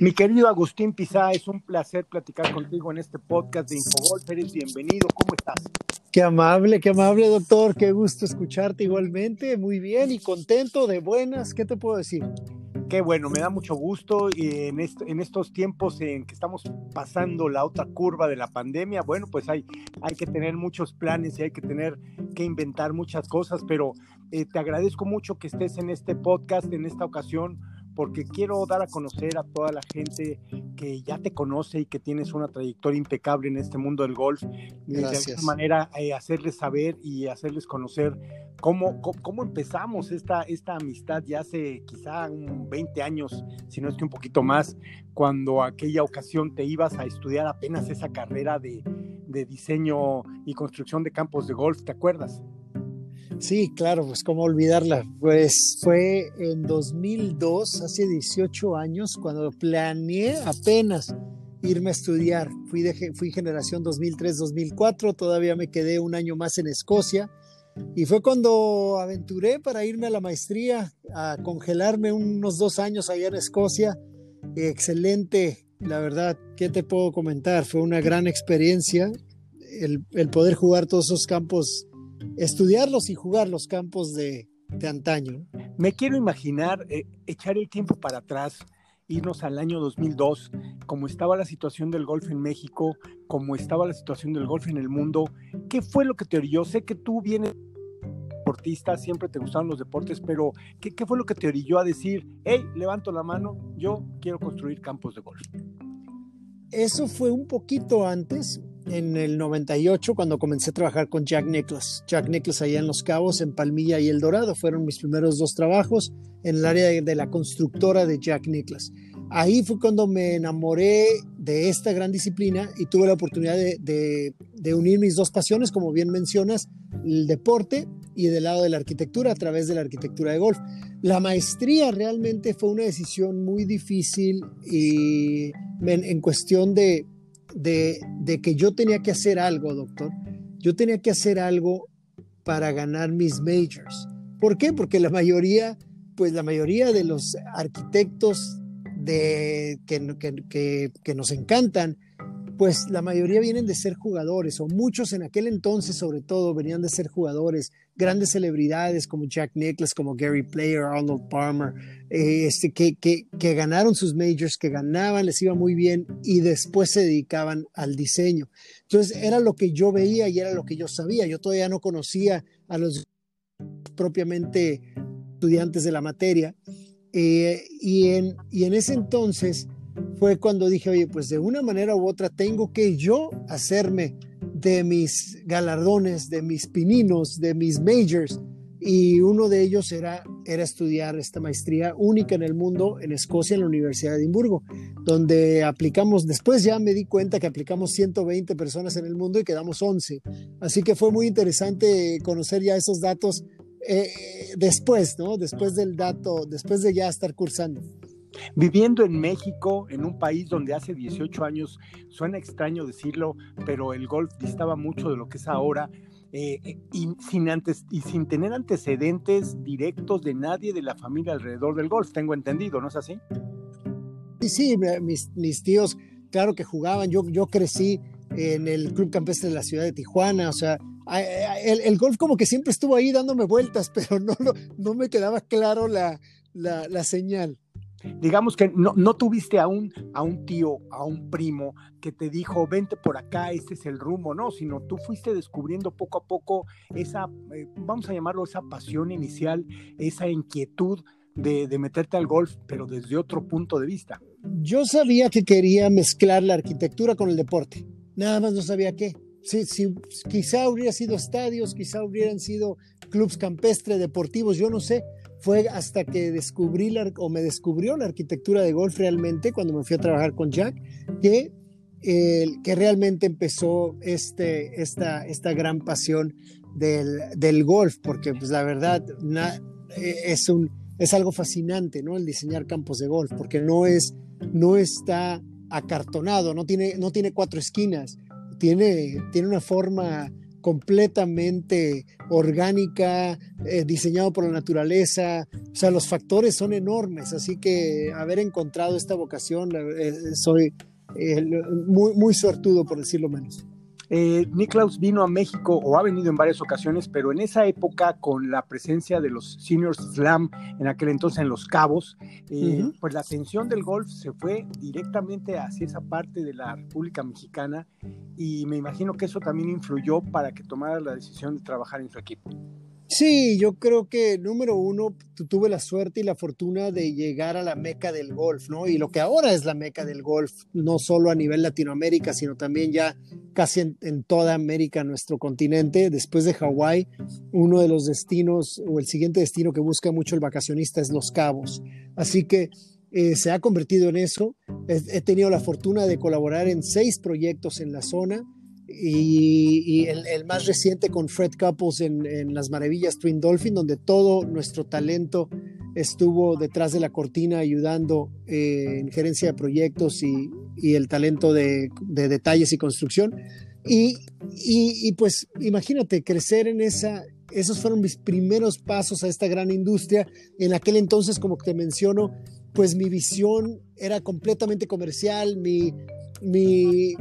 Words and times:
Mi 0.00 0.12
querido 0.12 0.48
Agustín 0.48 0.94
Pizá, 0.94 1.30
es 1.30 1.46
un 1.46 1.60
placer 1.60 2.06
platicar 2.06 2.54
contigo 2.54 2.90
en 2.90 2.96
este 2.96 3.18
podcast 3.18 3.68
de 3.68 3.76
Infogolf. 3.76 4.30
Eres 4.30 4.50
bienvenido, 4.50 5.06
¿cómo 5.14 5.34
estás? 5.36 5.62
Qué 6.10 6.22
amable, 6.22 6.80
qué 6.80 6.88
amable, 6.88 7.28
doctor. 7.28 7.76
Qué 7.76 7.92
gusto 7.92 8.24
escucharte 8.24 8.84
igualmente. 8.84 9.58
Muy 9.58 9.78
bien 9.78 10.10
y 10.10 10.18
contento, 10.18 10.86
de 10.86 11.00
buenas. 11.00 11.52
¿Qué 11.52 11.66
te 11.66 11.76
puedo 11.76 11.98
decir? 11.98 12.24
Qué 12.88 13.02
bueno, 13.02 13.28
me 13.28 13.40
da 13.40 13.50
mucho 13.50 13.74
gusto 13.74 14.30
y 14.34 14.68
en, 14.68 14.80
en, 14.80 15.20
estos 15.20 15.52
tiempos 15.52 16.00
en 16.00 16.24
que 16.24 16.32
estamos 16.32 16.64
pasando 16.94 17.50
la 17.50 17.66
otra 17.66 17.84
curva 17.84 18.26
de 18.26 18.36
la 18.36 18.48
pandemia, 18.48 19.02
bueno, 19.02 19.26
pues 19.30 19.50
hay, 19.50 19.66
hay 20.00 20.16
que 20.16 20.24
tener 20.24 20.56
muchos 20.56 20.94
planes 20.94 21.38
y 21.38 21.42
hay 21.42 21.50
que 21.50 21.60
tener 21.60 21.98
que 22.34 22.42
inventar 22.42 22.94
muchas 22.94 23.28
cosas, 23.28 23.60
pero 23.68 23.92
eh, 24.32 24.46
te 24.46 24.58
agradezco 24.58 25.04
mucho 25.04 25.38
que 25.38 25.48
estés 25.48 25.76
en 25.76 25.90
este 25.90 26.16
podcast 26.16 26.72
en 26.72 26.86
esta 26.86 27.04
ocasión 27.04 27.60
porque 27.94 28.24
quiero 28.24 28.64
dar 28.66 28.82
a 28.82 28.86
conocer 28.86 29.36
a 29.38 29.42
toda 29.42 29.72
la 29.72 29.80
gente 29.92 30.40
que 30.76 31.02
ya 31.02 31.18
te 31.18 31.32
conoce 31.32 31.80
y 31.80 31.86
que 31.86 31.98
tienes 31.98 32.32
una 32.32 32.48
trayectoria 32.48 32.98
impecable 32.98 33.48
en 33.48 33.56
este 33.56 33.78
mundo 33.78 34.02
del 34.02 34.14
golf. 34.14 34.42
De 34.86 35.04
alguna 35.04 35.42
manera, 35.42 35.90
eh, 35.98 36.14
hacerles 36.14 36.56
saber 36.56 36.96
y 37.02 37.26
hacerles 37.26 37.66
conocer 37.66 38.16
cómo, 38.60 39.00
cómo, 39.00 39.42
empezamos 39.42 40.10
esta, 40.10 40.42
esta 40.42 40.76
amistad 40.76 41.22
ya 41.24 41.40
hace 41.40 41.82
quizá 41.86 42.30
un 42.30 42.68
20 42.68 43.02
años, 43.02 43.44
si 43.68 43.80
no 43.80 43.88
es 43.88 43.96
que 43.96 44.04
un 44.04 44.10
poquito 44.10 44.42
más, 44.42 44.76
cuando 45.14 45.62
aquella 45.62 46.02
ocasión 46.02 46.54
te 46.54 46.64
ibas 46.64 46.98
a 46.98 47.04
estudiar 47.04 47.46
apenas 47.46 47.88
esa 47.88 48.10
carrera 48.10 48.58
de, 48.58 48.82
de 49.26 49.44
diseño 49.44 50.22
y 50.44 50.54
construcción 50.54 51.02
de 51.02 51.10
campos 51.10 51.46
de 51.46 51.54
golf, 51.54 51.82
¿te 51.82 51.92
acuerdas? 51.92 52.42
Sí, 53.38 53.72
claro, 53.74 54.06
pues 54.06 54.22
cómo 54.22 54.42
olvidarla. 54.42 55.04
Pues 55.18 55.78
fue 55.80 56.30
en 56.38 56.62
2002, 56.62 57.82
hace 57.82 58.06
18 58.06 58.76
años, 58.76 59.16
cuando 59.20 59.50
planeé 59.50 60.36
apenas 60.44 61.14
irme 61.62 61.90
a 61.90 61.92
estudiar. 61.92 62.50
Fui, 62.68 62.82
de, 62.82 63.12
fui 63.14 63.30
generación 63.30 63.84
2003-2004, 63.84 65.16
todavía 65.16 65.56
me 65.56 65.68
quedé 65.68 65.98
un 65.98 66.14
año 66.14 66.36
más 66.36 66.58
en 66.58 66.66
Escocia. 66.66 67.30
Y 67.94 68.04
fue 68.04 68.20
cuando 68.20 68.98
aventuré 69.00 69.60
para 69.60 69.84
irme 69.84 70.08
a 70.08 70.10
la 70.10 70.20
maestría, 70.20 70.92
a 71.14 71.38
congelarme 71.42 72.12
unos 72.12 72.58
dos 72.58 72.78
años 72.78 73.08
allá 73.08 73.28
en 73.28 73.36
Escocia. 73.36 73.98
Excelente, 74.56 75.66
la 75.78 75.98
verdad, 76.00 76.38
¿qué 76.56 76.68
te 76.68 76.82
puedo 76.82 77.12
comentar? 77.12 77.64
Fue 77.64 77.80
una 77.80 78.00
gran 78.00 78.26
experiencia 78.26 79.10
el, 79.80 80.04
el 80.12 80.28
poder 80.28 80.54
jugar 80.54 80.86
todos 80.86 81.06
esos 81.06 81.26
campos 81.26 81.86
estudiarlos 82.36 83.10
y 83.10 83.14
jugar 83.14 83.48
los 83.48 83.66
campos 83.66 84.14
de, 84.14 84.48
antaño. 84.88 85.46
Me 85.78 85.92
quiero 85.92 86.16
imaginar 86.16 86.86
eh, 86.88 87.04
echar 87.26 87.58
el 87.58 87.68
tiempo 87.68 87.96
para 87.96 88.18
atrás, 88.18 88.58
irnos 89.08 89.42
al 89.42 89.58
año 89.58 89.80
2002, 89.80 90.52
como 90.86 91.06
estaba 91.06 91.36
la 91.36 91.44
situación 91.44 91.90
del 91.90 92.06
golf 92.06 92.30
en 92.30 92.40
México, 92.40 92.94
como 93.26 93.56
estaba 93.56 93.86
la 93.86 93.94
situación 93.94 94.32
del 94.32 94.46
golf 94.46 94.68
en 94.68 94.76
el 94.76 94.88
mundo. 94.88 95.24
¿Qué 95.68 95.82
fue 95.82 96.04
lo 96.04 96.14
que 96.14 96.24
te 96.24 96.36
orilló? 96.36 96.64
Sé 96.64 96.84
que 96.84 96.94
tú 96.94 97.20
vienes 97.20 97.54
deportista, 98.28 98.96
siempre 98.96 99.28
te 99.28 99.38
gustaron 99.38 99.68
los 99.68 99.78
deportes, 99.78 100.20
pero 100.20 100.52
¿qué, 100.80 100.90
¿qué, 100.90 101.06
fue 101.06 101.18
lo 101.18 101.24
que 101.24 101.34
te 101.34 101.46
orilló 101.46 101.78
a 101.78 101.84
decir, 101.84 102.26
hey, 102.44 102.64
levanto 102.74 103.12
la 103.12 103.22
mano, 103.22 103.56
yo 103.76 104.04
quiero 104.20 104.38
construir 104.38 104.80
campos 104.80 105.14
de 105.14 105.20
golf? 105.20 105.40
Eso 106.70 107.08
fue 107.08 107.30
un 107.30 107.46
poquito 107.46 108.06
antes, 108.06 108.60
en 108.92 109.16
el 109.16 109.38
98 109.38 110.14
cuando 110.14 110.38
comencé 110.38 110.70
a 110.70 110.74
trabajar 110.74 111.08
con 111.08 111.24
Jack 111.24 111.46
Nicklaus. 111.46 112.04
Jack 112.06 112.28
Nicklaus 112.28 112.62
allá 112.62 112.80
en 112.80 112.86
Los 112.86 113.02
Cabos, 113.02 113.40
en 113.40 113.54
Palmilla 113.54 114.00
y 114.00 114.08
El 114.08 114.20
Dorado. 114.20 114.54
Fueron 114.54 114.84
mis 114.84 114.98
primeros 114.98 115.38
dos 115.38 115.54
trabajos 115.54 116.12
en 116.42 116.56
el 116.56 116.64
área 116.64 116.88
de, 116.88 117.14
la 117.14 117.30
constructora 117.30 118.06
de 118.06 118.18
Jack 118.18 118.46
Nicklaus. 118.46 118.92
Ahí 119.30 119.62
fue 119.62 119.78
cuando 119.78 120.06
me 120.06 120.34
enamoré 120.34 121.06
de 121.38 121.68
esta 121.68 121.92
gran 121.92 122.10
disciplina 122.10 122.70
y 122.78 122.86
tuve 122.86 123.06
la 123.06 123.12
oportunidad 123.12 123.56
de, 123.56 124.34
de 124.54 124.74
unir 124.74 124.98
mis 124.98 125.14
dos 125.14 125.30
pasiones, 125.30 125.70
como 125.70 125.92
bien 125.92 126.08
mencionas, 126.08 126.68
el 127.04 127.26
deporte 127.26 127.86
y 128.16 128.26
del 128.26 128.44
lado 128.44 128.62
de 128.62 128.70
la 128.70 128.78
arquitectura 128.78 129.30
a 129.32 129.36
través 129.36 129.68
de 129.68 129.74
la 129.74 129.82
arquitectura 129.82 130.32
de 130.32 130.38
golf. 130.38 130.58
La 131.02 131.20
maestría 131.20 131.92
realmente 131.92 132.54
fue 132.54 132.70
una 132.70 132.82
decisión 132.82 133.44
muy 133.44 133.64
difícil 133.64 134.40
y 134.70 135.52
en, 135.86 136.04
en 136.04 136.20
cuestión 136.20 136.74
de, 136.74 137.06
de, 137.54 138.00
que 138.42 138.54
yo 138.54 138.74
tenía 138.74 139.00
que 139.00 139.10
hacer 139.10 139.38
algo, 139.38 139.74
doctor. 139.74 140.12
Yo 140.58 140.74
tenía 140.76 140.98
que 140.98 141.10
hacer 141.10 141.38
algo 141.38 141.88
para 142.44 142.72
ganar 142.72 143.12
mis 143.12 143.40
majors. 143.40 144.08
¿Por 144.40 144.58
qué? 144.58 144.72
Porque 144.72 145.00
la 145.00 145.10
mayoría, 145.10 145.78
pues 146.16 146.32
la 146.32 146.42
mayoría 146.42 146.92
de 146.92 147.04
los 147.04 147.36
arquitectos 147.54 148.58
de, 148.96 149.78
que, 149.86 150.92
que 151.02 151.14
nos 151.14 151.30
encantan, 151.30 151.96
pues 152.60 152.90
la 152.90 153.00
mayoría 153.00 153.40
vienen 153.40 153.64
de 153.64 153.74
ser 153.74 153.94
jugadores, 153.94 154.60
o 154.60 154.68
muchos 154.68 155.14
en 155.14 155.22
aquel 155.22 155.46
entonces 155.46 155.96
sobre 155.96 156.20
todo 156.20 156.52
venían 156.52 156.82
de 156.82 156.90
ser 156.90 157.08
jugadores, 157.08 157.72
grandes 157.96 158.32
celebridades 158.32 159.06
como 159.06 159.24
Jack 159.24 159.52
Nicklaus, 159.54 159.94
como 159.94 160.14
Gary 160.14 160.42
Player, 160.42 160.82
Arnold 160.82 161.30
Palmer, 161.30 161.72
eh, 162.10 162.44
este, 162.44 162.70
que, 162.70 162.96
que, 162.96 163.28
que 163.38 163.54
ganaron 163.54 163.94
sus 163.94 164.14
majors, 164.14 164.58
que 164.58 164.68
ganaban, 164.68 165.24
les 165.24 165.40
iba 165.40 165.54
muy 165.54 165.74
bien 165.74 166.06
y 166.22 166.40
después 166.40 166.90
se 166.90 167.00
dedicaban 167.00 167.64
al 167.72 167.96
diseño. 167.96 168.50
Entonces 168.82 169.16
era 169.16 169.40
lo 169.40 169.54
que 169.54 169.72
yo 169.72 169.90
veía 169.90 170.28
y 170.28 170.38
era 170.38 170.52
lo 170.52 170.64
que 170.64 170.76
yo 170.76 170.86
sabía. 170.86 171.26
Yo 171.26 171.38
todavía 171.38 171.70
no 171.70 171.80
conocía 171.80 172.44
a 172.68 172.76
los 172.76 173.06
propiamente 173.96 174.82
estudiantes 175.32 175.82
de 175.82 175.92
la 175.92 176.02
materia. 176.02 176.54
Eh, 177.14 177.64
y, 177.80 178.08
en, 178.08 178.36
y 178.50 178.64
en 178.64 178.74
ese 178.74 178.92
entonces 178.92 179.66
fue 180.18 180.38
cuando 180.38 180.68
dije, 180.68 180.90
oye, 180.90 181.06
pues 181.06 181.28
de 181.28 181.38
una 181.38 181.62
manera 181.62 181.96
u 181.96 182.06
otra 182.08 182.28
tengo 182.28 182.72
que 182.72 182.96
yo 182.96 183.30
hacerme 183.48 184.16
de 184.54 184.84
mis 184.84 185.38
galardones, 185.46 186.28
de 186.28 186.42
mis 186.42 186.66
pininos, 186.66 187.40
de 187.40 187.54
mis 187.54 187.80
majors. 187.80 188.40
Y 188.82 189.20
uno 189.20 189.50
de 189.50 189.60
ellos 189.60 189.92
era, 189.92 190.22
era 190.46 190.62
estudiar 190.62 191.18
esta 191.18 191.38
maestría 191.38 191.94
única 191.96 192.34
en 192.34 192.42
el 192.42 192.54
mundo 192.54 192.98
en 192.98 193.12
Escocia, 193.12 193.54
en 193.54 193.60
la 193.60 193.66
Universidad 193.66 194.12
de 194.12 194.20
Edimburgo, 194.20 194.62
donde 195.04 195.64
aplicamos, 195.64 196.26
después 196.26 196.62
ya 196.62 196.78
me 196.78 196.94
di 196.94 197.04
cuenta 197.04 197.38
que 197.38 197.46
aplicamos 197.46 197.92
120 197.92 198.56
personas 198.56 198.96
en 198.96 199.04
el 199.04 199.16
mundo 199.16 199.38
y 199.38 199.44
quedamos 199.44 199.82
11. 199.82 200.22
Así 200.60 200.82
que 200.82 200.94
fue 200.94 201.12
muy 201.12 201.26
interesante 201.26 202.18
conocer 202.22 202.62
ya 202.62 202.74
esos 202.74 203.00
datos 203.02 203.44
eh, 203.86 204.08
después, 204.56 205.18
¿no? 205.18 205.36
Después 205.36 205.74
del 205.74 205.96
dato, 205.96 206.46
después 206.46 206.82
de 206.82 206.94
ya 206.94 207.08
estar 207.08 207.34
cursando. 207.34 207.82
Viviendo 208.54 209.04
en 209.04 209.18
México, 209.20 209.86
en 209.90 210.04
un 210.04 210.18
país 210.18 210.48
donde 210.48 210.74
hace 210.74 210.94
18 210.94 211.44
años, 211.44 211.78
suena 212.08 212.38
extraño 212.38 212.86
decirlo, 212.86 213.36
pero 213.66 213.92
el 213.92 214.06
golf 214.06 214.32
distaba 214.38 214.76
mucho 214.76 215.10
de 215.10 215.16
lo 215.16 215.28
que 215.28 215.38
es 215.38 215.48
ahora, 215.48 215.90
eh, 216.32 216.60
eh, 216.62 216.78
y, 216.92 217.08
sin 218.00 218.28
tener 218.28 218.52
antecedentes 218.52 219.62
directos 219.64 220.22
de 220.22 220.34
nadie 220.34 220.72
de 220.72 220.82
la 220.82 220.94
familia 220.94 221.32
alrededor 221.32 221.74
del 221.74 221.88
golf, 221.88 222.12
tengo 222.12 222.34
entendido, 222.34 222.80
¿no 222.80 222.88
es 222.88 222.96
así? 222.96 223.18
Sí, 224.40 224.48
sí, 224.48 224.76
mis, 225.02 225.62
tíos, 225.62 225.98
claro 226.30 226.54
que 226.54 226.62
jugaban, 226.62 227.10
yo, 227.10 227.46
crecí 227.46 228.00
en 228.30 228.68
el 228.68 228.94
Club 228.94 229.10
Campestre 229.10 229.48
de 229.48 229.56
la 229.56 229.64
ciudad 229.64 229.82
de 229.82 229.92
Tijuana, 229.92 230.48
o 230.48 230.52
sea, 230.52 230.78
el, 231.64 231.80
el, 231.80 231.98
golf 231.98 232.16
como 232.16 232.36
que 232.36 232.46
siempre 232.46 232.70
estuvo 232.70 232.94
ahí 232.94 233.10
dándome 233.10 233.44
vueltas, 233.44 233.90
pero 233.94 234.20
no, 234.20 234.94
me 234.94 235.10
quedaba 235.10 235.40
claro 235.40 235.88
la, 235.88 236.20
la, 236.52 236.86
la 236.88 237.02
señal 237.02 237.58
digamos 238.20 238.56
que 238.56 238.68
no, 238.68 238.92
no, 238.96 239.14
tuviste 239.14 239.58
a 239.58 239.66
un, 239.66 239.92
a 240.14 240.22
un 240.22 240.44
tío, 240.46 240.78
a 240.90 241.04
un 241.04 241.30
primo 241.30 241.74
que 242.00 242.12
te 242.12 242.30
dijo, 242.30 242.66
vente 242.66 242.96
por 242.96 243.16
acá, 243.16 243.52
este 243.52 243.74
es 243.74 243.86
el 243.86 243.98
rumbo, 243.98 244.34
no, 244.34 244.50
sino 244.50 244.80
tú 244.82 244.96
fuiste 244.96 245.34
descubriendo 245.34 245.90
poco 245.90 246.18
a 246.18 246.26
poco 246.26 246.66
esa, 246.94 247.28
eh, 247.54 247.66
vamos 247.76 248.08
a 248.08 248.14
llamarlo 248.14 248.44
esa 248.44 248.62
pasión 248.62 249.10
inicial, 249.10 249.66
esa 249.98 250.28
inquietud 250.28 251.00
de, 251.34 251.68
de, 251.68 251.78
meterte 251.78 252.16
al 252.16 252.26
golf, 252.26 252.56
pero 252.66 252.86
desde 252.86 253.16
otro 253.16 253.46
punto 253.46 253.78
de 253.78 253.86
vista. 253.86 254.20
Yo 254.60 254.84
sabía 254.84 255.30
que 255.30 255.44
quería 255.44 255.88
mezclar 255.90 256.42
la 256.42 256.54
arquitectura 256.54 257.14
con 257.14 257.30
el 257.30 257.36
deporte, 257.36 257.86
nada 258.16 258.40
más 258.40 258.52
no 258.52 258.62
sabía 258.62 258.94
qué. 258.96 259.12
Sí, 259.42 259.64
sí, 259.64 259.94
quizá 260.28 260.68
hubiera 260.68 260.92
sido 260.92 261.16
estadios, 261.16 261.74
quizá 261.74 262.04
hubieran 262.04 262.38
sido 262.40 262.76
clubes 263.08 263.38
campestres, 263.38 263.98
deportivos, 263.98 264.58
yo 264.58 264.68
no 264.68 264.80
sé, 264.80 265.02
fue 265.40 265.68
hasta 265.68 266.04
que 266.04 266.30
descubrí 266.30 266.90
la, 266.90 267.10
o 267.16 267.28
me 267.28 267.42
descubrió 267.42 267.96
la 267.96 268.04
arquitectura 268.04 268.62
de 268.62 268.72
golf 268.72 268.98
realmente 268.98 269.52
cuando 269.52 269.72
me 269.72 269.84
fui 269.84 269.96
a 269.96 270.00
trabajar 270.00 270.34
con 270.34 270.50
Jack, 270.50 270.76
que, 271.22 271.52
que 272.02 272.74
realmente 272.74 273.26
empezó 273.26 273.96
este, 274.00 274.80
esta, 274.80 275.26
esta 275.26 275.52
gran 275.52 275.80
pasión 275.80 276.34
del, 276.76 277.20
del 277.36 277.64
golf, 277.64 277.96
porque 278.02 278.34
pues 278.34 278.50
la 278.50 278.62
verdad 278.62 279.04
e, 279.96 280.32
es, 280.32 280.48
un, 280.48 280.70
es 280.98 281.14
algo 281.14 281.32
fascinante, 281.32 282.02
¿no? 282.02 282.16
El 282.16 282.26
diseñar 282.26 282.66
campos 282.66 282.98
de 282.98 283.08
golf, 283.08 283.32
porque 283.36 283.60
no, 283.60 283.86
es, 283.86 284.14
no 284.52 284.76
está 284.76 285.42
acartonado, 285.70 286.54
no 286.54 286.64
tiene, 286.64 286.96
no 286.98 287.10
tiene 287.10 287.32
cuatro 287.32 287.58
esquinas, 287.58 288.18
tiene, 288.58 289.16
tiene 289.32 289.48
una 289.48 289.60
forma 289.60 290.30
completamente 290.60 292.06
orgánica, 292.28 293.38
eh, 293.64 293.84
diseñado 293.84 294.32
por 294.32 294.44
la 294.44 294.50
naturaleza. 294.50 295.48
O 295.72 295.74
sea, 295.74 295.90
los 295.90 296.06
factores 296.06 296.56
son 296.56 296.72
enormes, 296.72 297.32
así 297.32 297.58
que 297.58 298.12
haber 298.14 298.38
encontrado 298.38 298.96
esta 298.96 299.14
vocación, 299.14 299.70
eh, 299.74 300.34
soy 300.34 300.74
muy, 301.86 302.14
muy 302.14 302.34
suertudo, 302.34 302.84
por 302.84 302.98
decirlo 302.98 303.28
menos. 303.28 303.64
Eh, 304.12 304.44
Niklaus 304.52 304.98
vino 304.98 305.22
a 305.22 305.28
México 305.28 305.76
o 305.76 305.96
ha 305.96 306.02
venido 306.02 306.30
en 306.30 306.36
varias 306.36 306.60
ocasiones, 306.60 307.08
pero 307.08 307.30
en 307.30 307.40
esa 307.40 307.64
época 307.66 308.16
con 308.18 308.50
la 308.50 308.66
presencia 308.66 309.20
de 309.20 309.30
los 309.30 309.54
Senior 309.62 309.94
Slam, 309.94 310.50
en 310.80 310.88
aquel 310.88 311.10
entonces 311.10 311.38
en 311.38 311.48
Los 311.48 311.68
Cabos, 311.68 312.18
eh, 312.50 312.90
pues 312.98 313.14
la 313.14 313.20
atención 313.20 313.68
del 313.68 313.84
golf 313.84 314.08
se 314.08 314.32
fue 314.32 314.66
directamente 314.80 315.58
hacia 315.58 315.86
esa 315.86 316.00
parte 316.00 316.42
de 316.42 316.54
la 316.54 316.74
República 316.74 317.22
Mexicana 317.22 317.86
y 318.36 318.66
me 318.66 318.76
imagino 318.76 319.12
que 319.14 319.26
eso 319.26 319.38
también 319.38 319.68
influyó 319.68 320.20
para 320.20 320.50
que 320.50 320.64
tomara 320.64 320.98
la 320.98 321.14
decisión 321.14 321.56
de 321.56 321.62
trabajar 321.62 322.00
en 322.00 322.10
su 322.10 322.18
equipo. 322.18 322.50
Sí, 323.10 323.58
yo 323.58 323.72
creo 323.72 324.08
que 324.08 324.38
número 324.38 324.76
uno, 324.76 325.16
tuve 325.48 325.68
la 325.68 325.80
suerte 325.80 326.20
y 326.20 326.22
la 326.22 326.36
fortuna 326.36 326.92
de 326.92 327.12
llegar 327.12 327.56
a 327.56 327.64
la 327.64 327.74
meca 327.74 328.12
del 328.12 328.32
golf, 328.32 328.70
¿no? 328.70 328.86
Y 328.86 328.98
lo 328.98 329.08
que 329.08 329.18
ahora 329.18 329.52
es 329.52 329.64
la 329.64 329.74
meca 329.74 330.04
del 330.04 330.22
golf, 330.22 330.52
no 330.72 331.00
solo 331.00 331.28
a 331.32 331.34
nivel 331.34 331.60
Latinoamérica, 331.60 332.32
sino 332.32 332.54
también 332.54 332.92
ya 332.92 333.16
casi 333.52 333.80
en, 334.00 334.22
toda 334.22 334.54
América, 334.54 335.02
nuestro 335.02 335.38
continente. 335.38 336.08
Después 336.08 336.44
de 336.44 336.54
Hawái, 336.54 337.08
uno 337.50 337.80
de 337.80 337.88
los 337.88 338.06
destinos 338.06 338.80
o 338.86 339.00
el 339.00 339.06
siguiente 339.06 339.40
destino 339.40 339.72
que 339.72 339.80
busca 339.80 340.12
mucho 340.12 340.36
el 340.36 340.40
vacacionista 340.40 341.00
es 341.00 341.10
Los 341.10 341.32
Cabos. 341.32 341.82
Así 342.14 342.44
que 342.44 342.70
eh, 343.10 343.34
se 343.34 343.50
ha 343.50 343.58
convertido 343.58 344.08
en 344.08 344.18
eso. 344.18 344.54
he 344.86 345.20
tenido 345.20 345.50
la 345.50 345.58
fortuna 345.58 346.06
de 346.06 346.16
colaborar 346.16 346.68
en 346.68 346.84
seis 346.84 347.18
proyectos 347.18 347.80
en 347.80 347.90
la 347.90 348.02
zona 348.02 348.46
y, 348.92 350.06
el, 350.06 350.44
más 350.44 350.66
reciente 350.66 351.10
con 351.10 351.28
Fred 351.28 351.52
Couples 351.58 352.00
en, 352.00 352.54
Las 352.54 352.70
Maravillas 352.70 353.18
Twin 353.18 353.40
Dolphin, 353.40 353.74
donde 353.74 353.96
todo 353.96 354.44
nuestro 354.44 354.84
talento 354.84 355.48
estuvo 355.94 356.56
detrás 356.56 356.92
de 356.92 357.00
la 357.00 357.10
cortina 357.10 357.58
ayudando 357.58 358.30
eh, 358.46 359.00
en 359.00 359.10
gerencia 359.10 359.48
de 359.48 359.54
proyectos 359.54 360.22
y, 360.22 360.50
el 360.82 361.08
talento 361.08 361.52
de, 361.52 361.90
detalles 362.00 362.72
y 362.72 362.78
construcción. 362.78 363.34
Y, 363.86 364.16
y, 364.56 365.12
pues 365.12 365.46
imagínate, 365.60 366.22
crecer 366.22 366.68
en 366.68 366.80
esa, 366.80 367.22
esos 367.52 367.78
fueron 367.78 368.00
mis 368.00 368.16
primeros 368.16 368.78
pasos 368.78 369.22
a 369.22 369.28
esta 369.28 369.46
gran 369.46 369.70
industria. 369.70 370.26
En 370.58 370.74
aquel 370.74 370.96
entonces, 370.96 371.38
como 371.38 371.56
te 371.56 371.74
menciono, 371.74 372.30
pues 372.72 372.94
mi 372.94 373.08
visión 373.08 373.80
era 373.96 374.20
completamente 374.20 374.86
comercial, 374.86 375.56
mi, 375.56 375.92
mi, 376.40 377.14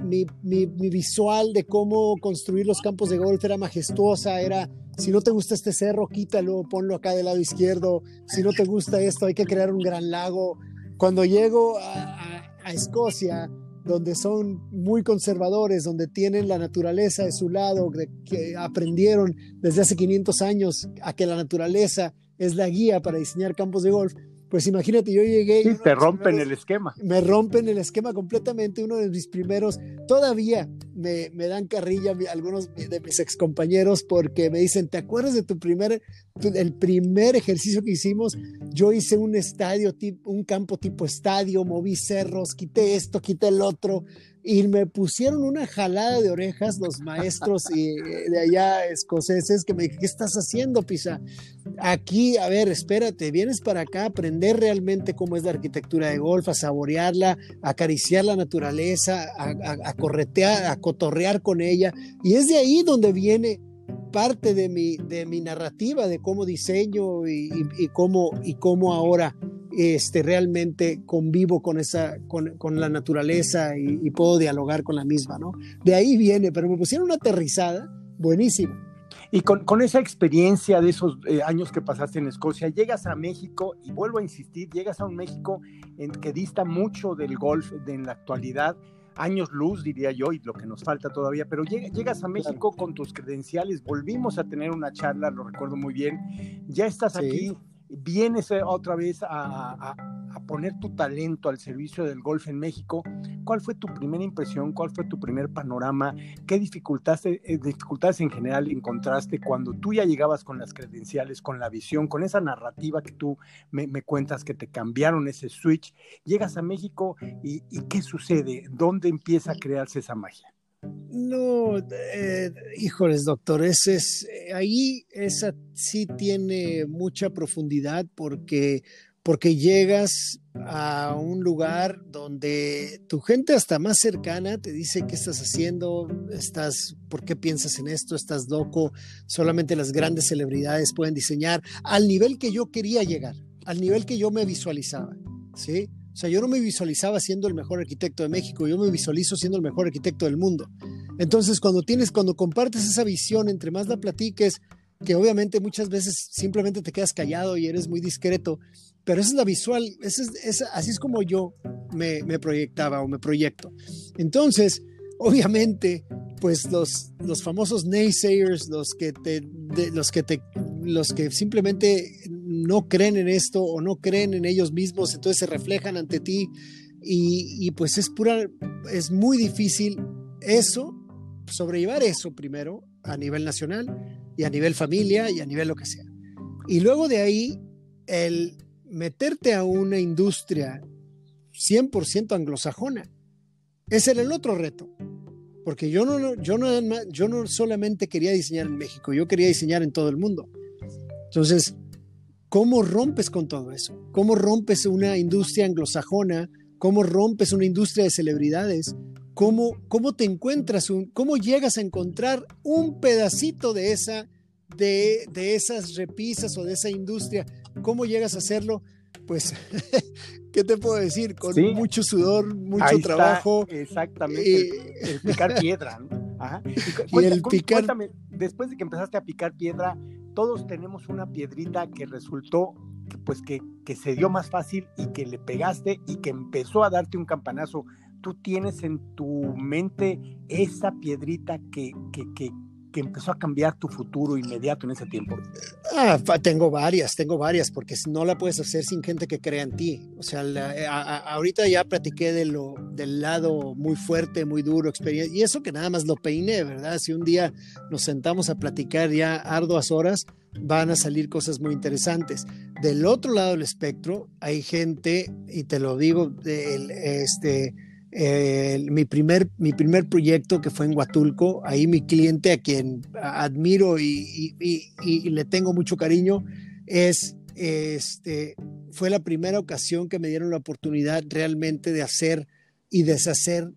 visual 0.43 1.53
de 1.53 1.65
cómo 1.65 2.15
construir 2.17 2.65
los 2.65 2.81
campos 2.81 3.09
de 3.09 3.17
golf 3.17 3.43
era 3.43 3.57
majestuosa, 3.57 4.41
era, 4.41 4.69
si 4.97 5.11
no 5.11 5.21
te 5.21 5.31
gusta 5.31 5.55
este 5.55 5.73
cerro, 5.73 6.07
quítalo, 6.07 6.63
ponlo 6.69 6.95
acá 6.95 7.13
del 7.13 7.25
lado 7.25 7.39
izquierdo, 7.39 8.03
si 8.27 8.41
no 8.41 8.51
te 8.51 8.65
gusta 8.65 9.01
esto, 9.01 9.25
hay 9.25 9.33
que 9.33 9.45
crear 9.45 9.71
un 9.71 9.79
gran 9.79 10.09
lago. 10.09 10.57
Cuando 10.97 11.25
llego 11.25 11.77
a, 11.79 12.43
a, 12.63 12.73
Escocia, 12.73 13.49
donde 13.85 14.13
son 14.13 14.69
muy 14.71 15.01
conservadores, 15.01 15.83
donde 15.83 16.07
tienen 16.07 16.47
la 16.47 16.57
naturaleza 16.57 17.23
de 17.23 17.31
su 17.31 17.49
lado, 17.49 17.89
que 18.25 18.55
aprendieron 18.57 19.35
desde 19.55 19.81
hace 19.81 19.95
500 19.95 20.41
años 20.41 20.89
a 21.01 21.13
que 21.13 21.25
la 21.25 21.35
naturaleza 21.35 22.13
es 22.37 22.55
la 22.55 22.69
guía 22.69 23.01
para 23.01 23.17
diseñar 23.17 23.55
campos 23.55 23.83
de 23.83 23.91
golf, 23.91 24.13
pues 24.49 24.67
imagínate, 24.67 25.13
yo 25.13 25.23
llegué. 25.23 25.63
Sí, 25.63 25.77
te 25.83 25.95
rompen 25.95 26.39
el 26.39 26.51
esquema. 26.51 26.93
Me 27.01 27.21
rompen 27.21 27.67
el 27.69 27.77
esquema 27.77 28.13
completamente. 28.13 28.83
Uno 28.83 28.97
de 28.97 29.09
mis 29.09 29.27
primeros, 29.27 29.79
todavía 30.07 30.69
me, 30.95 31.29
me 31.33 31.47
dan 31.47 31.67
carrilla 31.67 32.13
algunos 32.31 32.73
de 32.75 32.99
mis 32.99 33.19
excompañeros 33.19 34.03
porque 34.03 34.49
me 34.49 34.59
dicen: 34.59 34.87
¿Te 34.87 34.97
acuerdas 34.97 35.35
de 35.35 35.43
tu 35.43 35.59
primer, 35.59 36.01
el 36.41 36.73
primer 36.73 37.35
ejercicio 37.35 37.83
que 37.83 37.91
hicimos? 37.91 38.37
Yo 38.73 38.91
hice 38.91 39.17
un 39.17 39.35
estadio, 39.35 39.95
un 40.23 40.43
campo 40.43 40.77
tipo 40.77 41.05
estadio, 41.05 41.63
moví 41.63 41.95
cerros, 41.95 42.55
quité 42.55 42.95
esto, 42.95 43.21
quité 43.21 43.49
el 43.49 43.61
otro 43.61 44.05
y 44.43 44.67
me 44.67 44.85
pusieron 44.85 45.43
una 45.43 45.67
jalada 45.67 46.21
de 46.21 46.31
orejas 46.31 46.79
los 46.79 47.01
maestros 47.01 47.63
y, 47.73 47.95
de 47.95 48.39
allá 48.39 48.85
escoceses 48.85 49.63
que 49.63 49.73
me 49.73 49.83
dijeron, 49.83 49.99
¿qué 49.99 50.05
estás 50.05 50.33
haciendo, 50.33 50.83
Pisa? 50.83 51.21
Aquí, 51.77 52.37
a 52.37 52.47
ver, 52.47 52.69
espérate, 52.69 53.31
vienes 53.31 53.61
para 53.61 53.81
acá 53.81 54.03
a 54.03 54.07
aprender 54.07 54.59
realmente 54.59 55.13
cómo 55.13 55.35
es 55.35 55.43
la 55.43 55.51
arquitectura 55.51 56.09
de 56.09 56.17
golf, 56.17 56.47
a 56.47 56.53
saborearla, 56.53 57.37
a 57.61 57.69
acariciar 57.69 58.25
la 58.25 58.35
naturaleza, 58.35 59.27
a, 59.37 59.93
corretear, 59.93 60.65
a 60.65 60.75
cotorrear 60.77 61.41
con 61.41 61.61
ella. 61.61 61.93
Y 62.23 62.35
es 62.35 62.47
de 62.47 62.57
ahí 62.57 62.83
donde 62.83 63.11
viene 63.11 63.59
parte 64.11 64.53
de 64.53 64.69
mi, 64.69 64.97
de 64.97 65.25
mi 65.25 65.41
narrativa 65.41 66.07
de 66.07 66.19
cómo 66.19 66.45
diseño 66.45 67.27
y, 67.27 67.87
cómo, 67.93 68.31
y 68.43 68.55
cómo 68.55 68.93
ahora 68.93 69.35
este, 69.77 70.23
realmente 70.23 71.01
convivo 71.05 71.61
con, 71.61 71.79
esa, 71.79 72.17
con, 72.27 72.79
la 72.79 72.89
naturaleza 72.89 73.77
y, 73.77 74.09
puedo 74.11 74.37
dialogar 74.37 74.83
con 74.83 74.95
la 74.95 75.05
misma, 75.05 75.37
¿no? 75.37 75.53
De 75.83 75.95
ahí 75.95 76.17
viene, 76.17 76.51
pero 76.51 76.67
me 76.67 76.77
pusieron 76.77 77.05
una 77.05 77.15
aterrizada 77.15 77.89
buenísima. 78.17 78.85
Y 79.31 79.41
con, 79.41 79.81
esa 79.81 79.99
experiencia 79.99 80.81
de 80.81 80.89
esos 80.89 81.17
eh, 81.27 81.41
años 81.45 81.71
que 81.71 81.81
pasaste 81.81 82.19
en 82.19 82.27
Escocia, 82.27 82.67
llegas 82.69 83.05
a 83.05 83.15
México, 83.15 83.75
y 83.83 83.91
vuelvo 83.91 84.17
a 84.17 84.23
insistir, 84.23 84.69
llegas 84.69 84.99
a 84.99 85.05
un 85.05 85.15
México 85.15 85.61
en 85.97 86.11
que 86.11 86.33
dista 86.33 86.65
mucho 86.65 87.13
del 87.13 87.37
golf 87.37 87.71
de, 87.85 87.93
en 87.93 88.05
la 88.05 88.13
actualidad, 88.13 88.75
años 89.19 89.51
luz, 89.51 89.83
diría 89.83 90.11
yo, 90.11 90.31
y 90.31 90.39
lo 90.39 90.53
que 90.53 90.65
nos 90.65 90.83
falta 90.83 91.09
todavía, 91.09 91.45
pero 91.45 91.63
llegas 91.63 92.23
a 92.23 92.27
México 92.27 92.71
con 92.71 92.93
tus 92.93 93.13
credenciales, 93.13 93.83
volvimos 93.83 94.39
a 94.39 94.43
tener 94.45 94.71
una 94.71 94.91
charla, 94.91 95.29
lo 95.29 95.43
recuerdo 95.43 95.75
muy 95.75 95.93
bien, 95.93 96.65
ya 96.67 96.85
estás 96.85 97.17
aquí 97.17 97.55
vienes 97.89 98.51
otra 98.65 98.95
vez 98.95 99.19
a, 99.23 99.95
poner 100.47 100.79
tu 100.79 100.95
talento 100.95 101.49
al 101.49 101.59
servicio 101.59 102.03
del 102.03 102.21
golf 102.21 102.47
en 102.47 102.57
México. 102.57 103.03
¿Cuál 103.43 103.61
fue 103.61 103.75
tu 103.75 103.87
primera 103.87 104.23
impresión? 104.23 104.73
¿Cuál 104.73 104.89
fue 104.91 105.03
tu 105.03 105.19
primer 105.19 105.49
panorama? 105.49 106.15
¿Qué 106.47 106.57
dificultades, 106.57 107.25
eh, 107.25 107.59
dificultades 107.61 108.21
en 108.21 108.31
general 108.31 108.71
encontraste 108.71 109.39
cuando 109.39 109.73
tú 109.73 109.93
ya 109.93 110.05
llegabas 110.05 110.43
con 110.43 110.57
las 110.57 110.73
credenciales, 110.73 111.41
con 111.41 111.59
la 111.59 111.69
visión, 111.69 112.07
con 112.07 112.23
esa 112.23 112.41
narrativa 112.41 113.01
que 113.01 113.11
tú 113.11 113.37
me, 113.69 114.01
cuentas 114.01 114.43
que 114.43 114.53
te 114.53 114.67
cambiaron 114.67 115.27
ese 115.27 115.49
switch? 115.49 115.93
Llegas 116.23 116.57
a 116.57 116.61
México 116.61 117.15
y 117.43 117.61
¿qué 117.89 118.01
sucede? 118.01 118.63
¿Dónde 118.71 119.09
empieza 119.09 119.51
a 119.51 119.55
crearse 119.55 119.99
esa 119.99 120.15
magia? 120.15 120.53
No, 120.81 121.77
eh, 121.77 122.53
híjoles, 122.77 123.25
doctor, 123.25 123.65
es, 123.65 124.27
ahí 124.53 125.05
esa 125.11 125.53
sí 125.73 126.07
tiene 126.17 126.85
mucha 126.85 127.31
profundidad 127.31 128.05
porque, 128.15 128.83
porque 129.21 129.55
llegas 129.55 130.39
a 130.53 131.15
un 131.19 131.41
lugar 131.41 132.01
donde 132.09 133.01
tu 133.09 133.19
gente 133.19 133.53
hasta 133.53 133.79
más 133.79 133.97
cercana 133.97 134.57
te 134.57 134.71
dice 134.71 135.05
qué 135.07 135.15
estás 135.15 135.41
haciendo, 135.41 136.07
estás, 136.31 136.95
por 137.09 137.25
qué 137.25 137.35
piensas 137.35 137.79
en 137.79 137.87
esto, 137.87 138.15
estás 138.15 138.47
loco, 138.47 138.93
solamente 139.25 139.75
las 139.75 139.91
grandes 139.91 140.27
celebridades 140.27 140.93
pueden 140.95 141.13
diseñar 141.13 141.61
al 141.83 142.07
nivel 142.07 142.37
que 142.37 142.51
yo 142.51 142.71
quería 142.71 143.03
llegar, 143.03 143.35
al 143.65 143.81
nivel 143.81 144.05
que 144.05 144.17
yo 144.17 144.31
me 144.31 144.45
visualizaba, 144.45 145.17
¿sí? 145.55 145.89
O 146.19 146.21
sea, 146.21 146.29
yo 146.29 146.41
no 146.41 146.49
me 146.49 146.59
visualizaba 146.59 147.21
siendo 147.21 147.47
el 147.47 147.53
mejor 147.53 147.79
arquitecto 147.79 148.23
de 148.23 148.29
México, 148.29 148.67
yo 148.67 148.77
me 148.77 148.91
visualizo 148.91 149.37
siendo 149.37 149.57
el 149.57 149.63
mejor 149.63 149.87
arquitecto 149.87 150.25
del 150.25 150.35
mundo. 150.35 150.69
Entonces, 151.17 151.61
cuando 151.61 151.81
tienes, 151.81 152.11
cuando 152.11 152.33
compartes 152.33 152.83
esa 152.83 153.05
visión, 153.05 153.47
entre 153.47 153.71
más 153.71 153.87
la 153.87 153.95
platiques, 153.95 154.59
que 155.05 155.15
obviamente 155.15 155.61
muchas 155.61 155.87
veces 155.87 156.27
simplemente 156.29 156.81
te 156.81 156.91
quedas 156.91 157.13
callado 157.13 157.55
y 157.55 157.67
eres 157.67 157.87
muy 157.87 158.01
discreto, 158.01 158.59
pero 159.05 159.21
esa 159.21 159.29
es 159.29 159.35
la 159.37 159.45
visual, 159.45 159.95
es, 160.01 160.61
así 160.73 160.89
es 160.89 160.99
como 160.99 161.21
yo 161.21 161.53
me, 161.93 162.21
proyectaba 162.37 163.01
o 163.01 163.07
me 163.07 163.17
proyecto. 163.17 163.71
Entonces, 164.17 164.83
obviamente, 165.19 166.03
pues 166.41 166.69
los, 166.69 167.13
los 167.19 167.43
famosos 167.43 167.85
naysayers, 167.85 168.67
los 168.67 168.89
que 168.93 169.13
te, 169.13 169.41
los 169.93 170.11
que 170.11 170.23
te, 170.23 170.41
los 170.93 171.13
que 171.13 171.31
simplemente 171.31 172.21
no 172.29 172.87
creen 172.87 173.17
en 173.17 173.27
esto 173.27 173.63
o 173.63 173.81
no 173.81 173.97
creen 173.97 174.33
en 174.33 174.45
ellos 174.45 174.71
mismos, 174.71 175.13
entonces 175.13 175.39
se 175.39 175.45
reflejan 175.45 175.97
ante 175.97 176.19
ti 176.19 176.49
y, 177.01 177.71
pues 177.71 177.97
es 177.97 178.09
pura, 178.09 178.49
es 178.91 179.11
muy 179.11 179.37
difícil 179.37 179.97
eso, 180.41 180.95
sobrellevar 181.47 182.03
eso 182.03 182.33
primero 182.33 182.83
a 183.03 183.17
nivel 183.17 183.45
nacional 183.45 183.87
y 184.35 184.43
a 184.43 184.49
nivel 184.49 184.75
familia 184.75 185.29
y 185.31 185.39
a 185.39 185.45
nivel 185.45 185.67
lo 185.67 185.75
que 185.75 185.85
sea. 185.85 186.05
Y 186.67 186.81
luego 186.81 187.07
de 187.07 187.21
ahí, 187.21 187.59
el 188.07 188.57
meterte 188.85 189.53
a 189.53 189.63
una 189.63 189.99
industria 189.99 190.81
100% 191.53 192.35
anglosajona, 192.35 193.09
ese 193.89 194.11
era 194.11 194.21
el 194.21 194.31
otro 194.31 194.55
reto. 194.55 194.89
Porque 195.63 195.89
yo 195.89 196.05
no, 196.05 196.35
yo, 196.41 196.57
no, 196.57 196.67
yo 197.09 197.27
no 197.27 197.45
solamente 197.47 198.07
quería 198.07 198.31
diseñar 198.31 198.67
en 198.67 198.77
México, 198.77 199.13
yo 199.13 199.27
quería 199.27 199.47
diseñar 199.47 199.83
en 199.83 199.91
todo 199.91 200.09
el 200.09 200.17
mundo. 200.17 200.49
Entonces, 201.29 201.75
¿Cómo 202.49 202.81
rompes 202.81 203.29
con 203.29 203.47
todo 203.47 203.71
eso? 203.71 204.09
¿Cómo 204.11 204.33
rompes 204.33 204.87
una 204.87 205.19
industria 205.19 205.67
anglosajona? 205.67 206.49
¿Cómo 206.79 207.03
rompes 207.03 207.53
una 207.53 207.63
industria 207.63 208.05
de 208.05 208.09
celebridades 208.09 208.95
¿cómo, 209.35 209.77
cómo 209.87 210.13
te 210.15 210.25
encuentras, 210.25 210.89
un, 210.89 211.05
cómo 211.11 211.37
llegas 211.37 211.77
a 211.77 211.81
encontrar 211.81 212.45
un 212.63 212.99
pedacito 212.99 213.73
de, 213.73 213.91
esa, 213.93 214.27
de, 214.75 215.25
de 215.31 215.55
esas 215.55 215.95
repisas 215.95 216.57
o 216.57 216.63
de 216.63 216.73
esa 216.73 216.89
industria? 216.89 217.45
¿Cómo 217.83 218.05
llegas 218.05 218.33
a 218.33 218.39
hacerlo? 218.39 218.81
Pues, 219.27 219.53
¿qué 220.51 220.63
te 220.63 220.77
puedo 220.77 220.95
decir? 220.95 221.35
Con 221.35 221.55
mucho 221.73 222.01
sudor, 222.03 222.55
mucho 222.55 222.97
trabajo. 223.01 223.65
exactamente, 223.69 225.11
el, 225.13 225.21
picar 225.21 225.53
piedra. 225.61 225.99
Ajá. 226.39 226.61
Y, 226.65 227.23
el 227.23 227.41
picar... 227.43 227.85
después 228.29 228.71
de 228.71 228.75
que 228.75 228.83
empezaste 228.83 229.17
a 229.17 229.23
picar 229.23 229.55
piedra, 229.55 229.97
todos 230.39 230.65
tenemos 230.67 231.09
una 231.09 231.25
piedrita 231.25 231.91
que 231.91 232.05
resultó 232.05 232.73
pues 233.25 233.41
que, 233.41 233.59
que, 233.83 233.93
se 233.93 234.15
dio 234.15 234.29
más 234.29 234.49
fácil 234.49 234.87
y 234.95 235.07
que 235.07 235.25
le 235.25 235.37
pegaste 235.37 235.99
y 236.07 236.15
que 236.15 236.29
empezó 236.29 236.85
a 236.85 236.89
darte 236.89 237.17
un 237.17 237.25
campanazo. 237.25 237.83
Tú 238.21 238.35
tienes 238.35 238.81
en 238.83 238.99
tu 239.15 239.53
mente 239.57 240.37
esa 240.47 240.93
piedrita 240.93 241.59
que, 241.73 241.91
que, 242.13 242.23
que, 242.35 242.51
que 242.91 242.99
empezó 242.99 243.31
a 243.31 243.37
cambiar 243.37 243.75
tu 243.75 243.87
futuro 243.87 244.37
inmediato 244.37 244.85
en 244.85 244.91
ese 244.91 245.05
tiempo? 245.05 245.37
Ah, 245.95 246.19
tengo 246.41 246.69
varias, 246.69 247.15
tengo 247.15 247.37
varias, 247.37 247.71
porque 247.71 247.95
no 248.07 248.25
la 248.25 248.37
puedes 248.37 248.59
hacer 248.59 248.83
sin 248.83 249.03
gente 249.03 249.27
que 249.27 249.39
crea 249.39 249.63
en 249.63 249.75
ti. 249.75 250.09
O 250.17 250.23
sea, 250.23 250.43
eh, 250.43 250.87
ahorita 250.87 251.67
ya 251.67 251.83
platiqué 251.83 252.31
de 252.33 252.45
lo, 252.45 252.75
del 252.91 253.21
lado 253.21 253.75
muy 253.75 253.95
fuerte, 253.95 254.45
muy 254.45 254.61
duro, 254.61 254.89
experiencia, 254.89 255.35
y 255.35 255.43
eso 255.43 255.61
que 255.61 255.71
nada 255.71 255.89
más 255.89 256.05
lo 256.05 256.15
peiné, 256.15 256.63
¿verdad? 256.63 256.99
Si 256.99 257.13
un 257.13 257.23
día 257.23 257.53
nos 257.89 258.03
sentamos 258.03 258.49
a 258.49 258.55
platicar 258.55 259.11
ya 259.11 259.35
arduas 259.35 259.91
horas, 259.91 260.25
van 260.59 260.89
a 260.89 260.95
salir 260.95 261.29
cosas 261.29 261.59
muy 261.59 261.73
interesantes. 261.73 262.45
Del 262.81 263.05
otro 263.05 263.33
lado 263.33 263.51
del 263.51 263.61
espectro 263.61 264.27
hay 264.39 264.61
gente, 264.61 265.31
y 265.47 265.63
te 265.65 265.79
lo 265.79 265.97
digo, 265.97 266.31
el, 266.45 266.91
este 266.91 267.75
mi, 268.11 269.05
primer, 269.05 269.49
mi 269.57 269.71
primer 269.73 270.07
proyecto 270.07 270.61
que 270.61 270.69
fue 270.69 270.85
en 270.85 270.95
Huatulco, 270.95 271.61
ahí 271.65 271.87
mi 271.87 272.01
cliente 272.01 272.51
a 272.51 272.57
quien 272.57 273.01
admiro 273.21 273.99
y, 273.99 274.55
le 275.29 275.45
tengo 275.45 275.73
mucho 275.73 275.95
cariño, 275.97 276.43
es, 276.87 277.35
este, 277.55 278.55
fue 278.91 279.09
la 279.09 279.19
primera 279.19 279.59
ocasión 279.59 280.09
que 280.09 280.19
me 280.19 280.29
dieron 280.29 280.49
la 280.49 280.57
oportunidad 280.57 281.23
realmente 281.29 281.91
de 281.91 282.01
hacer 282.01 282.47
y 282.89 283.03
deshacer 283.03 283.71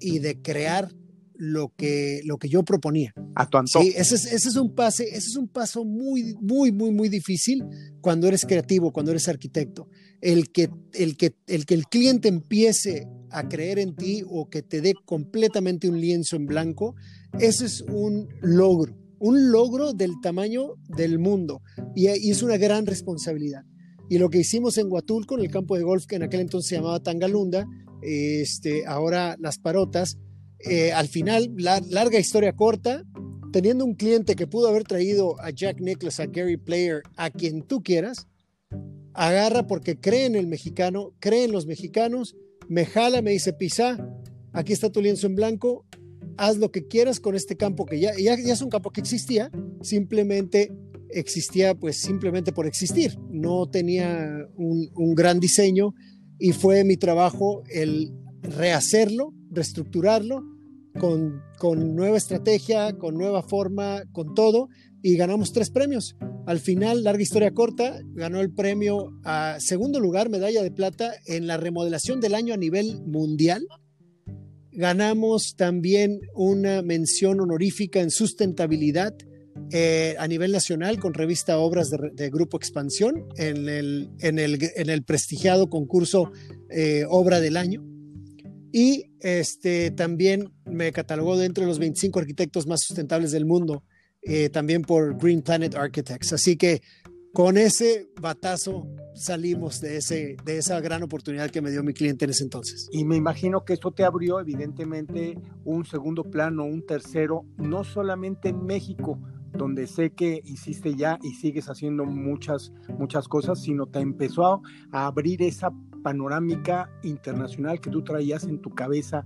y 0.00 0.20
de 0.20 0.40
crear 0.40 0.90
lo 1.38 1.72
que, 1.76 2.22
lo 2.24 2.38
que 2.38 2.48
yo 2.48 2.64
proponía. 2.64 3.12
A 3.34 3.48
tu 3.48 3.58
antojo. 3.58 3.84
Sí, 3.84 3.92
ese 3.94 4.14
es, 4.14 4.24
ese 4.32 4.48
es 4.48 4.56
un 4.56 4.74
pase, 4.74 5.04
ese 5.08 5.28
es 5.28 5.36
un 5.36 5.48
paso 5.48 5.84
muy, 5.84 6.34
muy, 6.40 6.72
muy, 6.72 6.90
muy 6.90 7.08
difícil 7.08 7.64
cuando 8.00 8.26
eres 8.26 8.46
creativo, 8.46 8.92
cuando 8.92 9.10
eres 9.10 9.28
arquitecto. 9.28 9.88
El 10.22 10.50
que 10.50 10.70
el, 10.94 11.16
que, 11.16 11.34
el, 11.46 11.66
que 11.66 11.74
el 11.74 11.86
cliente 11.86 12.28
empiece 12.28 13.06
a 13.30 13.48
creer 13.48 13.78
en 13.78 13.94
ti 13.94 14.22
o 14.26 14.48
que 14.48 14.62
te 14.62 14.80
dé 14.80 14.94
completamente 15.04 15.88
un 15.88 16.00
lienzo 16.00 16.36
en 16.36 16.46
blanco, 16.46 16.94
ese 17.38 17.66
es 17.66 17.82
un 17.82 18.28
logro, 18.40 18.96
un 19.18 19.50
logro 19.50 19.92
del 19.92 20.12
tamaño 20.22 20.74
del 20.88 21.18
mundo 21.18 21.62
y, 21.94 22.06
es 22.06 22.42
una 22.42 22.56
gran 22.56 22.86
responsabilidad. 22.86 23.62
Y 24.08 24.18
lo 24.18 24.30
que 24.30 24.38
hicimos 24.38 24.78
en 24.78 24.90
Huatulco, 24.90 25.36
en 25.36 25.44
el 25.44 25.50
campo 25.50 25.76
de 25.76 25.82
golf 25.82 26.06
que 26.06 26.16
en 26.16 26.22
aquel 26.22 26.40
entonces 26.40 26.68
se 26.68 26.76
llamaba 26.76 27.02
Tangalunda, 27.02 27.66
este, 28.02 28.86
ahora 28.86 29.36
Las 29.40 29.58
Parotas, 29.58 30.18
eh, 30.60 30.92
al 30.92 31.08
final, 31.08 31.52
la, 31.56 31.80
larga 31.80 32.18
historia 32.18 32.52
corta, 32.52 33.02
teniendo 33.52 33.84
un 33.84 33.94
cliente 33.94 34.36
que 34.36 34.46
pudo 34.46 34.68
haber 34.68 34.84
traído 34.84 35.40
a 35.40 35.50
Jack 35.50 35.80
Nicklaus, 35.80 36.20
a 36.20 36.26
Gary 36.26 36.56
Player, 36.56 37.02
a 37.16 37.30
quien 37.30 37.62
tú 37.62 37.82
quieras, 37.82 38.26
agarra 39.14 39.66
porque 39.66 39.98
cree 39.98 40.26
en 40.26 40.34
el 40.34 40.46
mexicano, 40.46 41.12
cree 41.20 41.44
en 41.44 41.52
los 41.52 41.66
mexicanos 41.66 42.36
me 42.68 42.86
jala, 42.86 43.22
me 43.22 43.32
dice, 43.32 43.52
pisa, 43.52 43.98
aquí 44.52 44.72
está 44.72 44.90
tu 44.90 45.00
lienzo 45.00 45.26
en 45.26 45.34
blanco, 45.34 45.84
haz 46.36 46.56
lo 46.58 46.70
que 46.70 46.86
quieras 46.86 47.20
con 47.20 47.34
este 47.34 47.56
campo 47.56 47.86
que 47.86 48.00
ya, 48.00 48.12
ya, 48.16 48.34
es 48.34 48.62
un 48.62 48.70
campo 48.70 48.90
que 48.90 49.00
existía, 49.00 49.50
simplemente 49.82 50.72
existía 51.10 51.74
pues 51.74 52.00
simplemente 52.00 52.52
por 52.52 52.66
existir, 52.66 53.18
no 53.30 53.68
tenía 53.68 54.48
un, 54.56 55.14
gran 55.14 55.40
diseño 55.40 55.94
y 56.38 56.52
fue 56.52 56.84
mi 56.84 56.96
trabajo 56.96 57.62
el 57.68 58.12
rehacerlo, 58.42 59.32
reestructurarlo 59.50 60.42
con 60.98 61.94
nueva 61.94 62.16
estrategia, 62.16 62.96
con 62.96 63.16
nueva 63.16 63.42
forma, 63.42 64.02
con 64.12 64.34
todo 64.34 64.68
y 65.06 65.16
ganamos 65.16 65.52
tres 65.52 65.70
premios. 65.70 66.16
Al 66.46 66.58
final, 66.58 67.04
larga 67.04 67.22
historia 67.22 67.54
corta, 67.54 68.00
ganó 68.14 68.40
el 68.40 68.52
premio 68.52 69.12
a 69.22 69.58
segundo 69.60 70.00
lugar, 70.00 70.30
medalla 70.30 70.64
de 70.64 70.72
plata 70.72 71.12
en 71.26 71.46
la 71.46 71.56
remodelación 71.56 72.20
del 72.20 72.34
año 72.34 72.52
a 72.52 72.56
nivel 72.56 73.02
mundial. 73.06 73.64
Ganamos 74.72 75.54
también 75.56 76.18
una 76.34 76.82
mención 76.82 77.40
honorífica 77.40 78.00
en 78.00 78.10
sustentabilidad 78.10 79.14
eh, 79.70 80.16
a 80.18 80.26
nivel 80.26 80.50
nacional 80.50 80.98
con 80.98 81.14
revista 81.14 81.56
Obras 81.58 81.88
de, 81.90 82.30
Grupo 82.30 82.56
Expansión 82.56 83.28
en 83.36 83.68
el, 83.68 84.10
en 84.18 84.40
el, 84.40 84.58
en 84.74 84.90
el 84.90 85.04
prestigiado 85.04 85.70
concurso 85.70 86.32
eh, 86.68 87.04
Obra 87.08 87.40
del 87.40 87.56
Año. 87.56 87.84
Y 88.72 89.12
este, 89.20 89.92
también 89.92 90.52
me 90.64 90.90
catalogó 90.90 91.38
dentro 91.38 91.62
de 91.62 91.68
los 91.68 91.78
25 91.78 92.18
arquitectos 92.18 92.66
más 92.66 92.80
sustentables 92.80 93.30
del 93.30 93.46
mundo 93.46 93.84
eh, 94.26 94.50
también 94.50 94.82
por 94.82 95.16
Green 95.16 95.40
Planet 95.40 95.74
Architects. 95.76 96.32
Así 96.32 96.56
que 96.56 96.82
con 97.32 97.56
ese 97.56 98.08
batazo 98.20 98.88
salimos 99.14 99.80
de, 99.80 99.98
ese, 99.98 100.36
de 100.44 100.58
esa 100.58 100.80
gran 100.80 101.02
oportunidad 101.02 101.50
que 101.50 101.62
me 101.62 101.70
dio 101.70 101.82
mi 101.82 101.92
cliente 101.92 102.24
en 102.24 102.32
ese 102.32 102.44
entonces. 102.44 102.88
Y 102.92 103.04
me 103.04 103.16
imagino 103.16 103.64
que 103.64 103.74
esto 103.74 103.92
te 103.92 104.04
abrió 104.04 104.40
evidentemente 104.40 105.38
un 105.64 105.84
segundo 105.84 106.24
plano, 106.24 106.64
un 106.64 106.84
tercero, 106.84 107.44
no 107.56 107.84
solamente 107.84 108.48
en 108.48 108.64
México, 108.64 109.20
donde 109.52 109.86
sé 109.86 110.10
que 110.10 110.40
hiciste 110.44 110.94
ya 110.94 111.18
y 111.22 111.34
sigues 111.34 111.68
haciendo 111.68 112.04
muchas, 112.04 112.72
muchas 112.98 113.28
cosas, 113.28 113.62
sino 113.62 113.86
te 113.86 114.00
empezó 114.00 114.62
a 114.90 115.06
abrir 115.06 115.42
esa 115.42 115.70
panorámica 116.02 116.90
internacional 117.02 117.80
que 117.80 117.90
tú 117.90 118.02
traías 118.02 118.44
en 118.44 118.60
tu 118.60 118.70
cabeza 118.70 119.24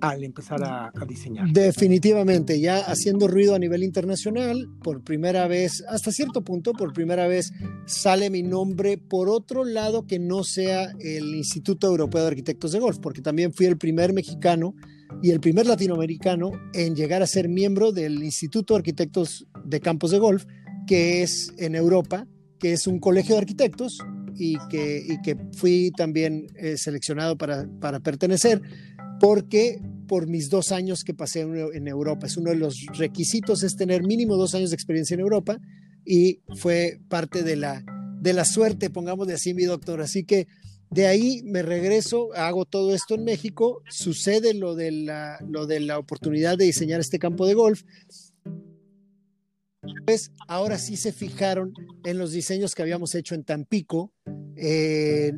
al 0.00 0.24
empezar 0.24 0.62
a, 0.64 0.92
diseñar. 1.06 1.48
Definitivamente, 1.50 2.60
ya 2.60 2.78
haciendo 2.78 3.28
ruido 3.28 3.54
a 3.54 3.58
nivel 3.58 3.82
internacional, 3.82 4.68
por 4.82 5.02
primera 5.02 5.46
vez, 5.46 5.84
hasta 5.88 6.12
cierto 6.12 6.42
punto, 6.42 6.72
por 6.72 6.92
primera 6.92 7.26
vez 7.26 7.52
sale 7.86 8.30
mi 8.30 8.42
nombre 8.42 8.98
por 8.98 9.28
otro 9.28 9.64
lado 9.64 10.06
que 10.06 10.18
no 10.18 10.44
sea 10.44 10.92
el 11.00 11.34
Instituto 11.34 11.86
Europeo 11.86 12.22
de 12.22 12.28
Arquitectos 12.28 12.72
de 12.72 12.80
Golf, 12.80 12.98
porque 12.98 13.22
también 13.22 13.52
fui 13.52 13.66
el 13.66 13.78
primer 13.78 14.12
mexicano 14.12 14.74
y 15.22 15.30
el 15.30 15.40
primer 15.40 15.66
latinoamericano 15.66 16.52
en 16.74 16.94
llegar 16.94 17.22
a 17.22 17.26
ser 17.26 17.48
miembro 17.48 17.92
del 17.92 18.22
Instituto 18.22 18.74
de 18.74 18.78
Arquitectos 18.78 19.46
de 19.64 19.80
Campos 19.80 20.10
de 20.10 20.18
Golf, 20.18 20.44
que 20.86 21.22
es 21.22 21.52
en 21.58 21.74
Europa, 21.74 22.26
que 22.58 22.72
es 22.72 22.86
un 22.86 22.98
colegio 22.98 23.34
de 23.34 23.40
arquitectos 23.40 23.98
y 24.38 24.56
que, 24.68 25.02
y 25.06 25.20
que 25.22 25.36
fui 25.52 25.90
también 25.96 26.46
eh, 26.56 26.76
seleccionado 26.76 27.36
para, 27.36 27.66
para 27.80 28.00
pertenecer 28.00 28.60
porque 29.20 29.80
por 30.06 30.28
mis 30.28 30.50
dos 30.50 30.72
años 30.72 31.04
que 31.04 31.14
pasé 31.14 31.40
en 31.40 31.88
Europa, 31.88 32.26
es 32.26 32.36
uno 32.36 32.50
de 32.50 32.56
los 32.56 32.86
requisitos 32.96 33.62
es 33.62 33.76
tener 33.76 34.02
mínimo 34.02 34.36
dos 34.36 34.54
años 34.54 34.70
de 34.70 34.76
experiencia 34.76 35.14
en 35.14 35.20
Europa 35.20 35.58
y 36.04 36.40
fue 36.56 37.00
parte 37.08 37.42
de 37.42 37.56
la, 37.56 37.84
de 38.20 38.32
la 38.32 38.44
suerte, 38.44 38.90
pongamos 38.90 39.26
de 39.26 39.34
así, 39.34 39.52
mi 39.52 39.64
doctor. 39.64 40.00
Así 40.00 40.24
que 40.24 40.46
de 40.90 41.06
ahí 41.06 41.42
me 41.44 41.62
regreso, 41.62 42.32
hago 42.34 42.64
todo 42.64 42.94
esto 42.94 43.16
en 43.16 43.24
México, 43.24 43.82
sucede 43.90 44.54
lo 44.54 44.76
de 44.76 44.92
la, 44.92 45.38
lo 45.48 45.66
de 45.66 45.80
la 45.80 45.98
oportunidad 45.98 46.56
de 46.56 46.66
diseñar 46.66 47.00
este 47.00 47.18
campo 47.18 47.46
de 47.46 47.54
golf. 47.54 47.82
Pues 50.04 50.30
ahora 50.48 50.78
sí 50.78 50.96
se 50.96 51.12
fijaron 51.12 51.72
en 52.04 52.18
los 52.18 52.32
diseños 52.32 52.74
que 52.74 52.82
habíamos 52.82 53.14
hecho 53.14 53.34
en 53.34 53.44
Tampico, 53.44 54.12
eh, 54.56 55.32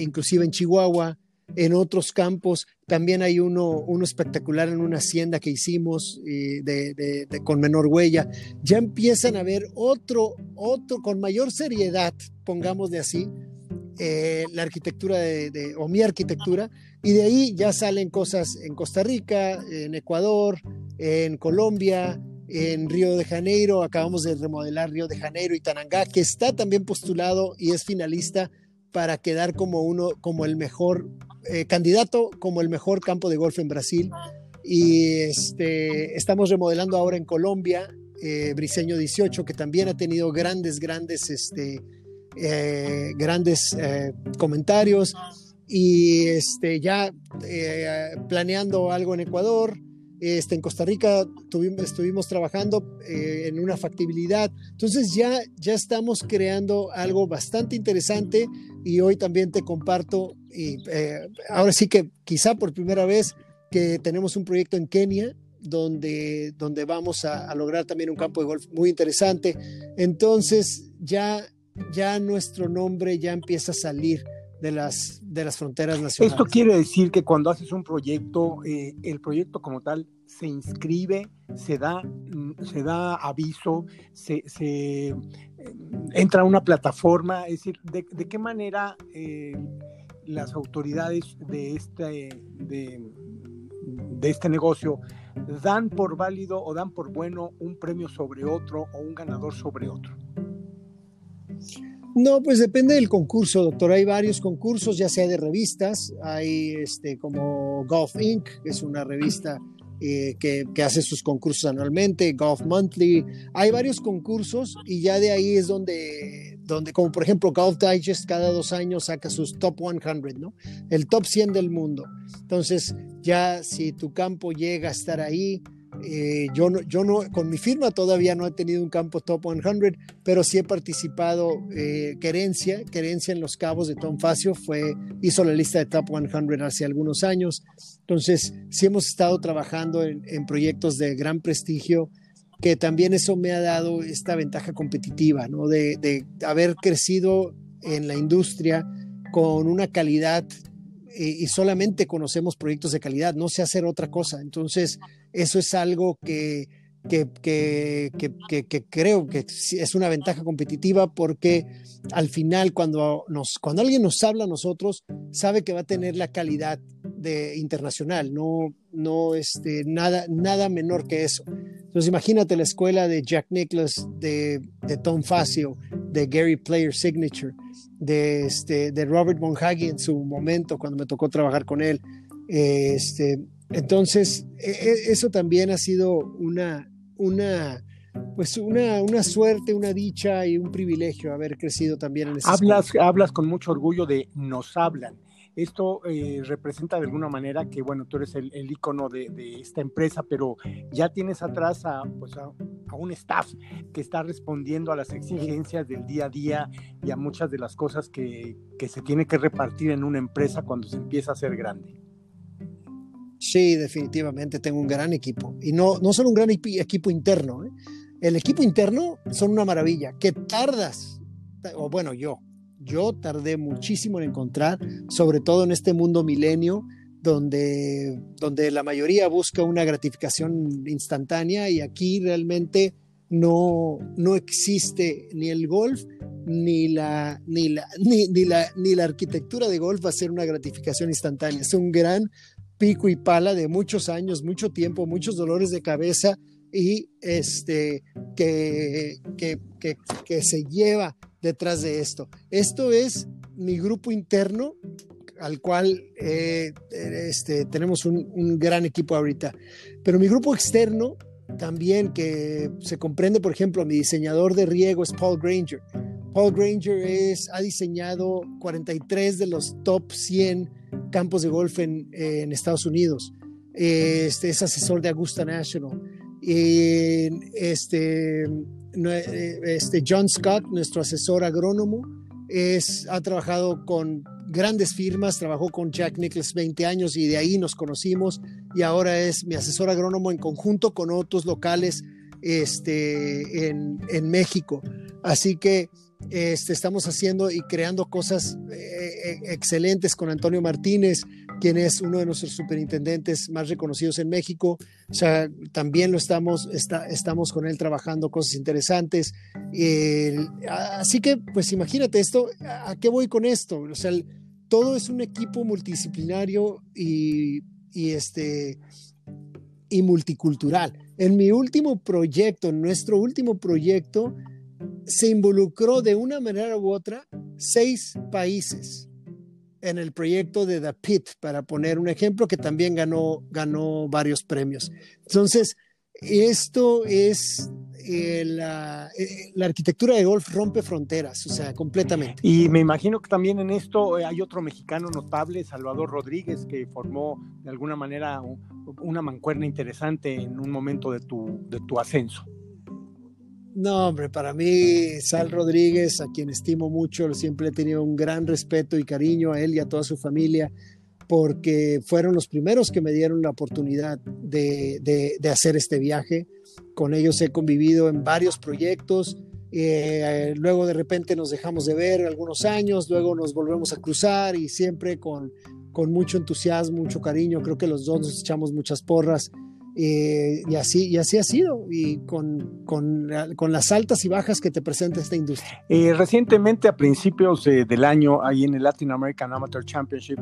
inclusive 0.00 0.44
en 0.44 0.50
Chihuahua, 0.50 1.18
en 1.56 1.74
otros 1.74 2.12
campos. 2.12 2.66
También 2.86 3.22
hay 3.22 3.40
uno, 3.40 3.70
uno 3.70 4.04
espectacular 4.04 4.68
en 4.68 4.80
una 4.80 4.98
hacienda 4.98 5.40
que 5.40 5.50
hicimos 5.50 6.20
eh, 6.26 6.62
de, 6.62 7.26
con 7.44 7.60
menor 7.60 7.86
huella. 7.86 8.28
Ya 8.62 8.78
empiezan 8.78 9.36
a 9.36 9.42
ver 9.42 9.64
otro, 9.74 10.34
otro 10.54 10.98
con 10.98 11.20
mayor 11.20 11.52
seriedad, 11.52 12.14
pongamos 12.44 12.90
de 12.90 12.98
así, 12.98 13.28
eh, 13.98 14.44
la 14.52 14.62
arquitectura 14.62 15.18
de, 15.18 15.74
o 15.78 15.88
mi 15.88 16.02
arquitectura. 16.02 16.70
Y 17.02 17.12
de 17.12 17.22
ahí 17.22 17.54
ya 17.54 17.72
salen 17.72 18.10
cosas 18.10 18.56
en 18.62 18.74
Costa 18.74 19.02
Rica, 19.02 19.58
en 19.70 19.94
Ecuador, 19.94 20.60
en 20.98 21.36
Colombia, 21.36 22.20
en 22.48 22.88
Río 22.88 23.16
de 23.16 23.24
Janeiro. 23.24 23.82
Acabamos 23.82 24.22
de 24.22 24.34
remodelar 24.36 24.90
Río 24.90 25.08
de 25.08 25.18
Janeiro 25.18 25.54
y 25.54 25.60
Tanangá, 25.60 26.06
que 26.06 26.20
está 26.20 26.54
también 26.54 26.84
postulado 26.84 27.54
y 27.58 27.72
es 27.72 27.84
finalista 27.84 28.50
para 28.92 29.18
quedar 29.18 29.54
como 29.54 29.82
uno, 29.82 30.10
como 30.20 30.44
el 30.44 30.56
mejor 30.56 31.08
eh, 31.48 31.64
candidato 31.66 32.30
como 32.38 32.60
el 32.60 32.68
mejor 32.68 33.00
campo 33.00 33.28
de 33.28 33.36
golf 33.36 33.58
en 33.58 33.68
Brasil. 33.68 34.10
Y 34.64 35.18
este, 35.20 36.16
estamos 36.16 36.50
remodelando 36.50 36.96
ahora 36.96 37.16
en 37.16 37.24
Colombia, 37.24 37.88
eh, 38.22 38.52
Briseño 38.54 38.96
18, 38.96 39.44
que 39.44 39.54
también 39.54 39.88
ha 39.88 39.96
tenido 39.96 40.30
grandes, 40.30 40.78
grandes, 40.78 41.28
este, 41.28 41.80
eh, 42.36 43.12
grandes 43.16 43.76
comentarios. 44.38 45.14
y 45.66 46.26
este, 46.26 46.80
ya 46.80 47.12
eh, 47.44 48.10
planeando 48.28 48.92
algo 48.92 49.14
en 49.14 49.20
Ecuador. 49.20 49.76
Este, 50.22 50.54
en 50.54 50.60
Costa 50.60 50.84
Rica 50.84 51.26
tuvimos, 51.50 51.82
estuvimos 51.82 52.28
trabajando 52.28 52.96
eh, 53.08 53.48
en 53.48 53.58
una 53.58 53.76
factibilidad. 53.76 54.52
Entonces 54.70 55.12
ya, 55.16 55.40
ya 55.56 55.74
estamos 55.74 56.22
creando 56.22 56.92
algo 56.92 57.26
bastante 57.26 57.74
interesante 57.74 58.46
y 58.84 59.00
hoy 59.00 59.16
también 59.16 59.50
te 59.50 59.62
comparto, 59.62 60.36
y 60.48 60.76
eh, 60.88 61.28
ahora 61.48 61.72
sí 61.72 61.88
que 61.88 62.08
quizá 62.22 62.54
por 62.54 62.72
primera 62.72 63.04
vez 63.04 63.34
que 63.68 63.98
tenemos 63.98 64.36
un 64.36 64.44
proyecto 64.44 64.76
en 64.76 64.86
Kenia 64.86 65.34
donde, 65.60 66.52
donde 66.56 66.84
vamos 66.84 67.24
a, 67.24 67.50
a 67.50 67.54
lograr 67.56 67.84
también 67.84 68.08
un 68.08 68.14
campo 68.14 68.42
de 68.42 68.46
golf 68.46 68.66
muy 68.72 68.90
interesante. 68.90 69.56
Entonces 69.96 70.92
ya, 71.00 71.44
ya 71.92 72.20
nuestro 72.20 72.68
nombre 72.68 73.18
ya 73.18 73.32
empieza 73.32 73.72
a 73.72 73.74
salir 73.74 74.22
de 74.62 74.70
las, 74.70 75.20
de 75.24 75.44
las 75.44 75.56
fronteras 75.56 76.00
nacionales. 76.00 76.32
Esto 76.32 76.44
quiere 76.44 76.76
decir 76.76 77.10
que 77.10 77.24
cuando 77.24 77.50
haces 77.50 77.72
un 77.72 77.82
proyecto, 77.82 78.64
eh, 78.64 78.94
el 79.02 79.20
proyecto 79.20 79.60
como 79.60 79.80
tal 79.80 80.06
se 80.24 80.46
inscribe, 80.46 81.28
se 81.56 81.78
da, 81.78 82.00
mm, 82.00 82.62
se 82.62 82.84
da 82.84 83.16
aviso, 83.16 83.86
se, 84.12 84.44
se 84.46 85.08
eh, 85.08 85.14
entra 86.12 86.42
a 86.42 86.44
una 86.44 86.62
plataforma, 86.62 87.42
es 87.46 87.54
decir, 87.54 87.80
¿de, 87.82 88.06
de 88.08 88.28
qué 88.28 88.38
manera 88.38 88.96
eh, 89.12 89.52
las 90.26 90.54
autoridades 90.54 91.36
de 91.40 91.74
este, 91.74 92.28
de, 92.54 93.10
de 93.82 94.30
este 94.30 94.48
negocio 94.48 95.00
dan 95.60 95.90
por 95.90 96.16
válido 96.16 96.62
o 96.62 96.72
dan 96.72 96.92
por 96.92 97.10
bueno 97.10 97.50
un 97.58 97.80
premio 97.80 98.08
sobre 98.08 98.44
otro 98.44 98.86
o 98.94 99.00
un 99.00 99.16
ganador 99.16 99.54
sobre 99.54 99.88
otro? 99.88 100.14
No, 102.14 102.42
pues 102.42 102.58
depende 102.58 102.94
del 102.94 103.08
concurso, 103.08 103.62
doctor. 103.62 103.92
Hay 103.92 104.04
varios 104.04 104.40
concursos, 104.40 104.98
ya 104.98 105.08
sea 105.08 105.26
de 105.26 105.38
revistas, 105.38 106.12
hay 106.22 106.74
este 106.82 107.18
como 107.18 107.84
Golf 107.86 108.20
Inc., 108.20 108.44
que 108.62 108.70
es 108.70 108.82
una 108.82 109.02
revista 109.02 109.58
eh, 110.04 110.36
que, 110.38 110.82
hace 110.82 111.00
sus 111.00 111.22
concursos 111.22 111.70
anualmente, 111.70 112.32
Golf 112.32 112.62
Monthly, 112.62 113.24
hay 113.54 113.70
varios 113.70 114.00
concursos 114.00 114.74
y 114.84 115.00
ya 115.00 115.20
de 115.20 115.30
ahí 115.30 115.56
es 115.56 115.68
donde, 115.68 116.58
donde, 116.64 116.92
como 116.92 117.12
por 117.12 117.22
ejemplo 117.22 117.52
Golf 117.52 117.78
Digest 117.78 118.26
cada 118.26 118.50
dos 118.50 118.72
años 118.72 119.04
saca 119.04 119.30
sus 119.30 119.58
top 119.60 119.78
100, 119.78 120.40
¿no? 120.40 120.54
El 120.90 121.06
top 121.06 121.24
100 121.24 121.52
del 121.52 121.70
mundo. 121.70 122.04
Entonces, 122.40 122.96
ya 123.22 123.62
si 123.62 123.92
tu 123.92 124.12
campo 124.12 124.50
llega 124.50 124.88
a 124.88 124.92
estar 124.92 125.20
ahí, 125.20 125.62
eh, 126.04 126.48
yo, 126.54 126.70
no, 126.70 126.80
yo 126.82 127.04
no, 127.04 127.30
con 127.30 127.48
mi 127.48 127.58
firma 127.58 127.90
todavía 127.90 128.34
no 128.34 128.46
he 128.46 128.50
tenido 128.50 128.82
un 128.82 128.88
campo 128.88 129.20
top 129.20 129.42
100, 129.42 129.96
pero 130.22 130.42
sí 130.44 130.58
he 130.58 130.64
participado. 130.64 131.50
Eh, 131.74 132.16
Querencia, 132.20 132.84
Querencia 132.84 133.32
en 133.32 133.40
Los 133.40 133.56
Cabos 133.56 133.88
de 133.88 133.94
Tom 133.94 134.18
Facio, 134.18 134.54
fue, 134.54 134.94
hizo 135.20 135.44
la 135.44 135.52
lista 135.52 135.78
de 135.78 135.86
top 135.86 136.08
100 136.08 136.62
hace 136.62 136.84
algunos 136.84 137.22
años. 137.22 137.62
Entonces, 138.00 138.54
sí 138.70 138.86
hemos 138.86 139.06
estado 139.06 139.40
trabajando 139.40 140.02
en, 140.02 140.22
en 140.26 140.46
proyectos 140.46 140.96
de 140.96 141.14
gran 141.14 141.40
prestigio, 141.40 142.10
que 142.60 142.76
también 142.76 143.12
eso 143.12 143.36
me 143.36 143.52
ha 143.52 143.60
dado 143.60 144.02
esta 144.02 144.36
ventaja 144.36 144.72
competitiva, 144.72 145.48
¿no? 145.48 145.68
De, 145.68 145.96
de 145.96 146.24
haber 146.46 146.74
crecido 146.76 147.54
en 147.82 148.06
la 148.06 148.14
industria 148.14 148.86
con 149.32 149.66
una 149.66 149.88
calidad 149.88 150.44
y 151.14 151.46
solamente 151.46 152.06
conocemos 152.06 152.56
proyectos 152.56 152.92
de 152.92 153.00
calidad, 153.00 153.34
no 153.34 153.48
sé 153.48 153.62
hacer 153.62 153.84
otra 153.84 154.10
cosa. 154.10 154.40
Entonces, 154.40 154.98
eso 155.32 155.58
es 155.58 155.74
algo 155.74 156.18
que, 156.24 156.68
que, 157.08 158.10
que, 158.18 158.84
creo 158.88 159.26
que 159.26 159.38
es 159.40 159.94
una 159.94 160.08
ventaja 160.08 160.44
competitiva 160.44 161.12
porque 161.12 161.66
al 162.12 162.28
final 162.28 162.72
cuando, 162.72 163.24
nos, 163.28 163.58
cuando 163.60 163.82
alguien 163.82 164.02
nos 164.02 164.22
habla 164.22 164.44
a 164.44 164.48
nosotros, 164.48 165.04
sabe 165.30 165.62
que 165.62 165.72
va 165.72 165.80
a 165.80 165.84
tener 165.84 166.16
la 166.16 166.28
calidad 166.28 166.78
de 167.02 167.56
internacional, 167.56 168.32
no, 168.32 168.74
no 168.92 169.34
este, 169.34 169.82
nada, 169.84 170.26
nada 170.28 170.68
menor 170.68 171.06
que 171.06 171.24
eso. 171.24 171.44
Entonces 171.46 172.08
imagínate 172.08 172.56
la 172.56 172.62
escuela 172.62 173.08
de 173.08 173.22
Jack 173.22 173.46
Nicklaus, 173.50 174.06
de, 174.18 174.60
de 174.86 174.96
Tom 174.96 175.22
Facio, 175.22 175.76
de 176.10 176.26
Gary 176.26 176.56
Player 176.56 176.94
Signature, 176.94 177.52
de, 177.98 178.46
este, 178.46 178.92
de 178.92 179.04
Robert 179.04 179.38
Monhagi 179.38 179.88
en 179.88 179.98
su 179.98 180.18
momento 180.24 180.78
cuando 180.78 180.98
me 180.98 181.06
tocó 181.06 181.28
trabajar 181.28 181.64
con 181.64 181.82
él. 181.82 182.00
Este, 182.48 183.38
entonces, 183.72 184.46
e, 184.58 184.70
e, 184.70 185.12
eso 185.12 185.30
también 185.30 185.70
ha 185.70 185.78
sido 185.78 186.16
una, 186.16 186.90
una, 187.16 187.84
pues 188.36 188.56
una, 188.58 189.02
una 189.02 189.22
suerte, 189.22 189.74
una 189.74 189.92
dicha 189.92 190.46
y 190.46 190.58
un 190.58 190.70
privilegio 190.70 191.32
haber 191.32 191.56
crecido 191.56 191.96
también 191.96 192.28
en 192.28 192.36
ese 192.38 192.50
hablas, 192.50 192.92
hablas 193.00 193.32
con 193.32 193.46
mucho 193.46 193.72
orgullo 193.72 194.06
de 194.06 194.28
nos 194.34 194.76
hablan. 194.76 195.16
Esto 195.54 196.00
eh, 196.06 196.40
representa 196.44 196.98
de 196.98 197.04
alguna 197.04 197.28
manera 197.28 197.68
que, 197.68 197.82
bueno, 197.82 198.06
tú 198.06 198.16
eres 198.16 198.34
el, 198.36 198.50
el 198.54 198.70
icono 198.70 199.10
de, 199.10 199.28
de, 199.28 199.60
esta 199.60 199.82
empresa, 199.82 200.22
pero 200.22 200.56
ya 200.90 201.10
tienes 201.10 201.42
atrás 201.42 201.84
a, 201.84 202.02
pues 202.18 202.38
a, 202.38 202.44
a, 202.88 202.96
un 202.96 203.12
staff 203.12 203.52
que 203.92 204.00
está 204.00 204.22
respondiendo 204.22 204.92
a 204.92 204.96
las 204.96 205.12
exigencias 205.12 205.86
del 205.86 206.06
día 206.06 206.24
a 206.24 206.28
día 206.30 206.70
y 207.04 207.10
a 207.10 207.16
muchas 207.16 207.50
de 207.50 207.58
las 207.58 207.76
cosas 207.76 208.08
que, 208.08 208.56
que 208.78 208.88
se 208.88 209.02
tiene 209.02 209.26
que 209.26 209.36
repartir 209.36 209.90
en 209.90 210.04
una 210.04 210.18
empresa 210.18 210.62
cuando 210.62 210.88
se 210.88 210.96
empieza 210.96 211.32
a 211.32 211.36
ser 211.36 211.54
grande. 211.54 212.01
Sí, 213.42 213.74
definitivamente 213.74 214.60
tengo 214.60 214.78
un 214.78 214.86
gran 214.86 215.12
equipo. 215.12 215.56
Y 215.60 215.72
no, 215.72 215.98
no 215.98 216.12
solo 216.12 216.28
un 216.28 216.34
gran 216.36 216.48
equipo 216.50 217.10
interno. 217.10 217.64
¿eh? 217.64 217.70
El 218.20 218.36
equipo 218.36 218.62
interno 218.62 219.18
son 219.32 219.50
una 219.50 219.64
maravilla. 219.64 220.12
Que 220.16 220.30
tardas, 220.30 221.20
o 221.74 221.90
bueno, 221.90 222.14
yo, 222.14 222.38
yo 222.78 223.12
tardé 223.14 223.56
muchísimo 223.56 224.20
en 224.20 224.28
encontrar, 224.30 224.78
sobre 225.08 225.40
todo 225.40 225.64
en 225.64 225.72
este 225.72 225.92
mundo 225.92 226.22
milenio, 226.22 226.84
donde, 227.20 228.16
donde 228.36 228.70
la 228.70 228.84
mayoría 228.84 229.26
busca 229.26 229.64
una 229.64 229.82
gratificación 229.82 230.86
instantánea 230.86 231.68
y 231.68 231.80
aquí 231.80 232.20
realmente 232.20 232.94
no, 233.28 233.98
no 234.16 234.36
existe 234.36 235.28
ni 235.34 235.50
el 235.50 235.66
golf 235.66 236.04
ni 236.46 236.88
la, 236.88 237.40
ni, 237.46 237.68
la, 237.70 237.86
ni, 237.98 238.28
ni, 238.28 238.44
la, 238.44 238.66
ni 238.76 238.94
la 238.94 239.04
arquitectura 239.04 239.68
de 239.68 239.78
golf 239.78 240.04
va 240.04 240.10
a 240.10 240.12
ser 240.12 240.30
una 240.30 240.44
gratificación 240.44 241.08
instantánea. 241.08 241.60
Es 241.60 241.74
un 241.74 241.90
gran 241.90 242.30
pico 242.82 243.08
y 243.08 243.14
pala 243.14 243.54
de 243.54 243.68
muchos 243.68 244.08
años, 244.08 244.42
mucho 244.42 244.70
tiempo, 244.70 245.06
muchos 245.06 245.36
dolores 245.36 245.70
de 245.70 245.82
cabeza 245.82 246.36
y 246.72 247.10
este 247.20 248.02
que, 248.34 249.18
que, 249.38 249.60
que, 250.24 250.42
se 250.42 250.64
lleva 250.64 251.16
detrás 251.40 251.82
de 251.82 252.00
esto. 252.00 252.28
Esto 252.50 252.90
es 252.90 253.28
mi 253.54 253.78
grupo 253.78 254.10
interno 254.10 254.74
al 255.38 255.60
cual 255.60 256.02
eh, 256.20 256.72
este, 256.90 257.66
tenemos 257.66 258.04
un, 258.04 258.28
un, 258.34 258.58
gran 258.58 258.84
equipo 258.84 259.14
ahorita. 259.14 259.54
Pero 260.02 260.18
mi 260.18 260.26
grupo 260.26 260.52
externo 260.52 261.16
también, 261.56 262.12
que 262.12 262.68
se 262.80 262.98
comprende, 262.98 263.40
por 263.40 263.52
ejemplo, 263.52 263.86
mi 263.86 263.94
diseñador 263.94 264.56
de 264.56 264.66
riego 264.66 265.04
es 265.04 265.12
Paul 265.12 265.38
Granger. 265.40 265.82
Paul 266.32 266.52
Granger 266.52 266.98
es, 266.98 267.48
ha 267.52 267.60
diseñado 267.60 268.40
43 268.60 269.38
de 269.38 269.46
los 269.46 269.76
top 269.84 270.12
100 270.12 270.70
campos 271.10 271.42
de 271.42 271.48
golf 271.48 271.78
en, 271.78 272.08
en 272.12 272.52
Estados 272.52 272.86
Unidos. 272.86 273.32
Este, 273.74 274.48
es 274.50 274.62
asesor 274.62 275.00
de 275.02 275.10
Augusta 275.10 275.44
National. 275.44 276.00
Y 276.40 277.28
este, 277.54 278.44
este 279.64 280.02
John 280.06 280.28
Scott, 280.28 280.64
nuestro 280.70 281.02
asesor 281.02 281.44
agrónomo, 281.44 282.02
es, 282.48 283.06
ha 283.10 283.20
trabajado 283.20 283.84
con 283.84 284.24
grandes 284.48 284.94
firmas, 284.94 285.38
trabajó 285.38 285.68
con 285.68 285.92
Jack 285.92 286.18
Nicklaus 286.18 286.52
20 286.54 286.84
años 286.84 287.16
y 287.16 287.26
de 287.26 287.38
ahí 287.38 287.58
nos 287.58 287.74
conocimos 287.74 288.40
y 288.74 288.82
ahora 288.82 289.18
es 289.18 289.46
mi 289.46 289.54
asesor 289.54 289.88
agrónomo 289.88 290.30
en 290.30 290.36
conjunto 290.36 290.92
con 290.92 291.10
otros 291.10 291.46
locales 291.46 292.02
este, 292.42 293.68
en, 293.68 294.00
en 294.08 294.30
México. 294.30 294.82
Así 295.22 295.56
que 295.56 295.88
este, 296.30 296.72
estamos 296.72 297.06
haciendo 297.06 297.50
y 297.50 297.60
creando 297.62 298.06
cosas 298.06 298.56
eh, 298.70 299.40
excelentes 299.44 300.16
con 300.16 300.30
Antonio 300.30 300.62
Martínez, 300.62 301.22
quien 301.60 301.76
es 301.76 302.00
uno 302.00 302.18
de 302.18 302.26
nuestros 302.26 302.52
superintendentes 302.52 303.48
más 303.50 303.68
reconocidos 303.68 304.18
en 304.18 304.28
México. 304.28 304.78
O 305.08 305.14
sea, 305.14 305.48
también 305.72 306.10
lo 306.10 306.18
estamos, 306.18 306.68
está, 306.72 307.06
estamos 307.06 307.52
con 307.52 307.66
él 307.66 307.78
trabajando 307.78 308.30
cosas 308.30 308.54
interesantes. 308.54 309.32
Eh, 309.72 310.36
así 310.68 311.20
que, 311.20 311.36
pues 311.36 311.72
imagínate 311.72 312.18
esto, 312.18 312.48
¿a 312.60 312.96
qué 312.96 313.08
voy 313.08 313.28
con 313.28 313.44
esto? 313.44 313.80
O 313.80 313.94
sea, 313.94 314.12
todo 314.68 314.96
es 314.96 315.08
un 315.08 315.20
equipo 315.20 315.64
multidisciplinario 315.64 316.82
y, 316.94 317.62
y, 317.92 318.10
este, 318.10 318.78
y 319.88 320.02
multicultural. 320.02 320.98
En 321.18 321.36
mi 321.36 321.52
último 321.52 322.02
proyecto, 322.02 322.70
en 322.70 322.80
nuestro 322.80 323.18
último 323.18 323.58
proyecto, 323.58 324.34
se 325.06 325.28
involucró 325.28 326.02
de 326.02 326.14
una 326.14 326.40
manera 326.40 326.76
u 326.76 326.92
otra 326.92 327.26
seis 327.56 328.14
países 328.30 329.08
en 329.80 329.98
el 329.98 330.12
proyecto 330.12 330.64
de 330.64 330.80
The 330.80 330.92
Pit, 330.94 331.30
para 331.40 331.62
poner 331.62 331.98
un 331.98 332.08
ejemplo 332.08 332.46
que 332.46 332.56
también 332.56 332.94
ganó, 332.94 333.42
ganó 333.50 334.08
varios 334.08 334.44
premios. 334.44 334.92
Entonces, 335.26 335.76
esto 336.14 337.04
es 337.04 337.68
eh, 338.04 338.44
la, 338.44 339.08
eh, 339.18 339.50
la, 339.54 339.66
arquitectura 339.66 340.14
de 340.14 340.24
golf 340.24 340.48
rompe 340.54 340.82
fronteras, 340.82 341.46
o 341.46 341.50
sea, 341.50 341.74
completamente. 341.74 342.46
Y 342.46 342.68
me 342.68 342.80
imagino 342.80 343.20
que 343.20 343.28
también 343.28 343.58
en 343.58 343.70
esto 343.70 344.16
hay 344.16 344.40
otro 344.40 344.62
mexicano 344.62 345.08
notable, 345.08 345.64
Salvador 345.64 346.10
Rodríguez, 346.10 346.64
que 346.66 346.86
formó 346.86 347.40
de 347.62 347.70
alguna 347.70 347.96
manera 347.96 348.40
una 349.02 349.22
mancuerna 349.22 349.66
interesante 349.66 350.34
en 350.34 350.58
un 350.58 350.70
momento 350.70 351.10
de 351.10 351.20
tu, 351.20 351.60
de 351.68 351.80
tu 351.86 351.98
ascenso. 351.98 352.44
No, 353.74 354.08
hombre, 354.08 354.28
para 354.28 354.52
mí, 354.52 355.20
Sal 355.22 355.50
Rodríguez, 355.50 356.20
a 356.20 356.26
quien 356.32 356.50
estimo 356.50 356.90
mucho, 356.90 357.32
siempre 357.32 357.68
he 357.68 357.72
tenido 357.72 358.02
un 358.02 358.16
gran 358.16 358.46
respeto 358.46 358.98
y 358.98 359.04
cariño 359.04 359.52
a 359.52 359.60
él 359.60 359.74
y 359.74 359.78
a 359.78 359.86
toda 359.86 360.02
su 360.02 360.18
familia, 360.18 360.70
porque 361.26 362.00
fueron 362.04 362.34
los 362.34 362.48
primeros 362.48 362.90
que 362.90 363.00
me 363.00 363.12
dieron 363.12 363.40
la 363.40 363.48
oportunidad 363.48 364.18
de, 364.18 365.00
de, 365.00 365.48
hacer 365.48 365.76
este 365.76 365.98
viaje. 365.98 366.46
Con 366.94 367.14
ellos 367.14 367.40
he 367.40 367.48
convivido 367.48 368.10
en 368.10 368.22
varios 368.22 368.58
proyectos. 368.58 369.38
Eh, 369.70 370.52
luego 370.56 370.84
de 370.84 370.92
repente 370.92 371.34
nos 371.34 371.48
dejamos 371.48 371.86
de 371.86 371.94
ver 371.94 372.26
algunos 372.26 372.66
años, 372.66 373.08
luego 373.08 373.34
nos 373.34 373.54
volvemos 373.54 373.94
a 373.94 373.96
cruzar 373.96 374.54
y 374.54 374.68
siempre 374.68 375.18
con, 375.18 375.50
con 375.92 376.12
mucho 376.12 376.36
entusiasmo, 376.36 376.98
mucho 376.98 377.22
cariño. 377.22 377.62
Creo 377.62 377.78
que 377.78 377.86
los 377.86 378.04
dos 378.04 378.20
nos 378.20 378.40
echamos 378.40 378.74
muchas 378.74 379.00
porras 379.00 379.50
eh, 379.94 380.62
y, 380.66 380.74
así, 380.76 381.08
y 381.08 381.18
así 381.18 381.38
ha 381.38 381.42
sido, 381.42 381.86
y 381.90 382.24
con, 382.24 382.84
con, 382.84 383.28
con, 383.56 383.72
las 383.72 383.92
altas 383.92 384.24
y 384.24 384.28
bajas 384.28 384.60
que 384.60 384.70
te 384.70 384.80
presenta 384.80 385.20
esta 385.20 385.36
industria. 385.36 385.84
Eh, 385.88 386.14
recientemente, 386.14 386.88
a 386.88 386.96
principios 386.96 387.64
del 387.64 388.04
año, 388.04 388.44
ahí 388.44 388.64
en 388.64 388.74
el 388.74 388.82
Latin 388.82 389.10
American 389.10 389.52
Amateur 389.52 389.84
Championship, 389.84 390.38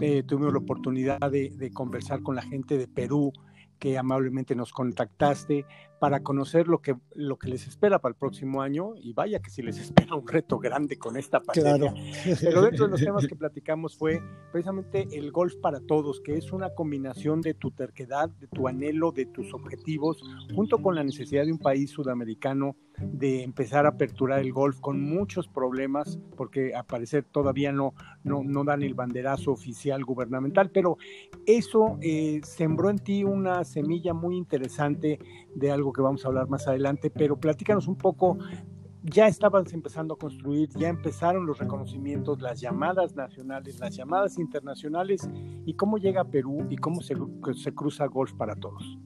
eh, 0.00 0.22
tuvimos 0.24 0.52
la 0.52 0.58
oportunidad 0.58 1.18
de, 1.30 1.50
de, 1.56 1.70
conversar 1.70 2.22
con 2.22 2.36
la 2.36 2.42
gente 2.42 2.76
de 2.76 2.86
Perú, 2.88 3.32
que 3.78 3.98
amablemente 3.98 4.54
nos 4.54 4.72
contactaste 4.72 5.64
para 6.02 6.20
conocer 6.24 6.66
lo 6.66 6.82
que, 6.82 6.96
lo 7.14 7.38
que 7.38 7.48
les 7.48 7.68
espera 7.68 8.00
para 8.00 8.10
el 8.10 8.16
próximo 8.16 8.60
año 8.60 8.94
y 8.96 9.12
vaya 9.12 9.38
que 9.38 9.50
si 9.50 9.62
les 9.62 9.78
espera 9.78 10.16
un 10.16 10.26
reto 10.26 10.58
grande 10.58 10.98
con 10.98 11.16
esta 11.16 11.38
pandemia. 11.38 11.94
Pero 12.40 12.62
dentro 12.62 12.86
de 12.86 12.90
los 12.90 13.00
temas 13.00 13.24
que 13.24 13.36
platicamos 13.36 13.96
fue 13.96 14.20
precisamente 14.50 15.06
el 15.12 15.30
golf 15.30 15.54
para 15.62 15.78
todos, 15.78 16.20
que 16.20 16.36
es 16.36 16.50
una 16.50 16.74
combinación 16.74 17.40
de 17.40 17.54
tu 17.54 17.70
terquedad, 17.70 18.28
de 18.30 18.48
tu 18.48 18.66
anhelo, 18.66 19.12
de 19.12 19.26
tus 19.26 19.54
objetivos, 19.54 20.20
junto 20.52 20.78
con 20.78 20.96
la 20.96 21.04
necesidad 21.04 21.44
de 21.44 21.52
un 21.52 21.58
país 21.58 21.90
sudamericano 21.90 22.74
de 22.98 23.42
empezar 23.42 23.86
a 23.86 23.90
aperturar 23.90 24.40
el 24.40 24.52
golf 24.52 24.80
con 24.80 25.00
muchos 25.00 25.48
problemas, 25.48 26.18
porque 26.36 26.74
a 26.74 26.82
parecer 26.82 27.24
todavía 27.24 27.72
no, 27.72 27.94
no, 28.24 28.42
no 28.44 28.64
dan 28.64 28.82
el 28.82 28.94
banderazo 28.94 29.52
oficial 29.52 30.04
gubernamental, 30.04 30.70
pero 30.70 30.98
eso 31.46 31.98
eh, 32.00 32.40
sembró 32.44 32.90
en 32.90 32.98
ti 32.98 33.24
una 33.24 33.64
semilla 33.64 34.14
muy 34.14 34.36
interesante 34.36 35.18
de 35.54 35.70
algo 35.70 35.92
que 35.92 36.02
vamos 36.02 36.24
a 36.24 36.28
hablar 36.28 36.48
más 36.48 36.66
adelante, 36.66 37.10
pero 37.10 37.38
platícanos 37.38 37.88
un 37.88 37.96
poco 37.96 38.38
ya 39.02 39.26
estabas 39.26 39.72
empezando 39.72 40.14
a 40.14 40.18
construir, 40.18 40.68
ya 40.76 40.88
empezaron 40.88 41.44
los 41.46 41.58
reconocimientos, 41.58 42.40
las 42.40 42.60
llamadas 42.60 43.16
nacionales, 43.16 43.80
las 43.80 43.96
llamadas 43.96 44.38
internacionales, 44.38 45.28
y 45.66 45.74
cómo 45.74 45.98
llega 45.98 46.22
a 46.22 46.24
Perú 46.24 46.66
y 46.70 46.76
cómo 46.76 47.00
se, 47.02 47.14
se 47.54 47.74
cruza 47.74 48.06
golf 48.06 48.32
para 48.34 48.54
todos. 48.54 48.98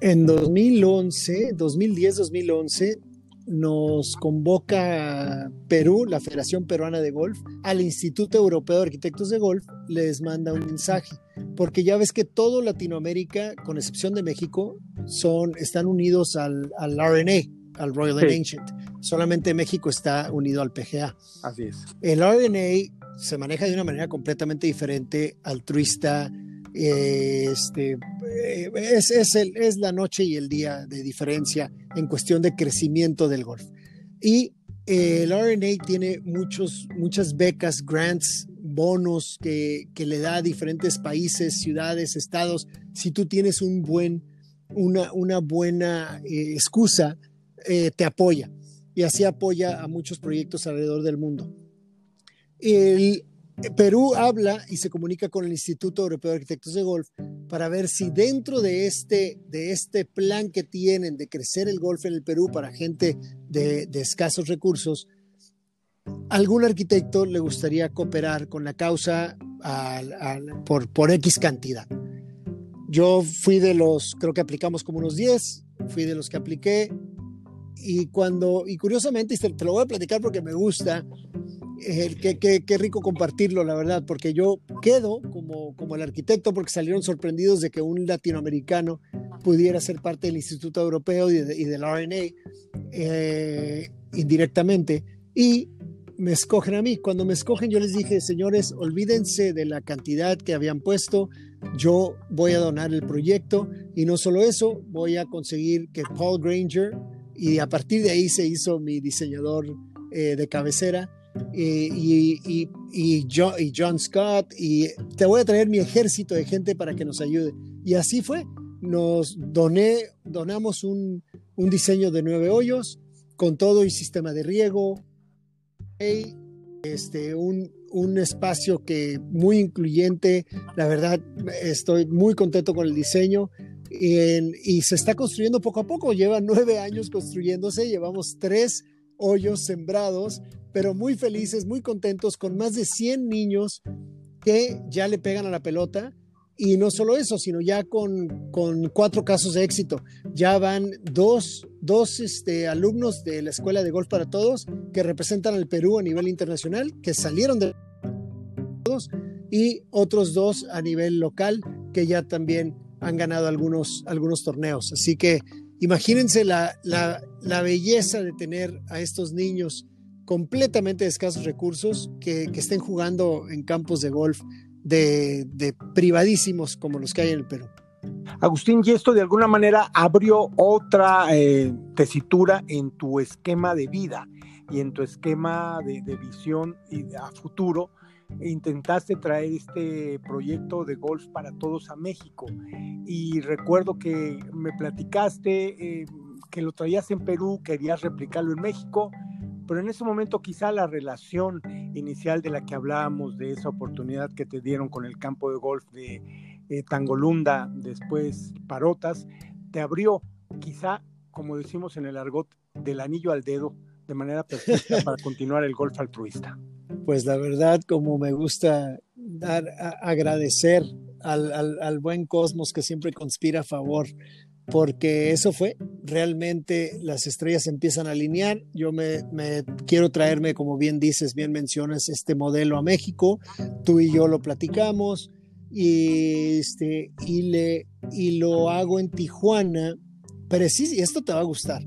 En 0.00 0.26
2011, 0.26 1.56
2010-2011, 1.56 3.00
nos 3.48 4.14
convoca 4.16 5.50
Perú, 5.68 6.04
la 6.06 6.20
Federación 6.20 6.66
Peruana 6.66 7.00
de 7.00 7.10
Golf, 7.10 7.38
al 7.64 7.80
Instituto 7.80 8.38
Europeo 8.38 8.76
de 8.76 8.82
Arquitectos 8.82 9.30
de 9.30 9.38
Golf, 9.38 9.64
les 9.88 10.20
manda 10.20 10.52
un 10.52 10.60
mensaje, 10.60 11.16
porque 11.56 11.84
ya 11.84 11.96
ves 11.96 12.12
que 12.12 12.24
todo 12.24 12.62
Latinoamérica, 12.62 13.54
con 13.64 13.76
excepción 13.76 14.14
de 14.14 14.22
México, 14.22 14.78
son, 15.06 15.52
están 15.56 15.86
unidos 15.86 16.36
al, 16.36 16.70
al 16.78 16.96
RNA, 16.96 17.50
al 17.78 17.94
Royal 17.94 18.18
and 18.18 18.30
Ancient. 18.30 18.70
Solamente 19.00 19.54
México 19.54 19.90
está 19.90 20.30
unido 20.32 20.62
al 20.62 20.72
PGA. 20.72 21.16
Así 21.42 21.64
es. 21.64 21.76
El 22.02 22.20
RNA 22.20 22.94
se 23.18 23.38
maneja 23.38 23.66
de 23.66 23.74
una 23.74 23.84
manera 23.84 24.08
completamente 24.08 24.66
diferente, 24.66 25.36
altruista, 25.42 26.30
este, 26.74 27.92
eh, 27.92 28.70
es, 28.74 29.10
es, 29.10 29.34
el, 29.34 29.56
es, 29.56 29.78
la 29.78 29.92
noche 29.92 30.24
y 30.24 30.36
el 30.36 30.48
día 30.48 30.86
de 30.86 31.02
diferencia 31.02 31.72
en 31.96 32.06
cuestión 32.06 32.42
de 32.42 32.54
crecimiento 32.54 33.28
del 33.28 33.44
golf. 33.44 33.64
Y 34.20 34.52
eh, 34.86 35.24
el 35.24 35.30
RNA 35.30 35.84
tiene 35.84 36.20
muchos, 36.20 36.86
muchas 36.96 37.36
becas, 37.36 37.84
grants, 37.84 38.47
bonos 38.78 39.38
que, 39.42 39.88
que, 39.94 40.06
le 40.06 40.18
da 40.18 40.36
a 40.36 40.42
diferentes 40.42 40.98
países, 40.98 41.60
ciudades, 41.60 42.14
estados. 42.16 42.68
Si 42.94 43.10
tú 43.10 43.26
tienes 43.26 43.60
un 43.60 43.82
buen, 43.82 44.22
una, 44.68 45.12
una 45.12 45.38
buena 45.38 46.22
eh, 46.24 46.52
excusa, 46.52 47.18
te 47.96 48.04
apoya. 48.04 48.50
Y 48.94 49.02
así 49.02 49.24
apoya 49.24 49.82
a 49.82 49.88
muchos 49.88 50.18
proyectos 50.18 50.66
alrededor 50.66 51.02
del 51.02 51.18
mundo. 51.18 51.52
El, 52.58 53.24
Perú 53.76 54.14
habla 54.14 54.64
y 54.68 54.76
se 54.76 54.88
comunica 54.88 55.28
con 55.28 55.44
el 55.44 55.50
Instituto 55.50 56.02
Europeo 56.02 56.30
de 56.30 56.36
Arquitectos 56.36 56.74
de 56.74 56.82
Golf 56.82 57.08
para 57.48 57.68
ver 57.68 57.88
si 57.88 58.10
dentro 58.10 58.60
de 58.60 58.86
este, 58.86 59.36
de 59.48 59.72
este 59.72 60.04
plan 60.04 60.50
que 60.50 60.62
tienen 60.62 61.16
de 61.16 61.28
crecer 61.28 61.68
el 61.68 61.80
golf 61.80 62.04
en 62.04 62.14
el 62.14 62.22
Perú 62.22 62.50
para 62.52 62.72
gente 62.72 63.18
de, 63.48 63.88
escasos 63.94 64.46
recursos, 64.46 65.08
algún 66.30 66.64
arquitecto 66.64 67.24
le 67.24 67.38
gustaría 67.38 67.88
cooperar 67.90 68.48
con 68.48 68.64
la 68.64 68.74
causa 68.74 69.36
por, 70.64 70.88
por 70.88 71.10
X 71.10 71.38
cantidad. 71.38 71.86
Yo 72.88 73.22
fui 73.22 73.58
de 73.58 73.74
los, 73.74 74.14
creo 74.18 74.32
que 74.32 74.40
aplicamos 74.40 74.82
como 74.82 74.98
unos 74.98 75.16
10, 75.16 75.64
fui 75.88 76.04
de 76.04 76.14
los 76.14 76.28
que 76.28 76.36
apliqué 76.36 76.90
y 77.76 78.06
cuando, 78.06 78.64
y 78.66 78.76
curiosamente, 78.76 79.36
te 79.36 79.64
lo 79.64 79.72
voy 79.72 79.82
a 79.84 79.86
platicar 79.86 80.20
porque 80.20 80.42
me 80.42 80.52
gusta, 80.52 81.04
qué, 81.78 82.62
qué, 82.66 82.78
rico 82.78 83.00
compartirlo, 83.00 83.62
la 83.64 83.74
verdad, 83.74 84.04
porque 84.06 84.32
yo 84.34 84.60
quedo 84.82 85.20
como, 85.32 85.76
como 85.76 85.94
el 85.94 86.02
arquitecto 86.02 86.52
porque 86.52 86.72
salieron 86.72 87.02
sorprendidos 87.02 87.60
de 87.60 87.70
que 87.70 87.82
un 87.82 88.06
latinoamericano 88.06 89.00
pudiera 89.44 89.80
ser 89.80 90.00
parte 90.00 90.26
del 90.26 90.36
Instituto 90.36 90.80
Europeo 90.80 91.30
y, 91.30 91.38
del 91.38 91.82
RNA 91.82 92.34
eh, 92.92 93.90
indirectamente. 94.14 95.04
Y 95.34 95.68
me 96.18 96.32
escogen 96.32 96.74
a 96.74 96.82
mí. 96.82 96.98
Cuando 96.98 97.24
me 97.24 97.32
escogen, 97.32 97.70
yo 97.70 97.80
les 97.80 97.94
dije, 97.94 98.20
señores, 98.20 98.74
olvídense 98.76 99.52
de 99.52 99.64
la 99.64 99.80
cantidad 99.80 100.36
que 100.36 100.52
habían 100.52 100.80
puesto. 100.80 101.30
Yo 101.76 102.16
voy 102.28 102.52
a 102.52 102.58
donar 102.58 102.92
el 102.92 103.02
proyecto 103.02 103.70
y 103.94 104.04
no 104.04 104.16
solo 104.16 104.42
eso, 104.42 104.82
voy 104.88 105.16
a 105.16 105.24
conseguir 105.24 105.88
que 105.92 106.02
Paul 106.02 106.40
Granger, 106.42 106.96
y 107.34 107.58
a 107.58 107.68
partir 107.68 108.02
de 108.02 108.10
ahí 108.10 108.28
se 108.28 108.46
hizo 108.46 108.80
mi 108.80 109.00
diseñador 109.00 109.66
eh, 110.12 110.34
de 110.36 110.48
cabecera, 110.48 111.10
y, 111.54 112.68
y, 112.92 113.26
John, 113.30 113.98
Scott, 113.98 114.52
y 114.58 114.88
te 115.16 115.24
voy 115.24 115.40
a 115.40 115.44
traer 115.44 115.68
mi 115.68 115.78
ejército 115.78 116.34
de 116.34 116.44
gente 116.44 116.74
para 116.74 116.94
que 116.94 117.04
nos 117.04 117.20
ayude. 117.20 117.52
Y 117.84 117.94
así 117.94 118.22
fue. 118.22 118.44
Nos 118.80 119.36
doné, 119.38 119.98
donamos 120.24 120.82
un, 120.82 121.22
un 121.54 121.70
diseño 121.70 122.10
de 122.10 122.22
nueve 122.22 122.48
hoyos 122.48 122.98
con 123.36 123.56
todo 123.56 123.84
y 123.84 123.90
sistema 123.90 124.32
de 124.32 124.42
riego, 124.42 125.04
este, 125.98 127.34
un, 127.34 127.72
un 127.90 128.18
espacio 128.18 128.84
que 128.84 129.18
muy 129.18 129.58
incluyente. 129.58 130.46
La 130.76 130.86
verdad, 130.86 131.20
estoy 131.62 132.06
muy 132.06 132.34
contento 132.34 132.74
con 132.74 132.86
el 132.86 132.94
diseño. 132.94 133.50
y 133.90 134.82
se 134.82 134.94
está 134.94 135.14
construyendo 135.14 135.60
poco 135.60 135.80
a 135.80 135.86
poco. 135.86 136.12
Lleva 136.12 136.40
nueve 136.40 136.78
años 136.78 137.10
construyéndose. 137.10 137.88
Llevamos 137.88 138.36
tres 138.38 138.84
hoyos 139.16 139.64
sembrados 139.64 140.42
pero 140.72 140.94
muy 140.94 141.16
felices, 141.16 141.66
muy 141.66 141.80
contentos, 141.80 142.36
con 142.36 142.56
más 142.56 142.74
de 142.74 142.84
100 142.84 143.28
niños 143.28 143.82
que 144.40 144.80
ya 144.88 145.08
le 145.08 145.18
pegan 145.18 145.46
a 145.46 145.50
la 145.50 145.62
pelota. 145.62 146.14
Y 146.60 146.76
no 146.76 146.90
solo 146.90 147.16
eso, 147.16 147.38
sino 147.38 147.60
ya 147.60 147.84
con, 147.84 148.50
con 148.50 148.88
cuatro 148.88 149.24
casos 149.24 149.54
de 149.54 149.62
éxito. 149.62 150.02
Ya 150.34 150.58
van 150.58 150.90
dos, 151.02 151.66
dos 151.80 152.18
este, 152.18 152.66
alumnos 152.66 153.22
de 153.22 153.42
la 153.42 153.50
Escuela 153.50 153.84
de 153.84 153.92
Golf 153.92 154.08
para 154.08 154.28
Todos 154.28 154.66
que 154.92 155.04
representan 155.04 155.54
al 155.54 155.68
Perú 155.68 155.98
a 155.98 156.02
nivel 156.02 156.26
internacional, 156.26 156.92
que 157.00 157.14
salieron 157.14 157.60
de 157.60 157.74
todos, 158.82 159.08
y 159.50 159.82
otros 159.90 160.34
dos 160.34 160.66
a 160.72 160.82
nivel 160.82 161.20
local 161.20 161.60
que 161.94 162.06
ya 162.06 162.22
también 162.22 162.76
han 163.00 163.16
ganado 163.16 163.46
algunos, 163.46 164.02
algunos 164.06 164.42
torneos. 164.42 164.92
Así 164.92 165.16
que 165.16 165.40
imagínense 165.80 166.44
la, 166.44 166.78
la, 166.82 167.22
la 167.40 167.62
belleza 167.62 168.22
de 168.22 168.32
tener 168.32 168.80
a 168.88 169.00
estos 169.00 169.32
niños 169.32 169.86
completamente 170.28 171.04
de 171.04 171.08
escasos 171.08 171.44
recursos 171.44 172.10
que, 172.20 172.50
estén 172.52 172.80
jugando 172.80 173.48
en 173.48 173.62
campos 173.62 174.02
de 174.02 174.10
golf 174.10 174.42
de, 174.84 175.74
privadísimos 175.94 176.76
como 176.76 176.98
los 176.98 177.14
que 177.14 177.22
hay 177.22 177.30
en 177.30 177.40
el 177.40 177.46
Perú. 177.46 177.66
Agustín, 178.40 178.80
y 178.84 178.90
esto 178.90 179.12
de 179.12 179.20
alguna 179.20 179.48
manera 179.48 179.90
abrió 179.92 180.50
otra 180.56 181.34
eh, 181.34 181.74
tesitura 181.94 182.62
en 182.68 182.92
tu 182.92 183.18
esquema 183.18 183.74
de 183.74 183.88
vida 183.88 184.28
y 184.70 184.80
en 184.80 184.92
tu 184.92 185.02
esquema 185.02 185.80
de, 185.84 186.16
visión 186.16 186.76
y 186.90 187.14
a 187.14 187.26
futuro 187.32 187.90
intentaste 188.40 189.16
traer 189.16 189.52
este 189.52 190.20
proyecto 190.20 190.84
de 190.84 190.96
golf 190.96 191.26
para 191.28 191.50
todos 191.52 191.90
a 191.90 191.96
México. 191.96 192.46
Y 193.06 193.40
recuerdo 193.40 193.98
que 193.98 194.38
me 194.52 194.72
platicaste 194.72 196.02
eh, 196.02 196.06
que 196.50 196.62
lo 196.62 196.72
traías 196.72 197.10
en 197.10 197.20
Perú, 197.20 197.60
querías 197.64 198.02
replicarlo 198.02 198.52
en 198.52 198.60
México, 198.60 199.10
pero 199.68 199.80
en 199.80 199.88
ese 199.88 200.02
momento 200.02 200.40
quizá 200.40 200.72
la 200.72 200.86
relación 200.86 201.60
inicial 201.94 202.40
de 202.40 202.50
la 202.50 202.64
que 202.64 202.74
hablábamos, 202.74 203.36
de 203.36 203.52
esa 203.52 203.68
oportunidad 203.68 204.32
que 204.32 204.46
te 204.46 204.62
dieron 204.62 204.88
con 204.88 205.04
el 205.04 205.18
campo 205.18 205.50
de 205.50 205.58
golf 205.58 205.84
de 205.92 206.22
eh, 206.70 206.82
Tangolunda, 206.82 207.70
después 207.72 208.54
Parotas, 208.66 209.28
te 209.70 209.80
abrió 209.80 210.22
quizá, 210.58 211.04
como 211.30 211.56
decimos 211.56 211.98
en 211.98 212.06
el 212.06 212.16
argot, 212.16 212.48
del 212.74 213.00
anillo 213.00 213.30
al 213.30 213.42
dedo 213.42 213.74
de 214.06 214.14
manera 214.14 214.42
perfecta 214.42 214.96
para 215.04 215.22
continuar 215.22 215.64
el 215.64 215.74
golf 215.74 216.00
altruista. 216.00 216.58
Pues 217.04 217.26
la 217.26 217.36
verdad, 217.36 217.82
como 217.86 218.18
me 218.18 218.32
gusta 218.32 218.98
dar 219.14 219.64
agradecer 220.00 220.82
al, 221.20 221.52
al, 221.80 221.98
buen 221.98 222.26
cosmos 222.26 222.72
que 222.72 222.82
siempre 222.82 223.12
conspira 223.12 223.60
a 223.60 223.64
favor, 223.64 224.06
porque 224.70 225.30
eso 225.32 225.52
fue, 225.52 225.76
realmente 226.04 226.98
las 227.02 227.26
estrellas 227.26 227.66
empiezan 227.66 228.06
a 228.06 228.10
alinear, 228.10 228.62
yo 228.74 228.92
me, 228.92 229.22
me, 229.32 229.64
quiero 229.86 230.10
traerme, 230.10 230.54
como 230.54 230.76
bien 230.76 231.00
dices, 231.00 231.34
bien 231.34 231.52
mencionas, 231.52 232.08
este 232.08 232.34
modelo 232.34 232.76
a 232.76 232.82
México, 232.82 233.40
tú 233.84 234.00
y 234.00 234.12
yo 234.12 234.28
lo 234.28 234.40
platicamos, 234.40 235.30
y, 235.70 236.58
este, 236.58 237.12
y, 237.26 237.42
le, 237.42 237.86
y 238.12 238.38
lo 238.38 238.70
hago 238.70 239.00
en 239.00 239.10
Tijuana, 239.10 239.94
pero 240.48 240.68
sí, 240.68 241.00
esto 241.00 241.22
te 241.22 241.32
va 241.32 241.40
a 241.40 241.44
gustar. 241.44 241.82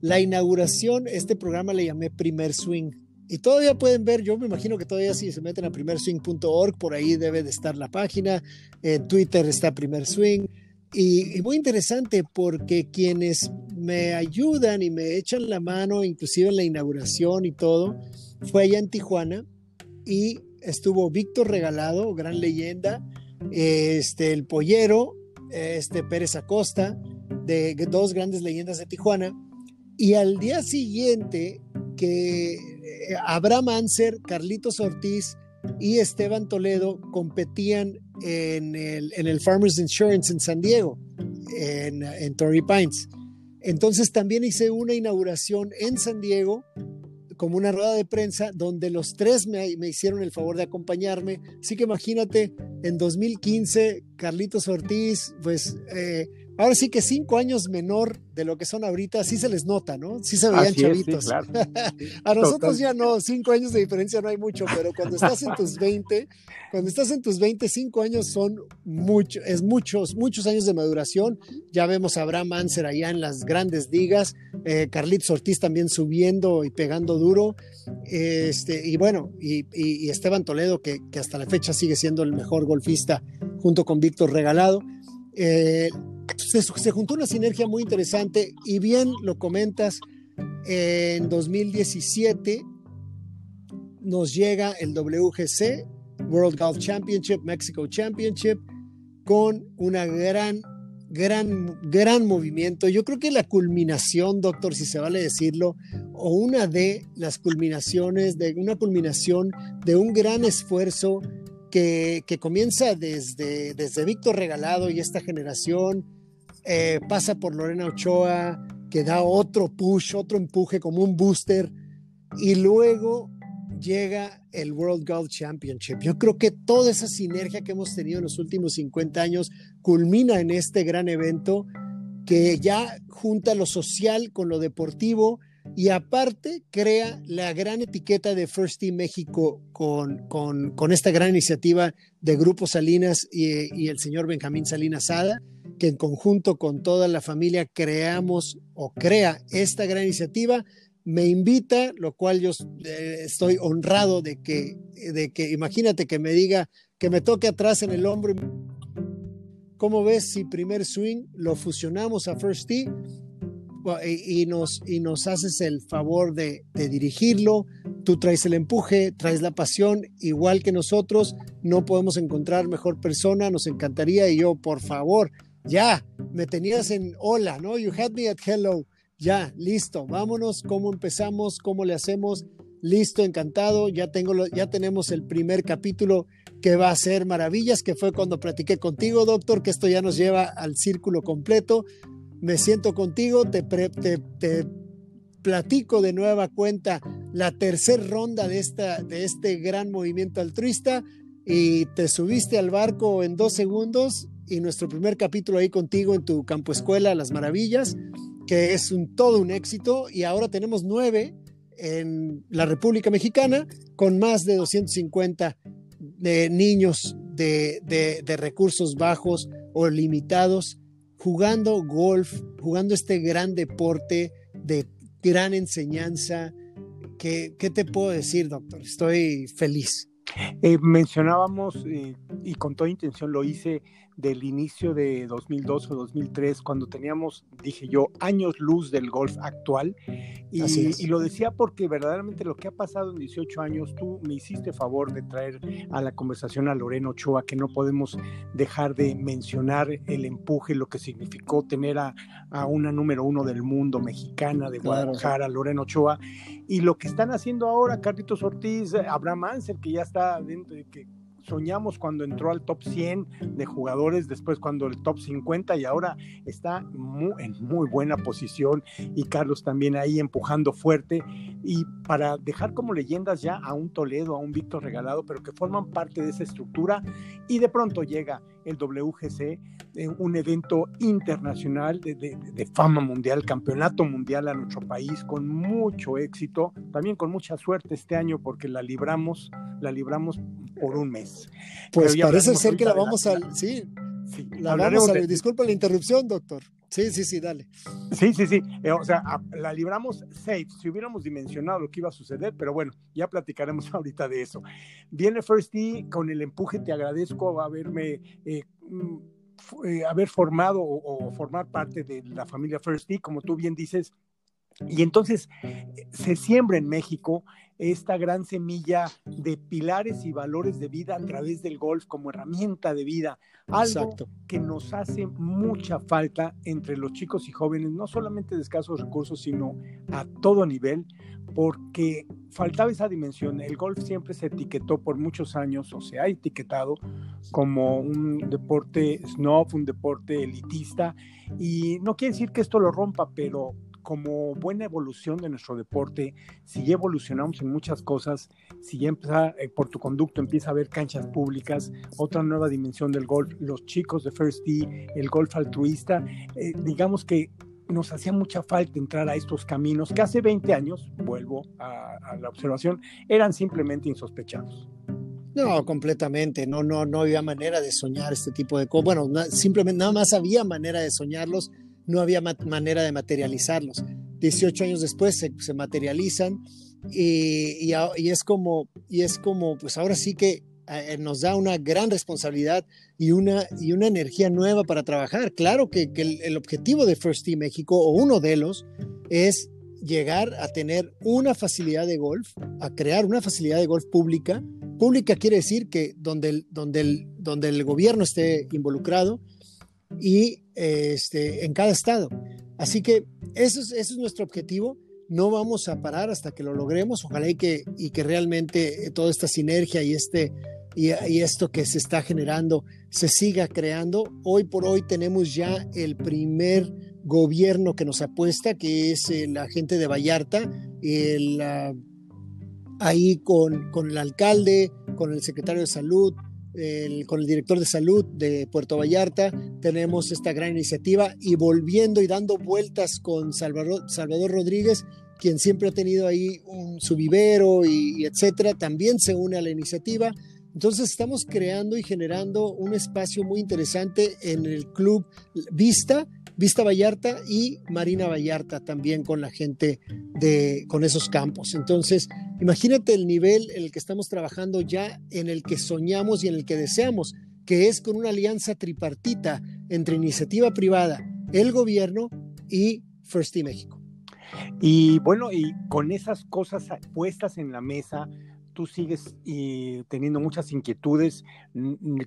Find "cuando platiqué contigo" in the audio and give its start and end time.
188.12-189.26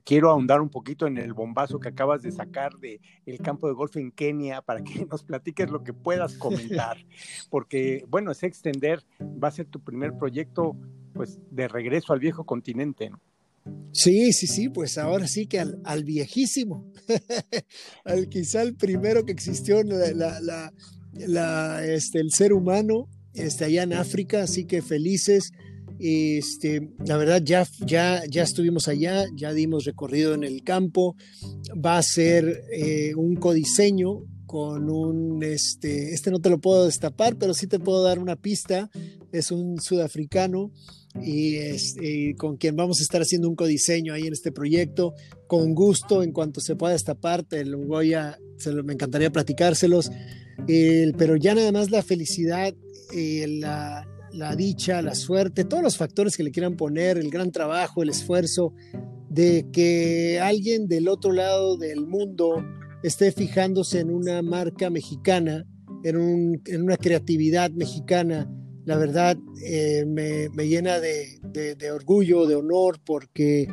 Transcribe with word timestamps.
Quiero 0.03 0.29
ahondar 0.29 0.61
un 0.61 0.69
poquito 0.69 1.07
en 1.07 1.17
el 1.17 1.33
bombazo 1.33 1.79
que 1.79 1.89
acabas 1.89 2.21
de 2.21 2.31
sacar 2.31 2.77
de 2.77 3.01
el 3.25 3.39
campo 3.39 3.67
de 3.67 3.73
golf 3.73 3.97
en 3.97 4.11
Kenia 4.11 4.61
para 4.61 4.83
que 4.83 5.03
nos 5.09 5.23
platiques 5.23 5.71
lo 5.71 5.83
que 5.83 5.93
puedas 5.93 6.37
comentar, 6.37 6.97
porque 7.49 8.05
bueno, 8.07 8.29
es 8.29 8.43
extender, 8.43 9.03
va 9.19 9.47
a 9.47 9.51
ser 9.51 9.65
tu 9.65 9.79
primer 9.79 10.15
proyecto 10.15 10.77
pues 11.15 11.39
de 11.49 11.67
regreso 11.67 12.13
al 12.13 12.19
viejo 12.19 12.45
continente. 12.45 13.09
Sí, 13.91 14.31
sí, 14.31 14.45
sí, 14.45 14.69
pues 14.69 14.99
ahora 14.99 15.25
sí 15.25 15.47
que 15.47 15.59
al, 15.59 16.03
viejísimo, 16.03 16.85
al 18.05 18.29
quizá 18.29 18.61
el 18.61 18.75
primero 18.75 19.25
que 19.25 19.31
existió 19.31 19.81
la, 19.81 20.71
este, 21.83 22.19
el 22.19 22.29
ser 22.29 22.53
humano 22.53 23.07
este, 23.33 23.65
allá 23.65 23.81
en 23.81 23.93
África, 23.93 24.43
así 24.43 24.65
que 24.65 24.83
felices 24.83 25.51
este, 26.05 26.89
la 27.05 27.15
verdad, 27.15 27.41
ya, 27.43 27.65
ya, 27.85 28.23
ya 28.29 28.43
estuvimos 28.43 28.89
allá, 28.89 29.25
ya 29.35 29.53
dimos 29.53 29.85
recorrido 29.85 30.33
en 30.33 30.43
el 30.43 30.61
campo. 30.63 31.15
Va 31.73 31.97
a 31.97 32.03
ser 32.03 32.65
eh, 32.73 33.15
un 33.15 33.37
codiseño 33.37 34.25
con 34.45 34.89
un, 34.89 35.41
este, 35.43 36.13
este 36.13 36.29
no 36.29 36.39
te 36.39 36.49
lo 36.49 36.59
puedo 36.59 36.85
destapar, 36.85 37.37
pero 37.37 37.53
sí 37.53 37.67
te 37.67 37.79
puedo 37.79 38.03
dar 38.03 38.19
una 38.19 38.35
pista. 38.35 38.89
Es 39.31 39.49
un 39.49 39.79
sudafricano 39.79 40.71
y, 41.21 41.55
este, 41.55 42.35
con 42.37 42.57
quien 42.57 42.75
vamos 42.75 42.99
a 42.99 43.03
estar 43.03 43.21
haciendo 43.21 43.47
un 43.47 43.55
codiseño 43.55 44.13
ahí 44.13 44.27
en 44.27 44.33
este 44.33 44.51
proyecto. 44.51 45.13
Con 45.47 45.73
gusto, 45.73 46.21
en 46.21 46.33
cuanto 46.33 46.59
se 46.59 46.75
pueda 46.75 46.93
destapar, 46.93 47.43
te 47.43 47.63
lo 47.63 47.79
voy 47.79 48.13
a, 48.13 48.37
me 48.83 48.93
encantaría 48.93 49.31
platicárselos. 49.31 50.11
pero 50.67 51.37
ya 51.37 51.55
nada 51.55 51.71
más 51.71 51.91
la 51.91 52.03
felicidad, 52.03 52.75
eh, 53.15 53.47
la, 53.47 54.05
la 54.33 54.55
dicha, 54.55 55.01
la 55.01 55.15
suerte, 55.15 55.63
todos 55.63 55.83
los 55.83 55.97
factores 55.97 56.35
que 56.35 56.43
le 56.43 56.51
quieran 56.51 56.75
poner, 56.75 57.17
el 57.17 57.29
gran 57.29 57.51
trabajo, 57.51 58.01
el 58.01 58.09
esfuerzo 58.09 58.73
de 59.29 59.67
que 59.71 60.39
alguien 60.39 60.87
del 60.87 61.07
otro 61.07 61.31
lado 61.31 61.77
del 61.77 62.05
mundo 62.05 62.63
esté 63.03 63.31
fijándose 63.31 63.99
en 63.99 64.09
una 64.09 64.41
marca 64.41 64.89
mexicana, 64.89 65.65
en, 66.03 66.81
una 66.81 66.97
creatividad 66.97 67.71
mexicana, 67.71 68.49
la 68.85 68.97
verdad 68.97 69.37
eh, 69.65 70.05
me, 70.05 70.49
llena 70.67 70.99
de, 70.99 71.91
orgullo, 71.91 72.45
de 72.45 72.55
honor, 72.55 72.99
porque, 73.05 73.67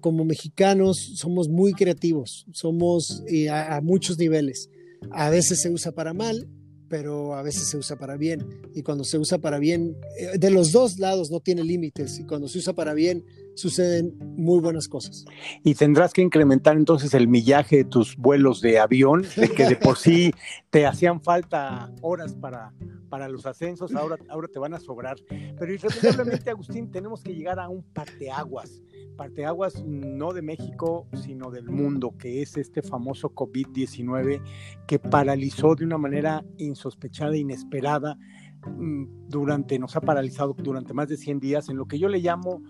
como 0.00 0.24
mexicanos 0.24 1.12
somos 1.16 1.48
muy 1.48 1.72
creativos, 1.72 2.46
somos 2.52 3.24
a, 3.50 3.80
muchos 3.82 4.18
niveles. 4.18 4.70
A 5.10 5.30
veces 5.30 5.60
se 5.60 5.70
usa 5.70 5.92
para 5.92 6.14
mal, 6.14 6.48
pero 6.92 7.34
a 7.34 7.40
veces 7.40 7.70
se 7.70 7.78
usa 7.78 7.96
para 7.96 8.18
bien. 8.18 8.46
Y 8.74 8.82
cuando 8.82 9.02
se 9.02 9.16
usa 9.16 9.38
para 9.38 9.58
bien, 9.58 9.96
eh, 10.18 10.36
de 10.38 10.50
los 10.50 10.72
dos 10.72 10.98
lados 10.98 11.30
no 11.30 11.40
tiene 11.40 11.64
límites. 11.64 12.18
Y 12.18 12.24
cuando 12.24 12.48
se 12.48 12.58
usa 12.58 12.74
para 12.74 12.92
bien, 12.92 13.24
suceden 13.54 14.14
muy 14.36 14.60
buenas 14.60 14.88
cosas. 14.88 15.24
Y 15.62 15.74
tendrás 15.74 16.12
que 16.12 16.22
incrementar 16.22 16.76
entonces 16.76 17.14
el 17.14 17.28
millaje 17.28 17.78
de 17.78 17.84
tus 17.84 18.16
vuelos 18.16 18.60
de 18.60 18.78
avión, 18.78 19.24
de 19.36 19.48
que 19.48 19.66
de 19.66 19.76
por 19.76 19.98
sí 19.98 20.32
te 20.70 20.86
hacían 20.86 21.20
falta 21.22 21.92
horas 22.00 22.34
para, 22.34 22.72
para 23.08 23.28
los 23.28 23.44
ascensos, 23.46 23.94
ahora, 23.94 24.16
ahora 24.28 24.48
te 24.48 24.58
van 24.58 24.74
a 24.74 24.80
sobrar. 24.80 25.16
Pero 25.28 25.72
irremediablemente, 25.72 26.50
Agustín, 26.50 26.90
tenemos 26.90 27.22
que 27.22 27.34
llegar 27.34 27.58
a 27.60 27.68
un 27.68 27.82
parteaguas. 27.82 28.82
Parteaguas 29.16 29.84
no 29.84 30.32
de 30.32 30.42
México, 30.42 31.06
sino 31.22 31.50
del 31.50 31.68
mundo, 31.68 32.14
que 32.16 32.40
es 32.40 32.56
este 32.56 32.82
famoso 32.82 33.30
COVID-19 33.34 34.42
que 34.86 34.98
paralizó 34.98 35.74
de 35.74 35.84
una 35.84 35.98
manera 35.98 36.44
insospechada, 36.56 37.36
inesperada, 37.36 38.16
mm, 38.66 39.28
durante, 39.28 39.78
nos 39.78 39.94
ha 39.96 40.00
paralizado 40.00 40.54
durante 40.56 40.94
más 40.94 41.08
de 41.08 41.18
100 41.18 41.40
días 41.40 41.68
en 41.68 41.76
lo 41.76 41.86
que 41.86 41.98
yo 41.98 42.08
le 42.08 42.18
llamo 42.18 42.62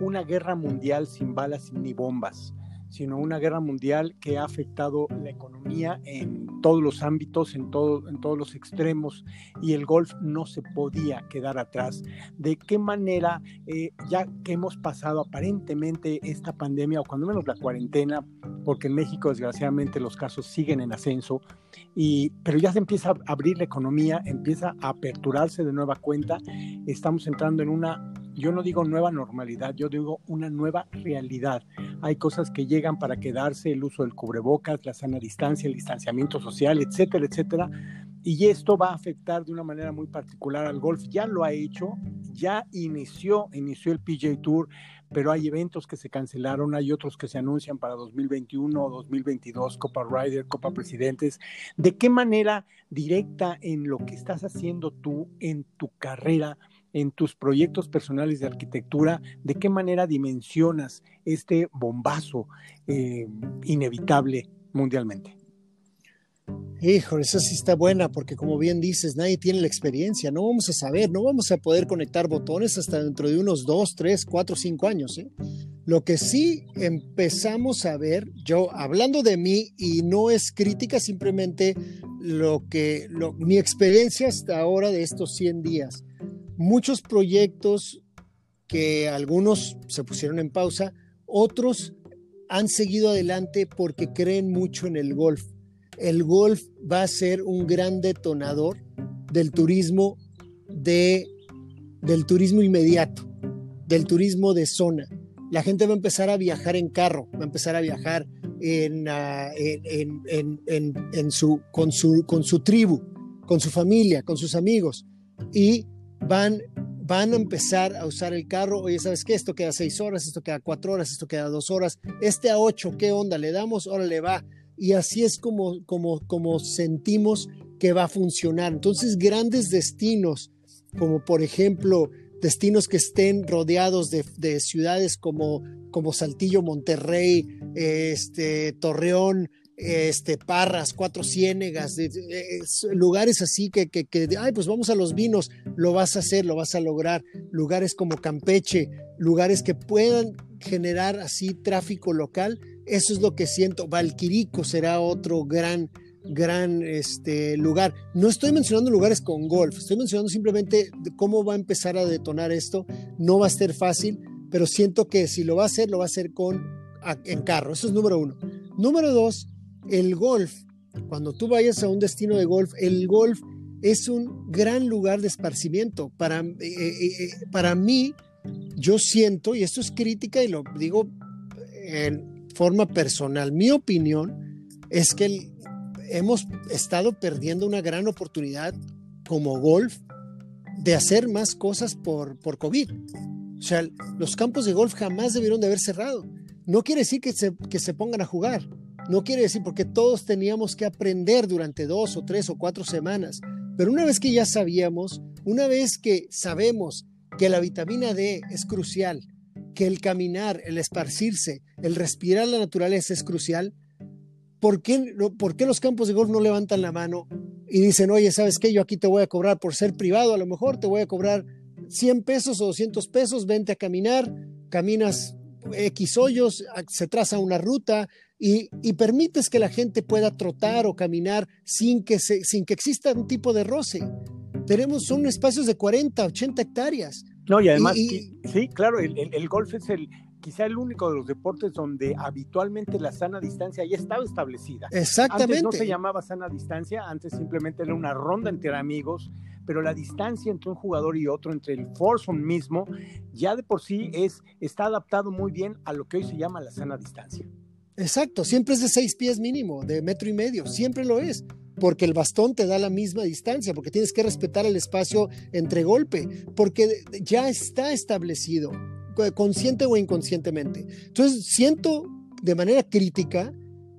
una 0.00 0.22
guerra 0.22 0.54
mundial 0.54 1.06
sin 1.06 1.34
balas 1.34 1.72
ni 1.72 1.92
bombas, 1.92 2.54
sino 2.88 3.18
una 3.18 3.38
guerra 3.38 3.60
mundial 3.60 4.16
que 4.20 4.38
ha 4.38 4.44
afectado 4.44 5.06
la 5.22 5.30
economía 5.30 6.00
en 6.04 6.46
todos 6.62 6.82
los 6.82 7.02
ámbitos, 7.02 7.54
en, 7.54 7.70
todo, 7.70 8.08
en 8.08 8.20
todos 8.20 8.38
los 8.38 8.54
extremos, 8.54 9.24
y 9.60 9.72
el 9.72 9.84
golf 9.84 10.12
no 10.20 10.46
se 10.46 10.62
podía 10.62 11.26
quedar 11.28 11.58
atrás. 11.58 12.02
¿De 12.38 12.56
qué 12.56 12.78
manera, 12.78 13.42
eh, 13.66 13.90
ya 14.08 14.26
que 14.44 14.52
hemos 14.52 14.76
pasado 14.76 15.20
aparentemente 15.20 16.20
esta 16.22 16.52
pandemia, 16.52 17.00
o 17.00 17.04
cuando 17.04 17.26
menos 17.26 17.46
la 17.46 17.54
cuarentena, 17.54 18.24
porque 18.64 18.88
en 18.88 18.94
México 18.94 19.28
desgraciadamente 19.28 20.00
los 20.00 20.16
casos 20.16 20.46
siguen 20.46 20.80
en 20.80 20.92
ascenso, 20.92 21.40
y, 21.94 22.30
pero 22.42 22.58
ya 22.58 22.72
se 22.72 22.78
empieza 22.78 23.10
a 23.10 23.14
abrir 23.26 23.58
la 23.58 23.64
economía, 23.64 24.22
empieza 24.24 24.74
a 24.80 24.88
aperturarse 24.88 25.64
de 25.64 25.72
nueva 25.72 25.96
cuenta, 25.96 26.38
estamos 26.86 27.26
entrando 27.26 27.62
en 27.62 27.68
una 27.68 28.12
yo 28.36 28.52
no 28.52 28.62
digo 28.62 28.84
nueva 28.84 29.10
normalidad, 29.10 29.74
yo 29.74 29.88
digo 29.88 30.20
una 30.26 30.50
nueva 30.50 30.86
realidad. 30.92 31.62
Hay 32.02 32.16
cosas 32.16 32.50
que 32.50 32.66
llegan 32.66 32.98
para 32.98 33.16
quedarse, 33.16 33.72
el 33.72 33.82
uso 33.82 34.02
del 34.02 34.14
cubrebocas, 34.14 34.84
la 34.84 34.92
sana 34.92 35.18
distancia, 35.18 35.66
el 35.66 35.74
distanciamiento 35.74 36.38
social, 36.38 36.80
etcétera, 36.80 37.24
etcétera. 37.24 37.70
Y 38.22 38.46
esto 38.46 38.76
va 38.76 38.90
a 38.90 38.94
afectar 38.94 39.44
de 39.44 39.52
una 39.52 39.62
manera 39.62 39.90
muy 39.90 40.06
particular 40.08 40.66
al 40.66 40.80
golf. 40.80 41.02
Ya 41.08 41.26
lo 41.26 41.44
ha 41.44 41.52
hecho, 41.52 41.96
ya 42.32 42.66
inició, 42.72 43.48
inició 43.52 43.92
el 43.92 44.00
PJ 44.00 44.36
Tour, 44.42 44.68
pero 45.12 45.32
hay 45.32 45.46
eventos 45.46 45.86
que 45.86 45.96
se 45.96 46.10
cancelaron, 46.10 46.74
hay 46.74 46.92
otros 46.92 47.16
que 47.16 47.28
se 47.28 47.38
anuncian 47.38 47.78
para 47.78 47.94
2021 47.94 48.84
o 48.84 48.90
2022, 48.90 49.78
Copa 49.78 50.04
Ryder, 50.04 50.46
Copa 50.46 50.72
Presidentes. 50.72 51.38
¿De 51.76 51.96
qué 51.96 52.10
manera 52.10 52.66
directa 52.90 53.56
en 53.62 53.88
lo 53.88 53.98
que 53.98 54.14
estás 54.14 54.44
haciendo 54.44 54.90
tú 54.90 55.28
en 55.40 55.64
tu 55.76 55.90
carrera? 55.98 56.58
En 56.92 57.10
tus 57.10 57.34
proyectos 57.34 57.88
personales 57.88 58.40
de 58.40 58.46
arquitectura, 58.46 59.20
de 59.44 59.54
qué 59.54 59.68
manera 59.68 60.06
dimensionas 60.06 61.02
este 61.24 61.68
bombazo 61.72 62.48
eh, 62.86 63.26
inevitable 63.64 64.48
mundialmente. 64.72 65.36
Hijo, 66.80 67.18
esa 67.18 67.40
sí 67.40 67.54
está 67.54 67.74
buena, 67.74 68.10
porque 68.10 68.36
como 68.36 68.58
bien 68.58 68.80
dices, 68.80 69.16
nadie 69.16 69.38
tiene 69.38 69.60
la 69.60 69.66
experiencia, 69.66 70.30
no 70.30 70.46
vamos 70.46 70.68
a 70.68 70.72
saber, 70.74 71.10
no 71.10 71.22
vamos 71.22 71.50
a 71.50 71.56
poder 71.56 71.86
conectar 71.86 72.28
botones 72.28 72.76
hasta 72.76 73.02
dentro 73.02 73.28
de 73.28 73.38
unos 73.38 73.64
dos, 73.64 73.94
tres, 73.96 74.26
cuatro, 74.26 74.56
cinco 74.56 74.86
años. 74.86 75.16
¿eh? 75.16 75.30
Lo 75.86 76.04
que 76.04 76.18
sí 76.18 76.64
empezamos 76.74 77.86
a 77.86 77.96
ver, 77.96 78.30
yo 78.44 78.74
hablando 78.74 79.22
de 79.22 79.38
mí, 79.38 79.72
y 79.78 80.02
no 80.02 80.30
es 80.30 80.52
crítica, 80.52 81.00
simplemente 81.00 81.74
lo 82.20 82.68
que, 82.68 83.08
mi 83.38 83.56
experiencia 83.56 84.28
hasta 84.28 84.58
ahora 84.58 84.90
de 84.90 85.02
estos 85.02 85.34
100 85.36 85.62
días, 85.62 86.04
muchos 86.56 87.02
proyectos 87.02 88.02
que 88.66 89.08
algunos 89.08 89.76
se 89.88 90.04
pusieron 90.04 90.38
en 90.38 90.50
pausa, 90.50 90.92
otros 91.26 91.94
han 92.48 92.68
seguido 92.68 93.10
adelante 93.10 93.66
porque 93.66 94.12
creen 94.12 94.50
mucho 94.50 94.86
en 94.86 94.96
el 94.96 95.14
golf. 95.14 95.42
El 95.98 96.24
golf 96.24 96.62
va 96.90 97.02
a 97.02 97.08
ser 97.08 97.42
un 97.42 97.66
gran 97.66 98.00
detonador 98.00 98.78
del 99.32 99.50
turismo 99.50 100.16
de, 100.68 101.26
del 102.02 102.26
turismo 102.26 102.62
inmediato, 102.62 103.28
del 103.86 104.04
turismo 104.04 104.54
de 104.54 104.66
zona. 104.66 105.06
La 105.50 105.62
gente 105.62 105.86
va 105.86 105.94
a 105.94 105.96
empezar 105.96 106.28
a 106.28 106.36
viajar 106.36 106.76
en 106.76 106.88
carro, 106.88 107.28
va 107.34 107.40
a 107.40 107.44
empezar 107.44 107.76
a 107.76 107.80
viajar 107.80 108.26
en, 108.60 109.08
ah, 109.08 109.50
en, 109.56 111.30
su, 111.30 111.60
con, 111.72 111.92
su, 111.92 112.24
con 112.26 112.42
su 112.42 112.60
tribu, 112.60 113.00
con 113.46 113.60
su 113.60 113.70
familia, 113.70 114.22
con 114.22 114.36
sus 114.36 114.54
amigos. 114.54 115.06
Y 115.52 115.86
van, 116.20 116.62
van 116.76 117.32
a 117.32 117.36
empezar 117.36 117.96
a 117.96 118.06
usar 118.06 118.34
el 118.34 118.46
carro. 118.48 118.80
Oye, 118.80 118.98
¿sabes 118.98 119.24
qué? 119.24 119.34
Esto 119.34 119.54
queda 119.54 119.72
seis 119.72 120.00
horas, 120.00 120.26
esto 120.26 120.42
queda 120.42 120.60
cuatro 120.60 120.92
horas, 120.92 121.10
esto 121.10 121.26
queda 121.26 121.48
dos 121.48 121.70
horas. 121.70 121.98
Este 122.20 122.50
a 122.50 122.58
ocho, 122.58 122.96
¿qué 122.96 123.12
onda? 123.12 123.38
¿Le 123.38 123.52
damos? 123.52 123.86
Ahora 123.86 124.04
le 124.04 124.20
va. 124.20 124.44
Y 124.76 124.92
así 124.92 125.24
es 125.24 125.38
como, 125.38 125.84
como, 125.86 126.20
como 126.26 126.58
sentimos 126.58 127.48
que 127.78 127.92
va 127.92 128.04
a 128.04 128.08
funcionar. 128.08 128.72
Entonces, 128.72 129.16
grandes 129.16 129.70
destinos, 129.70 130.50
como 130.98 131.24
por 131.24 131.42
ejemplo 131.42 132.10
destinos 132.40 132.86
que 132.86 132.98
estén 132.98 133.46
rodeados 133.46 134.10
de, 134.10 134.24
de 134.36 134.60
ciudades 134.60 135.16
como, 135.16 135.62
como 135.90 136.12
Saltillo, 136.12 136.62
Monterrey, 136.62 137.46
este, 137.74 138.72
Torreón, 138.72 139.50
este, 139.76 140.38
Parras, 140.38 140.94
Cuatro 140.94 141.22
Ciénegas, 141.22 141.96
lugares 142.92 143.42
así 143.42 143.70
que, 143.70 143.88
que, 143.88 144.28
ay, 144.38 144.52
pues 144.52 144.66
vamos 144.66 144.90
a 144.90 144.94
los 144.94 145.14
vinos, 145.14 145.50
lo 145.76 145.92
vas 145.92 146.16
a 146.16 146.20
hacer, 146.20 146.46
lo 146.46 146.56
vas 146.56 146.74
a 146.74 146.80
lograr, 146.80 147.22
lugares 147.50 147.94
como 147.94 148.16
Campeche, 148.16 148.90
lugares 149.18 149.62
que 149.62 149.74
puedan 149.74 150.32
generar 150.60 151.20
así 151.20 151.54
tráfico 151.54 152.12
local, 152.12 152.58
eso 152.86 153.12
es 153.12 153.20
lo 153.20 153.34
que 153.34 153.46
siento. 153.46 153.88
Valquirico 153.88 154.64
será 154.64 155.00
otro 155.00 155.44
gran, 155.44 155.90
gran 156.24 156.82
este, 156.82 157.56
lugar. 157.56 157.94
No 158.14 158.28
estoy 158.28 158.52
mencionando 158.52 158.90
lugares 158.90 159.20
con 159.20 159.48
golf, 159.48 159.76
estoy 159.76 159.96
mencionando 159.96 160.28
simplemente 160.28 160.90
cómo 161.16 161.44
va 161.44 161.54
a 161.54 161.56
empezar 161.56 161.98
a 161.98 162.06
detonar 162.06 162.52
esto. 162.52 162.86
No 163.18 163.38
va 163.38 163.48
a 163.48 163.50
ser 163.50 163.74
fácil, 163.74 164.20
pero 164.50 164.66
siento 164.66 165.08
que 165.08 165.26
si 165.26 165.44
lo 165.44 165.56
va 165.56 165.64
a 165.64 165.66
hacer, 165.66 165.90
lo 165.90 165.98
va 165.98 166.04
a 166.04 166.06
hacer 166.06 166.32
con 166.32 166.64
en 167.24 167.42
carro. 167.42 167.72
Eso 167.72 167.88
es 167.88 167.92
número 167.92 168.18
uno. 168.18 168.36
Número 168.78 169.12
dos, 169.12 169.48
el 169.90 170.14
golf, 170.14 170.52
cuando 171.08 171.32
tú 171.32 171.48
vayas 171.48 171.82
a 171.82 171.88
un 171.88 171.98
destino 171.98 172.36
de 172.36 172.44
golf, 172.44 172.72
el 172.78 173.06
golf 173.06 173.40
es 173.82 174.08
un 174.08 174.50
gran 174.50 174.88
lugar 174.88 175.20
de 175.20 175.28
esparcimiento. 175.28 176.10
Para, 176.16 176.40
eh, 176.40 176.56
eh, 176.60 177.24
eh, 177.24 177.30
para 177.50 177.74
mí, 177.74 178.14
yo 178.76 178.98
siento, 178.98 179.54
y 179.54 179.62
esto 179.62 179.80
es 179.80 179.90
crítica 179.90 180.42
y 180.42 180.48
lo 180.48 180.64
digo 180.78 181.08
en 181.84 182.46
forma 182.54 182.86
personal, 182.86 183.52
mi 183.52 183.70
opinión 183.70 184.68
es 184.90 185.14
que 185.14 185.52
hemos 186.10 186.46
estado 186.70 187.18
perdiendo 187.18 187.66
una 187.66 187.80
gran 187.80 188.08
oportunidad 188.08 188.74
como 189.28 189.60
golf 189.60 189.98
de 190.78 190.94
hacer 190.94 191.28
más 191.28 191.54
cosas 191.54 191.94
por, 191.94 192.38
por 192.38 192.58
COVID. 192.58 192.90
O 193.58 193.62
sea, 193.62 193.86
los 194.18 194.36
campos 194.36 194.64
de 194.64 194.72
golf 194.72 194.94
jamás 194.94 195.32
debieron 195.32 195.60
de 195.60 195.66
haber 195.66 195.80
cerrado. 195.80 196.24
No 196.66 196.82
quiere 196.82 197.02
decir 197.02 197.20
que 197.20 197.32
se, 197.32 197.54
que 197.70 197.78
se 197.78 197.94
pongan 197.94 198.20
a 198.20 198.26
jugar, 198.26 198.68
no 199.08 199.24
quiere 199.24 199.42
decir 199.42 199.62
porque 199.62 199.84
todos 199.84 200.24
teníamos 200.24 200.76
que 200.76 200.84
aprender 200.84 201.46
durante 201.46 201.86
dos 201.86 202.16
o 202.16 202.24
tres 202.24 202.50
o 202.50 202.56
cuatro 202.56 202.84
semanas, 202.84 203.40
pero 203.76 203.92
una 203.92 204.04
vez 204.04 204.18
que 204.18 204.32
ya 204.32 204.46
sabíamos, 204.46 205.20
una 205.44 205.66
vez 205.68 205.98
que 205.98 206.26
sabemos 206.30 207.06
que 207.38 207.48
la 207.48 207.60
vitamina 207.60 208.14
D 208.14 208.40
es 208.50 208.64
crucial, 208.64 209.20
que 209.74 209.86
el 209.86 210.00
caminar, 210.00 210.60
el 210.64 210.78
esparcirse, 210.78 211.62
el 211.82 211.94
respirar 211.94 212.48
la 212.48 212.58
naturaleza 212.58 213.12
es 213.12 213.22
crucial, 213.22 213.74
¿por 214.60 214.82
qué, 214.82 215.14
¿por 215.38 215.56
qué 215.56 215.66
los 215.66 215.80
campos 215.80 216.08
de 216.08 216.14
golf 216.14 216.30
no 216.30 216.40
levantan 216.40 216.82
la 216.82 216.92
mano 216.92 217.28
y 217.68 217.80
dicen, 217.80 218.10
oye, 218.10 218.32
¿sabes 218.32 218.58
qué? 218.58 218.72
Yo 218.72 218.82
aquí 218.82 218.96
te 218.96 219.06
voy 219.06 219.22
a 219.22 219.26
cobrar 219.26 219.58
por 219.58 219.74
ser 219.74 219.94
privado, 219.94 220.34
a 220.34 220.38
lo 220.38 220.46
mejor 220.46 220.78
te 220.78 220.86
voy 220.86 221.02
a 221.02 221.06
cobrar 221.06 221.44
100 221.88 222.22
pesos 222.22 222.60
o 222.60 222.66
200 222.66 223.08
pesos, 223.08 223.46
vente 223.46 223.72
a 223.72 223.76
caminar, 223.76 224.32
caminas 224.70 225.36
X 225.72 226.16
hoyos, 226.16 226.64
se 226.88 227.08
traza 227.08 227.38
una 227.38 227.58
ruta, 227.58 228.08
y, 228.38 228.92
permites 228.94 229.48
que 229.48 229.58
la 229.58 229.68
gente 229.68 230.02
pueda 230.02 230.30
trotar 230.30 230.86
o 230.86 230.94
caminar 230.94 231.48
sin 231.64 232.04
que, 232.04 232.18
sin 232.18 232.64
que 232.64 232.74
exista 232.74 233.12
un 233.12 233.26
tipo 233.26 233.52
de 233.52 233.64
roce. 233.64 234.00
Tenemos, 234.66 235.04
son 235.04 235.26
espacios 235.26 235.66
de 235.66 235.76
40, 235.76 236.24
80 236.24 236.62
hectáreas. 236.62 237.24
No, 237.48 237.60
y 237.60 237.68
además, 237.68 237.94
sí, 237.94 238.68
claro, 238.74 238.98
el, 238.98 239.48
golf 239.48 239.72
es 239.74 239.88
el, 239.88 240.08
quizá 240.40 240.66
el 240.66 240.76
único 240.76 241.08
de 241.08 241.16
los 241.16 241.26
deportes 241.26 241.72
donde 241.72 242.14
habitualmente 242.18 242.98
la 242.98 243.12
sana 243.12 243.38
distancia 243.40 243.84
ya 243.88 243.96
estaba 243.96 244.24
establecida. 244.24 244.88
Exactamente. 244.90 245.58
Antes 245.58 245.62
no 245.62 245.72
se 245.72 245.86
llamaba 245.86 246.22
sana 246.22 246.48
distancia, 246.48 247.04
antes 247.06 247.32
simplemente 247.36 247.84
era 247.84 247.94
una 247.94 248.12
ronda 248.12 248.50
entre 248.50 248.74
amigos, 248.76 249.30
pero 249.64 249.80
la 249.80 249.94
distancia 249.94 250.50
entre 250.50 250.70
un 250.70 250.76
jugador 250.76 251.16
y 251.16 251.28
otro, 251.28 251.52
entre 251.52 251.74
el 251.74 251.86
foursome 251.96 252.42
mismo, 252.42 252.86
ya 253.32 253.54
de 253.54 253.62
por 253.62 253.80
sí 253.80 254.10
es, 254.12 254.42
está 254.60 254.86
adaptado 254.86 255.30
muy 255.30 255.52
bien 255.52 255.78
a 255.84 255.92
lo 255.92 256.06
que 256.06 256.18
hoy 256.18 256.24
se 256.24 256.36
llama 256.36 256.60
la 256.60 256.72
sana 256.72 256.96
distancia. 256.96 257.46
Exacto, 257.96 258.44
siempre 258.44 258.74
es 258.74 258.80
de 258.80 258.88
seis 258.88 259.14
pies 259.16 259.38
mínimo, 259.38 259.84
de 259.84 260.02
metro 260.02 260.28
y 260.28 260.32
medio, 260.32 260.66
siempre 260.66 261.04
lo 261.04 261.18
es 261.18 261.44
porque 261.78 262.04
el 262.04 262.14
bastón 262.14 262.54
te 262.54 262.66
da 262.66 262.78
la 262.78 262.90
misma 262.90 263.22
distancia, 263.22 263.74
porque 263.74 263.90
tienes 263.90 264.12
que 264.12 264.22
respetar 264.22 264.66
el 264.66 264.76
espacio 264.76 265.28
entre 265.52 265.84
golpe, 265.84 266.28
porque 266.54 267.04
ya 267.22 267.48
está 267.48 267.92
establecido, 267.92 268.72
consciente 269.34 269.86
o 269.86 269.96
inconscientemente. 269.96 270.86
Entonces, 271.06 271.46
siento 271.46 272.06
de 272.42 272.54
manera 272.54 272.82
crítica 272.82 273.52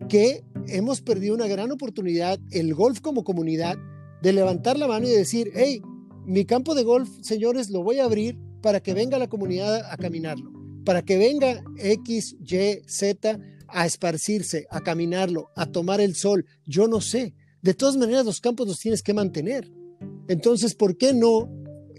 que 0.10 0.44
hemos 0.68 1.02
perdido 1.02 1.36
una 1.36 1.48
gran 1.48 1.72
oportunidad, 1.72 2.40
el 2.52 2.74
golf 2.74 3.00
como 3.02 3.24
comunidad, 3.24 3.78
de 4.22 4.34
levantar 4.34 4.80
la 4.80 4.88
mano 4.88 5.08
y 5.08 5.12
decir, 5.12 5.52
hey, 5.54 5.82
mi 6.26 6.46
campo 6.46 6.74
de 6.74 6.84
golf, 6.84 7.10
señores, 7.22 7.70
lo 7.70 7.84
voy 7.84 8.00
a 8.00 8.06
abrir 8.06 8.38
para 8.62 8.80
que 8.80 8.94
venga 8.94 9.20
la 9.20 9.30
comunidad 9.30 9.92
a 9.92 9.98
caminarlo, 9.98 10.52
para 10.84 11.04
que 11.04 11.18
venga 11.18 11.64
X, 11.78 12.36
Y, 12.42 12.82
Z 12.88 13.40
a 13.70 13.86
esparcirse, 13.86 14.68
a 14.70 14.82
caminarlo, 14.82 15.50
a 15.56 15.66
tomar 15.68 16.02
el 16.02 16.16
sol. 16.16 16.46
Yo 16.66 16.88
no 16.88 17.02
sé, 17.02 17.34
de 17.62 17.74
todas 17.74 17.98
maneras 17.98 18.26
los 18.26 18.40
campos 18.40 18.68
los 18.68 18.80
tienes 18.80 19.04
que 19.04 19.14
mantener. 19.14 19.72
Entonces, 20.28 20.76
¿por 20.76 20.98
qué 20.98 21.14
no? 21.14 21.50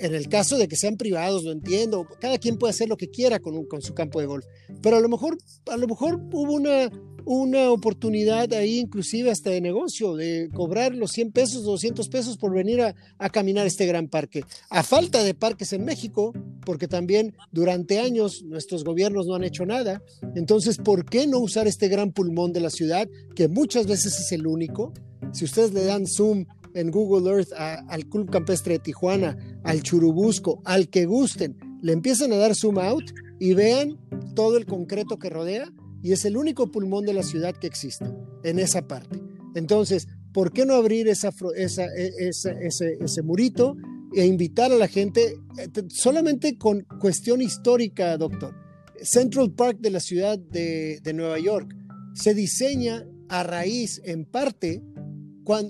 En 0.01 0.15
el 0.15 0.29
caso 0.29 0.57
de 0.57 0.69
que 0.69 0.77
sean 0.77 0.97
privados, 0.97 1.45
lo 1.45 1.53
entiendo, 1.53 2.07
cada 2.21 2.39
quien 2.39 2.57
puede 2.57 2.71
hacer 2.71 2.89
lo 2.89 2.97
que 2.97 3.11
quiera 3.11 3.41
con, 3.41 3.65
con 3.67 3.83
su 3.83 3.95
campo 3.95 4.21
de 4.21 4.27
golf, 4.27 4.47
pero 4.83 4.97
a 4.97 5.01
lo 5.01 5.09
mejor, 5.09 5.39
a 5.67 5.77
lo 5.77 5.87
mejor 5.87 6.21
hubo 6.33 6.53
una, 6.53 6.91
una 7.25 7.71
oportunidad 7.71 8.53
ahí, 8.53 8.79
inclusive 8.79 9.31
hasta 9.31 9.51
de 9.51 9.61
negocio, 9.61 10.17
de 10.17 10.49
cobrar 10.55 10.95
los 10.95 11.13
100 11.13 11.33
pesos, 11.33 11.65
200 11.65 12.09
pesos 12.09 12.37
por 12.39 12.55
venir 12.55 12.81
a, 12.81 12.95
a, 13.19 13.29
caminar 13.29 13.67
este 13.67 13.87
gran 13.87 14.09
parque. 14.09 14.45
A 14.71 14.83
falta 14.83 15.23
de 15.23 15.35
parques 15.35 15.73
en 15.73 15.85
México, 15.85 16.33
porque 16.65 16.89
también 16.89 17.35
durante 17.53 17.99
años 17.99 18.43
nuestros 18.45 18.85
gobiernos 18.85 19.27
no 19.27 19.35
han 19.35 19.45
hecho 19.45 19.67
nada. 19.67 20.03
Entonces, 20.35 20.79
¿por 20.79 21.05
qué 21.05 21.27
no 21.27 21.39
usar 21.39 21.67
este 21.67 21.89
gran 21.89 22.13
pulmón 22.13 22.53
de 22.53 22.61
la 22.61 22.71
ciudad, 22.71 23.09
que 23.35 23.49
muchas 23.49 23.87
veces 23.87 24.19
es 24.19 24.33
el 24.33 24.47
único? 24.47 24.93
Si 25.33 25.45
ustedes 25.45 25.73
le 25.73 25.85
dan 25.85 26.07
zoom 26.07 26.47
en 26.75 26.91
Google 26.91 27.31
Earth 27.31 27.53
al 27.53 28.07
Club 28.07 28.31
Campestre 28.31 28.75
de 28.75 28.79
Tijuana, 28.81 29.37
al 29.65 29.83
Churubusco, 29.83 30.61
al 30.65 30.89
que 30.89 31.07
gusten, 31.07 31.57
le 31.83 31.93
empiezan 31.93 32.33
a 32.33 32.37
dar 32.37 32.55
zoom 32.55 32.79
out 32.79 33.05
y 33.39 33.55
vean 33.55 33.99
todo 34.35 34.57
el 34.57 34.67
concreto 34.67 35.19
que 35.19 35.31
rodea 35.31 35.73
y 36.03 36.13
es 36.13 36.25
el 36.25 36.37
único 36.37 36.71
pulmón 36.71 37.05
de 37.05 37.13
la 37.13 37.23
ciudad 37.23 37.55
que 37.55 37.67
existe 37.67 38.07
en 38.45 38.59
esa 38.59 38.87
parte. 38.87 39.21
Entonces, 39.55 40.07
¿por 40.33 40.53
qué 40.53 40.65
no 40.65 40.75
abrir 40.75 41.09
esa, 41.09 41.31
esa, 41.57 41.87
e, 41.87 42.13
ese, 42.29 42.99
ese 43.01 43.23
murito 43.23 43.77
e 44.15 44.25
invitar 44.27 44.73
a 44.73 44.77
la 44.77 44.89
gente 44.89 45.39
eh, 45.59 45.69
solamente 45.89 46.57
con 46.57 46.87
cuestión 47.01 47.41
histórica, 47.41 48.17
doctor? 48.17 48.55
Central 49.03 49.53
Park 49.53 49.79
de 49.81 49.91
la 49.91 50.01
ciudad 50.01 50.39
de 50.39 51.13
Nueva 51.15 51.39
York 51.39 51.75
se 52.15 52.35
diseña 52.35 53.07
a 53.29 53.43
raíz, 53.43 54.01
en 54.05 54.25
parte, 54.25 54.83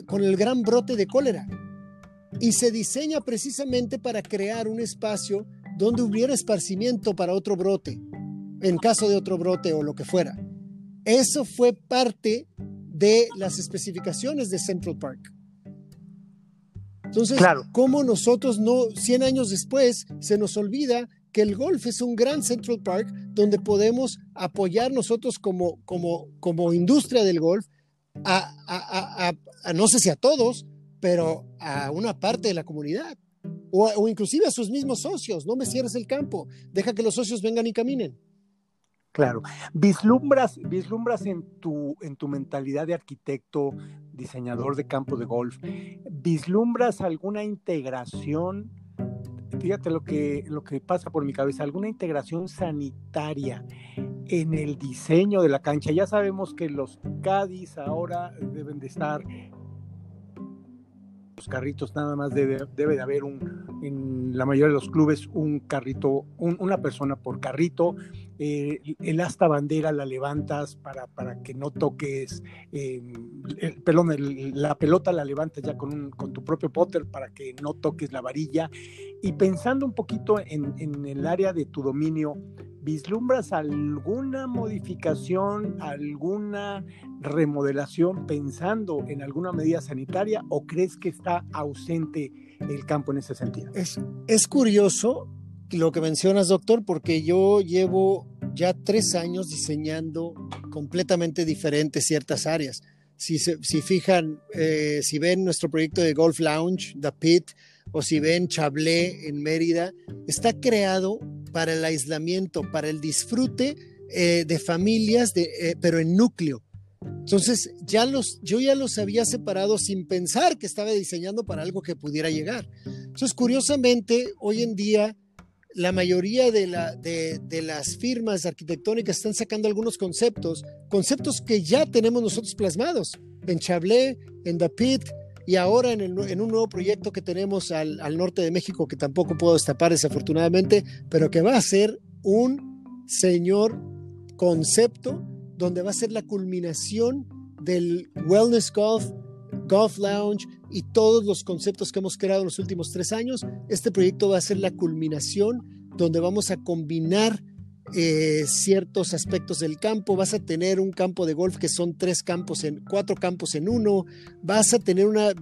con 0.07 0.24
el 0.24 0.37
gran 0.37 0.62
brote 0.62 0.97
de 0.97 1.07
cólera. 1.07 1.47
Y 2.41 2.53
se 2.53 2.70
diseña 2.70 3.20
precisamente 3.20 3.99
para 3.99 4.22
crear 4.22 4.68
un 4.68 4.81
espacio 4.81 5.47
donde 5.79 6.03
hubiera 6.03 6.35
esparcimiento 6.35 7.14
para 7.14 7.33
otro 7.33 7.57
brote, 7.57 8.01
en 8.61 8.76
caso 8.79 9.09
de 9.09 9.16
otro 9.16 9.39
brote 9.39 9.72
o 9.72 9.83
lo 9.83 9.95
que 9.95 10.05
fuera. 10.05 10.37
Eso 11.05 11.45
fue 11.45 11.72
parte 11.72 12.49
de 12.59 13.29
las 13.37 13.59
especificaciones 13.59 14.51
de 14.51 14.59
Central 14.59 14.99
Park. 14.99 15.33
Entonces, 17.05 17.39
claro. 17.39 17.62
¿cómo 17.72 18.03
nosotros 18.05 18.59
no, 18.59 18.91
100 18.95 19.22
años 19.22 19.49
después, 19.49 20.07
se 20.20 20.37
nos 20.37 20.57
olvida 20.57 21.09
que 21.33 21.41
el 21.41 21.55
golf 21.55 21.87
es 21.87 22.03
un 22.03 22.16
gran 22.16 22.43
Central 22.43 22.81
Park 22.83 23.09
donde 23.31 23.59
podemos 23.59 24.18
apoyar 24.35 24.93
nosotros 24.93 25.39
como, 25.39 25.81
como, 25.85 26.26
como 26.41 26.74
industria 26.74 27.24
del 27.24 27.41
golf 27.41 27.66
a, 28.25 29.33
no 29.75 29.89
sé 29.89 29.99
si 29.99 30.11
a 30.11 30.16
todos, 30.16 30.66
pero 31.01 31.45
a 31.59 31.91
una 31.91 32.19
parte 32.19 32.49
de 32.49 32.55
la 32.55 32.64
comunidad. 32.64 33.16
O, 33.71 34.09
inclusive 34.09 34.47
a 34.47 34.51
sus 34.51 34.71
mismos 34.71 35.01
socios. 35.03 35.47
No 35.47 35.57
me 35.57 35.66
cierres 35.66 35.95
el 35.95 36.07
campo. 36.07 36.49
Deja 36.73 36.93
que 36.95 37.03
los 37.03 37.14
socios 37.14 37.43
vengan 37.43 37.66
y 37.66 37.73
caminen. 37.73 38.19
Claro. 39.12 39.43
Vislumbras, 39.73 40.59
vislumbras 40.59 41.27
en 41.27 41.43
tu, 41.61 41.97
en 42.03 42.16
tu 42.16 42.29
mentalidad 42.29 42.87
de 42.87 42.95
arquitecto, 42.95 43.73
diseñador 44.12 44.77
de 44.77 44.87
campo 44.87 45.16
de 45.16 45.25
golf, 45.25 45.59
vislumbras 46.11 47.01
alguna 47.01 47.43
integración, 47.43 48.71
fíjate 49.61 49.90
lo 49.90 50.03
que, 50.03 50.44
lo 50.49 50.62
que 50.62 50.80
pasa 50.80 51.11
por 51.11 51.24
mi 51.24 51.32
cabeza, 51.32 51.62
alguna 51.62 51.88
integración 51.88 52.49
sanitaria 52.49 53.64
en 54.26 54.55
el 54.55 54.78
diseño 54.78 55.42
de 55.42 55.49
la 55.49 55.61
cancha. 55.61 55.90
Ya 55.92 56.07
sabemos 56.07 56.55
que 56.55 56.68
los 56.68 57.01
Cádiz 57.22 57.78
ahora 57.78 58.32
deben 58.40 58.78
de 58.78 58.86
estar 58.86 59.22
los 61.36 61.46
carritos 61.46 61.94
nada 61.94 62.16
más 62.16 62.34
debe, 62.34 62.59
debe, 62.74 62.96
de 62.96 63.01
haber 63.01 63.22
un 63.22 63.80
en 63.80 64.36
la 64.36 64.44
mayoría 64.44 64.66
de 64.66 64.72
los 64.72 64.90
clubes 64.90 65.28
un 65.32 65.61
carrito 65.61 66.26
una 66.36 66.82
persona 66.82 67.14
por 67.14 67.38
carrito 67.38 67.94
eh, 68.39 68.80
el 69.01 69.20
asta 69.20 69.49
bandera 69.49 69.93
la 69.93 70.05
levantas 70.05 70.76
para, 70.76 71.07
para 71.07 71.43
que 71.43 71.55
no 71.55 71.70
toques 71.70 72.43
eh, 72.72 73.03
el, 73.59 73.82
perdón 73.82 74.14
la 74.55 74.76
pelota 74.78 75.12
la 75.12 75.24
levantas 75.24 75.62
ya 75.62 75.76
con, 75.76 75.93
un, 75.93 76.11
con 76.11 76.32
tu 76.32 76.45
propio 76.45 76.70
potter 76.70 77.07
para 77.07 77.30
que 77.30 77.55
no 77.62 77.74
toques 77.74 78.12
la 78.12 78.20
varilla 78.20 78.70
y 79.22 79.32
pensando 79.32 79.86
un 79.86 79.95
poquito 79.95 80.39
en, 80.39 80.74
en 80.78 81.05
el 81.07 81.26
área 81.26 81.53
de 81.53 81.66
tu 81.66 81.82
dominio 81.82 82.36
¿Vislumbras 82.89 83.53
alguna 83.53 84.47
modificación, 84.47 85.76
alguna 85.82 86.86
remodelación 87.20 88.26
pensando 88.26 89.05
en 89.09 89.20
alguna 89.20 89.53
medida 89.53 89.82
sanitaria 89.82 90.43
o 90.49 90.64
crees 90.64 90.97
que 90.97 91.11
está 91.11 91.45
ausente 91.53 92.32
el 92.61 92.86
campo 92.86 93.12
en 93.12 93.18
ese 93.18 93.34
sentido? 93.34 93.72
Es, 93.74 94.01
es 94.26 94.49
curioso 94.49 95.28
lo 95.71 95.93
que 95.93 96.01
mencionas, 96.01 96.49
doctor, 96.49 96.85
porque 96.85 97.23
yo 97.23 97.61
llevo 97.61 98.27
ya 98.55 98.73
tres 98.75 99.14
años 99.14 99.49
diseñando 99.49 100.35
completamente 100.71 101.45
diferentes 101.45 102.07
ciertas 102.07 102.47
áreas. 102.47 102.83
Si, 103.16 103.39
se, 103.39 103.59
si 103.62 103.83
fijan, 103.83 104.41
eh, 104.55 105.01
si 105.03 105.19
ven 105.19 105.45
nuestro 105.45 105.69
proyecto 105.71 106.01
de 106.01 106.14
Golf 106.14 106.39
Lounge, 106.39 106.95
The 107.01 107.12
Pit, 107.12 107.51
o 107.93 108.03
si 108.03 108.21
ven 108.21 108.49
Chablé 108.49 109.29
en 109.29 109.43
Mérida, 109.43 109.93
está 110.27 110.53
creado 110.53 111.19
para 111.53 111.75
el 111.75 111.85
aislamiento, 111.85 112.62
para 112.71 112.89
el 112.89 113.01
disfrute 113.01 113.77
eh, 114.11 114.45
de 114.47 114.59
familias, 114.59 115.35
de, 115.35 115.43
eh, 115.61 115.77
pero 115.81 115.99
en 115.99 116.16
núcleo. 116.16 116.62
Entonces, 117.01 117.75
ya 117.85 118.07
los, 118.07 118.41
yo 118.43 118.61
ya 118.61 118.75
los 118.75 118.99
había 118.99 119.25
separado 119.25 119.79
sin 119.79 120.07
pensar 120.07 120.59
que 120.59 120.66
estaba 120.66 120.91
diseñando 120.93 121.45
para 121.45 121.62
algo 121.62 121.83
que 121.83 121.95
pudiera 121.95 122.31
llegar. 122.31 122.69
Entonces, 122.87 123.35
curiosamente, 123.35 124.33
hoy 124.41 124.62
en 124.62 124.75
día, 124.75 125.16
la 125.79 125.93
mayoría 125.93 126.51
de, 126.51 126.66
la, 126.66 126.97
de, 126.97 127.39
de, 127.39 127.62
las 127.62 127.97
firmas 127.99 128.45
arquitectónicas 128.45 129.18
están 129.18 129.33
sacando 129.33 129.68
algunos 129.68 129.97
conceptos, 129.97 130.64
conceptos 130.89 131.41
que 131.41 131.62
ya 131.62 131.87
tenemos 131.87 132.20
nosotros 132.20 132.57
plasmados 132.57 133.16
en 133.47 133.61
Chablé, 133.61 134.18
en 134.45 134.59
The 134.59 134.70
Pit, 134.70 135.05
y 135.47 135.55
ahora 135.55 135.93
en, 135.93 136.18
un 136.18 136.49
nuevo 136.49 136.68
proyecto 136.68 137.12
que 137.12 137.22
tenemos 137.22 137.70
al, 137.70 138.16
norte 138.18 138.43
de 138.43 138.51
México, 138.51 138.89
que 138.89 138.97
tampoco 138.97 139.39
puedo 139.39 139.55
destapar 139.55 139.93
desafortunadamente, 139.93 140.85
pero 141.09 141.31
que 141.31 141.43
va 141.43 141.57
a 141.57 141.62
ser 141.62 141.99
un 142.22 143.05
señor 143.07 143.81
concepto 144.37 145.24
donde 145.57 145.83
va 145.83 145.91
a 145.91 145.95
ser 145.95 146.11
la 146.11 146.22
culminación 146.22 147.26
del 147.62 148.11
Wellness 148.26 148.72
Golf, 148.72 149.07
Golf 149.68 149.97
Lounge 149.97 150.45
y 150.71 150.83
todos 150.83 151.25
los 151.25 151.45
conceptos 151.45 151.93
que 151.93 151.99
hemos 151.99 152.16
creado 152.16 152.43
en 152.43 152.47
los 152.47 152.59
últimos 152.59 152.91
tres 152.93 153.12
años. 153.12 153.47
Este 153.69 153.91
proyecto 153.91 154.29
va 154.29 154.39
a 154.39 154.43
ser 154.43 154.59
la 154.59 154.71
culminación 154.71 155.91
donde 155.97 156.21
vamos 156.21 156.51
a 156.51 156.57
combinar 156.57 157.43
eh, 157.95 158.45
ciertos 158.47 159.14
aspectos 159.14 159.61
del 159.61 159.79
campo, 159.79 160.14
vas 160.14 160.35
a 160.35 160.39
tener 160.39 160.79
un 160.79 160.91
campo 160.93 161.25
de 161.25 161.33
golf 161.33 161.57
que 161.57 161.71
son 161.71 161.97
tres 161.97 162.23
campos 162.23 162.64
en 162.64 162.85
cuatro 162.85 163.16
campos 163.16 163.55
en 163.55 163.69
uno, 163.69 164.05
vas 164.43 164.75
a 164.75 164.79
tener 164.79 165.07
una 165.07 165.33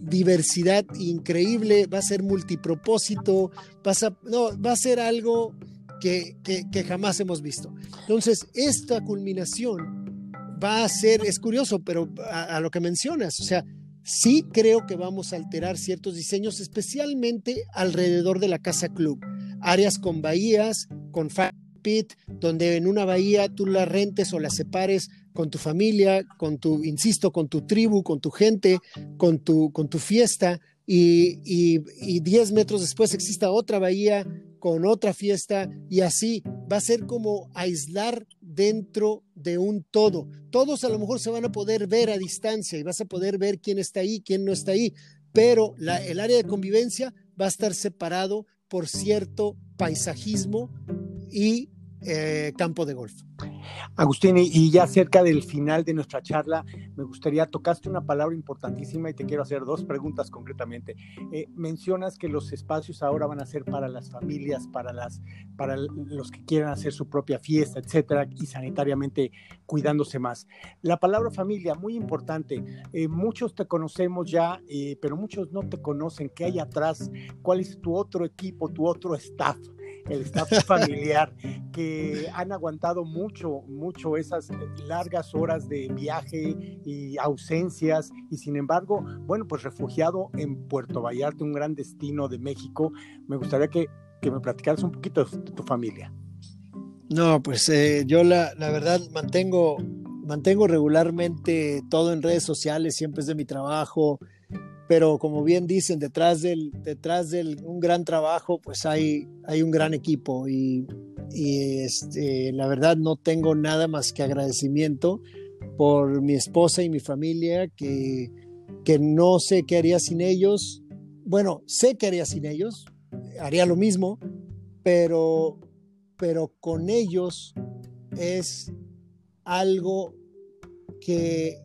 diversidad 0.00 0.84
increíble, 0.98 1.86
va 1.86 1.98
a 1.98 2.02
ser 2.02 2.24
multipropósito, 2.24 3.52
vas 3.84 4.04
no, 4.24 4.60
va 4.60 4.72
a 4.72 4.76
ser 4.76 4.98
algo 4.98 5.54
que, 6.00 6.36
que, 6.42 6.82
jamás 6.82 7.20
hemos 7.20 7.40
visto. 7.40 7.72
Entonces, 8.00 8.46
esta 8.54 9.00
culminación 9.04 10.32
va 10.62 10.82
a 10.82 10.88
ser, 10.88 11.24
es 11.24 11.38
curioso, 11.38 11.78
pero 11.78 12.12
a, 12.28 12.56
a 12.56 12.60
lo 12.60 12.72
que 12.72 12.80
mencionas, 12.80 13.38
o 13.38 13.44
sea, 13.44 13.64
sí 14.02 14.44
creo 14.52 14.86
que 14.86 14.96
vamos 14.96 15.32
a 15.32 15.36
alterar 15.36 15.78
ciertos 15.78 16.16
diseños, 16.16 16.60
especialmente 16.60 17.64
alrededor 17.72 18.38
de 18.40 18.48
la 18.48 18.58
casa 18.58 18.88
club. 18.88 19.20
Áreas 19.60 19.98
con 19.98 20.22
bahías, 20.22 20.88
con 21.10 21.28
pit, 21.82 22.14
donde 22.28 22.76
en 22.76 22.86
una 22.86 23.04
bahía 23.04 23.48
tú 23.48 23.66
la 23.66 23.84
rentes 23.84 24.32
o 24.32 24.38
la 24.38 24.50
separes 24.50 25.10
con 25.32 25.50
tu 25.50 25.58
familia, 25.58 26.24
con 26.38 26.58
tu, 26.58 26.84
insisto, 26.84 27.32
con 27.32 27.48
tu 27.48 27.62
tribu, 27.62 28.02
con 28.02 28.20
tu 28.20 28.30
gente, 28.30 28.78
con 29.16 29.38
tu, 29.38 29.72
con 29.72 29.88
tu 29.88 29.98
fiesta, 29.98 30.60
y, 30.86 31.38
y, 31.44 32.20
10 32.20 32.52
metros 32.52 32.80
después 32.80 33.14
exista 33.14 33.50
otra 33.50 33.78
bahía 33.78 34.26
con 34.62 34.86
otra 34.86 35.12
fiesta, 35.12 35.68
y 35.90 36.02
así 36.02 36.40
va 36.70 36.76
a 36.76 36.80
ser 36.80 37.04
como 37.04 37.50
aislar 37.52 38.28
dentro 38.40 39.24
de 39.34 39.58
un 39.58 39.82
todo. 39.82 40.28
Todos 40.52 40.84
a 40.84 40.88
lo 40.88 41.00
mejor 41.00 41.18
se 41.18 41.30
van 41.30 41.44
a 41.44 41.50
poder 41.50 41.88
ver 41.88 42.10
a 42.10 42.16
distancia 42.16 42.78
y 42.78 42.84
vas 42.84 43.00
a 43.00 43.06
poder 43.06 43.38
ver 43.38 43.58
quién 43.58 43.80
está 43.80 43.98
ahí, 43.98 44.22
quién 44.24 44.44
no 44.44 44.52
está 44.52 44.70
ahí, 44.70 44.94
pero 45.32 45.74
el 45.76 46.20
área 46.20 46.36
de 46.36 46.44
convivencia 46.44 47.12
va 47.38 47.46
a 47.46 47.48
estar 47.48 47.74
separado 47.74 48.46
por 48.68 48.86
cierto 48.86 49.56
paisajismo 49.76 50.70
y 51.28 51.70
eh, 52.04 52.52
campo 52.56 52.84
de 52.84 52.94
golf. 52.94 53.12
Agustín, 53.96 54.36
y 54.38 54.70
ya 54.70 54.86
cerca 54.86 55.22
del 55.22 55.42
final 55.42 55.84
de 55.84 55.94
nuestra 55.94 56.22
charla, 56.22 56.64
me 56.96 57.04
gustaría, 57.04 57.46
tocaste 57.46 57.88
una 57.88 58.00
palabra 58.00 58.34
importantísima 58.34 59.10
y 59.10 59.14
te 59.14 59.24
quiero 59.24 59.42
hacer 59.42 59.64
dos 59.64 59.84
preguntas 59.84 60.30
concretamente. 60.30 60.96
Eh, 61.32 61.46
mencionas 61.54 62.18
que 62.18 62.28
los 62.28 62.52
espacios 62.52 63.02
ahora 63.02 63.26
van 63.26 63.40
a 63.40 63.46
ser 63.46 63.64
para 63.64 63.88
las 63.88 64.10
familias, 64.10 64.66
para, 64.68 64.92
las, 64.92 65.20
para 65.56 65.76
los 65.76 66.30
que 66.30 66.44
quieran 66.44 66.70
hacer 66.70 66.92
su 66.92 67.08
propia 67.08 67.38
fiesta, 67.38 67.80
etcétera, 67.80 68.26
y 68.30 68.46
sanitariamente 68.46 69.32
cuidándose 69.66 70.18
más. 70.18 70.46
La 70.80 70.98
palabra 70.98 71.30
familia, 71.30 71.74
muy 71.74 71.94
importante. 71.94 72.64
Eh, 72.92 73.08
muchos 73.08 73.54
te 73.54 73.66
conocemos 73.66 74.30
ya, 74.30 74.60
pero 75.00 75.16
muchos 75.16 75.52
no 75.52 75.68
te 75.68 75.80
conocen. 75.80 76.30
¿Qué 76.34 76.44
hay 76.44 76.58
atrás? 76.58 77.10
¿Cuál 77.42 77.60
es 77.60 77.80
tu 77.80 77.94
otro 77.94 78.24
equipo, 78.24 78.68
tu 78.68 78.86
otro 78.86 79.14
staff? 79.14 79.58
El 80.08 80.22
staff 80.22 80.50
familiar, 80.66 81.34
que 81.72 82.26
han 82.34 82.52
aguantado 82.52 83.04
mucho, 83.04 83.62
mucho 83.68 84.16
esas 84.16 84.48
largas 84.86 85.34
horas 85.34 85.68
de 85.68 85.88
viaje 85.88 86.56
y 86.84 87.16
ausencias, 87.18 88.10
y 88.30 88.38
sin 88.38 88.56
embargo, 88.56 89.04
bueno, 89.26 89.46
pues 89.46 89.62
refugiado 89.62 90.30
en 90.34 90.68
Puerto 90.68 91.02
Vallarta, 91.02 91.44
un 91.44 91.52
gran 91.52 91.74
destino 91.74 92.28
de 92.28 92.38
México, 92.38 92.92
me 93.28 93.36
gustaría 93.36 93.68
que, 93.68 93.88
me 94.22 94.40
platicaras 94.40 94.82
un 94.84 94.92
poquito 94.92 95.24
de 95.24 95.38
tu 95.38 95.62
familia. 95.64 96.12
No, 97.10 97.42
pues 97.42 97.68
eh, 97.68 98.04
yo 98.06 98.22
la, 98.22 98.54
la 98.54 98.70
verdad 98.70 99.00
mantengo, 99.12 99.76
mantengo 100.24 100.68
regularmente 100.68 101.82
todo 101.90 102.12
en 102.12 102.22
redes 102.22 102.44
sociales, 102.44 102.94
siempre 102.94 103.20
es 103.20 103.26
de 103.26 103.34
mi 103.34 103.44
trabajo, 103.44 104.20
pero 104.92 105.16
como 105.18 105.42
bien 105.42 105.66
dicen, 105.66 105.98
detrás 105.98 106.42
del, 106.42 106.70
detrás 106.82 107.30
del 107.30 107.64
un 107.64 107.80
gran 107.80 108.04
trabajo, 108.04 108.60
pues 108.60 108.84
hay, 108.84 109.26
hay 109.46 109.62
un 109.62 109.70
gran 109.70 109.94
equipo 109.94 110.46
y, 110.48 110.86
y 111.30 111.78
este, 111.78 112.52
la 112.52 112.66
verdad 112.66 112.98
no 112.98 113.16
tengo 113.16 113.54
nada 113.54 113.88
más 113.88 114.12
que 114.12 114.22
agradecimiento 114.22 115.22
por 115.78 116.20
mi 116.20 116.34
esposa 116.34 116.82
y 116.82 116.90
mi 116.90 117.00
familia, 117.00 117.68
que, 117.68 118.30
que 118.84 118.98
no 118.98 119.38
sé 119.38 119.62
qué 119.62 119.78
haría 119.78 119.98
sin 119.98 120.20
ellos. 120.20 120.82
Bueno, 121.24 121.62
sé 121.64 121.96
qué 121.96 122.08
haría 122.08 122.26
sin 122.26 122.44
ellos, 122.44 122.84
haría 123.40 123.64
lo 123.64 123.76
mismo, 123.76 124.18
pero, 124.82 125.58
pero 126.18 126.52
con 126.60 126.90
ellos 126.90 127.54
es 128.18 128.70
algo 129.46 130.14
que 131.00 131.62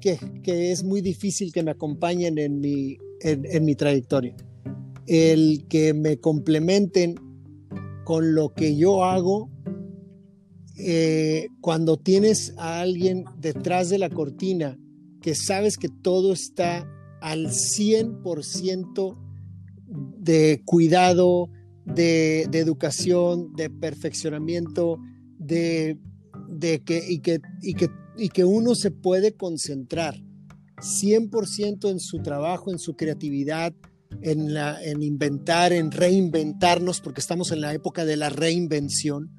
que, 0.00 0.18
es 0.44 0.84
muy 0.84 1.00
difícil 1.00 1.52
que 1.52 1.62
me 1.62 1.70
acompañen 1.70 2.38
en 2.38 2.60
mi, 2.60 2.96
en, 3.20 3.64
mi 3.64 3.74
trayectoria. 3.74 4.36
El 5.06 5.66
que 5.68 5.94
me 5.94 6.18
complementen 6.18 7.16
con 8.04 8.34
lo 8.34 8.54
que 8.54 8.76
yo 8.76 9.04
hago, 9.04 9.50
eh, 10.76 11.48
cuando 11.60 11.96
tienes 11.96 12.54
a 12.56 12.80
alguien 12.80 13.24
detrás 13.38 13.88
de 13.88 13.98
la 13.98 14.10
cortina 14.10 14.78
que 15.20 15.34
sabes 15.34 15.76
que 15.76 15.88
todo 15.88 16.32
está 16.32 16.88
al 17.20 17.48
100% 17.48 19.18
de 19.88 20.62
cuidado, 20.64 21.50
de, 21.84 22.42
educación, 22.52 23.54
de 23.56 23.70
perfeccionamiento, 23.70 24.98
de, 25.38 25.98
de 26.48 26.82
y, 27.08 27.20
que, 27.20 27.40
y 27.62 27.74
que 27.74 27.88
y 28.18 28.28
que 28.28 28.44
uno 28.44 28.74
se 28.74 28.90
puede 28.90 29.34
concentrar 29.34 30.22
100% 30.78 31.90
en 31.90 32.00
su 32.00 32.18
trabajo, 32.18 32.70
en 32.70 32.78
su 32.78 32.96
creatividad, 32.96 33.72
en, 34.22 34.52
la, 34.52 34.82
en 34.82 35.02
inventar, 35.02 35.72
en 35.72 35.90
reinventarnos, 35.90 37.00
porque 37.00 37.20
estamos 37.20 37.52
en 37.52 37.60
la 37.60 37.72
época 37.72 38.04
de 38.04 38.16
la 38.16 38.28
reinvención, 38.30 39.30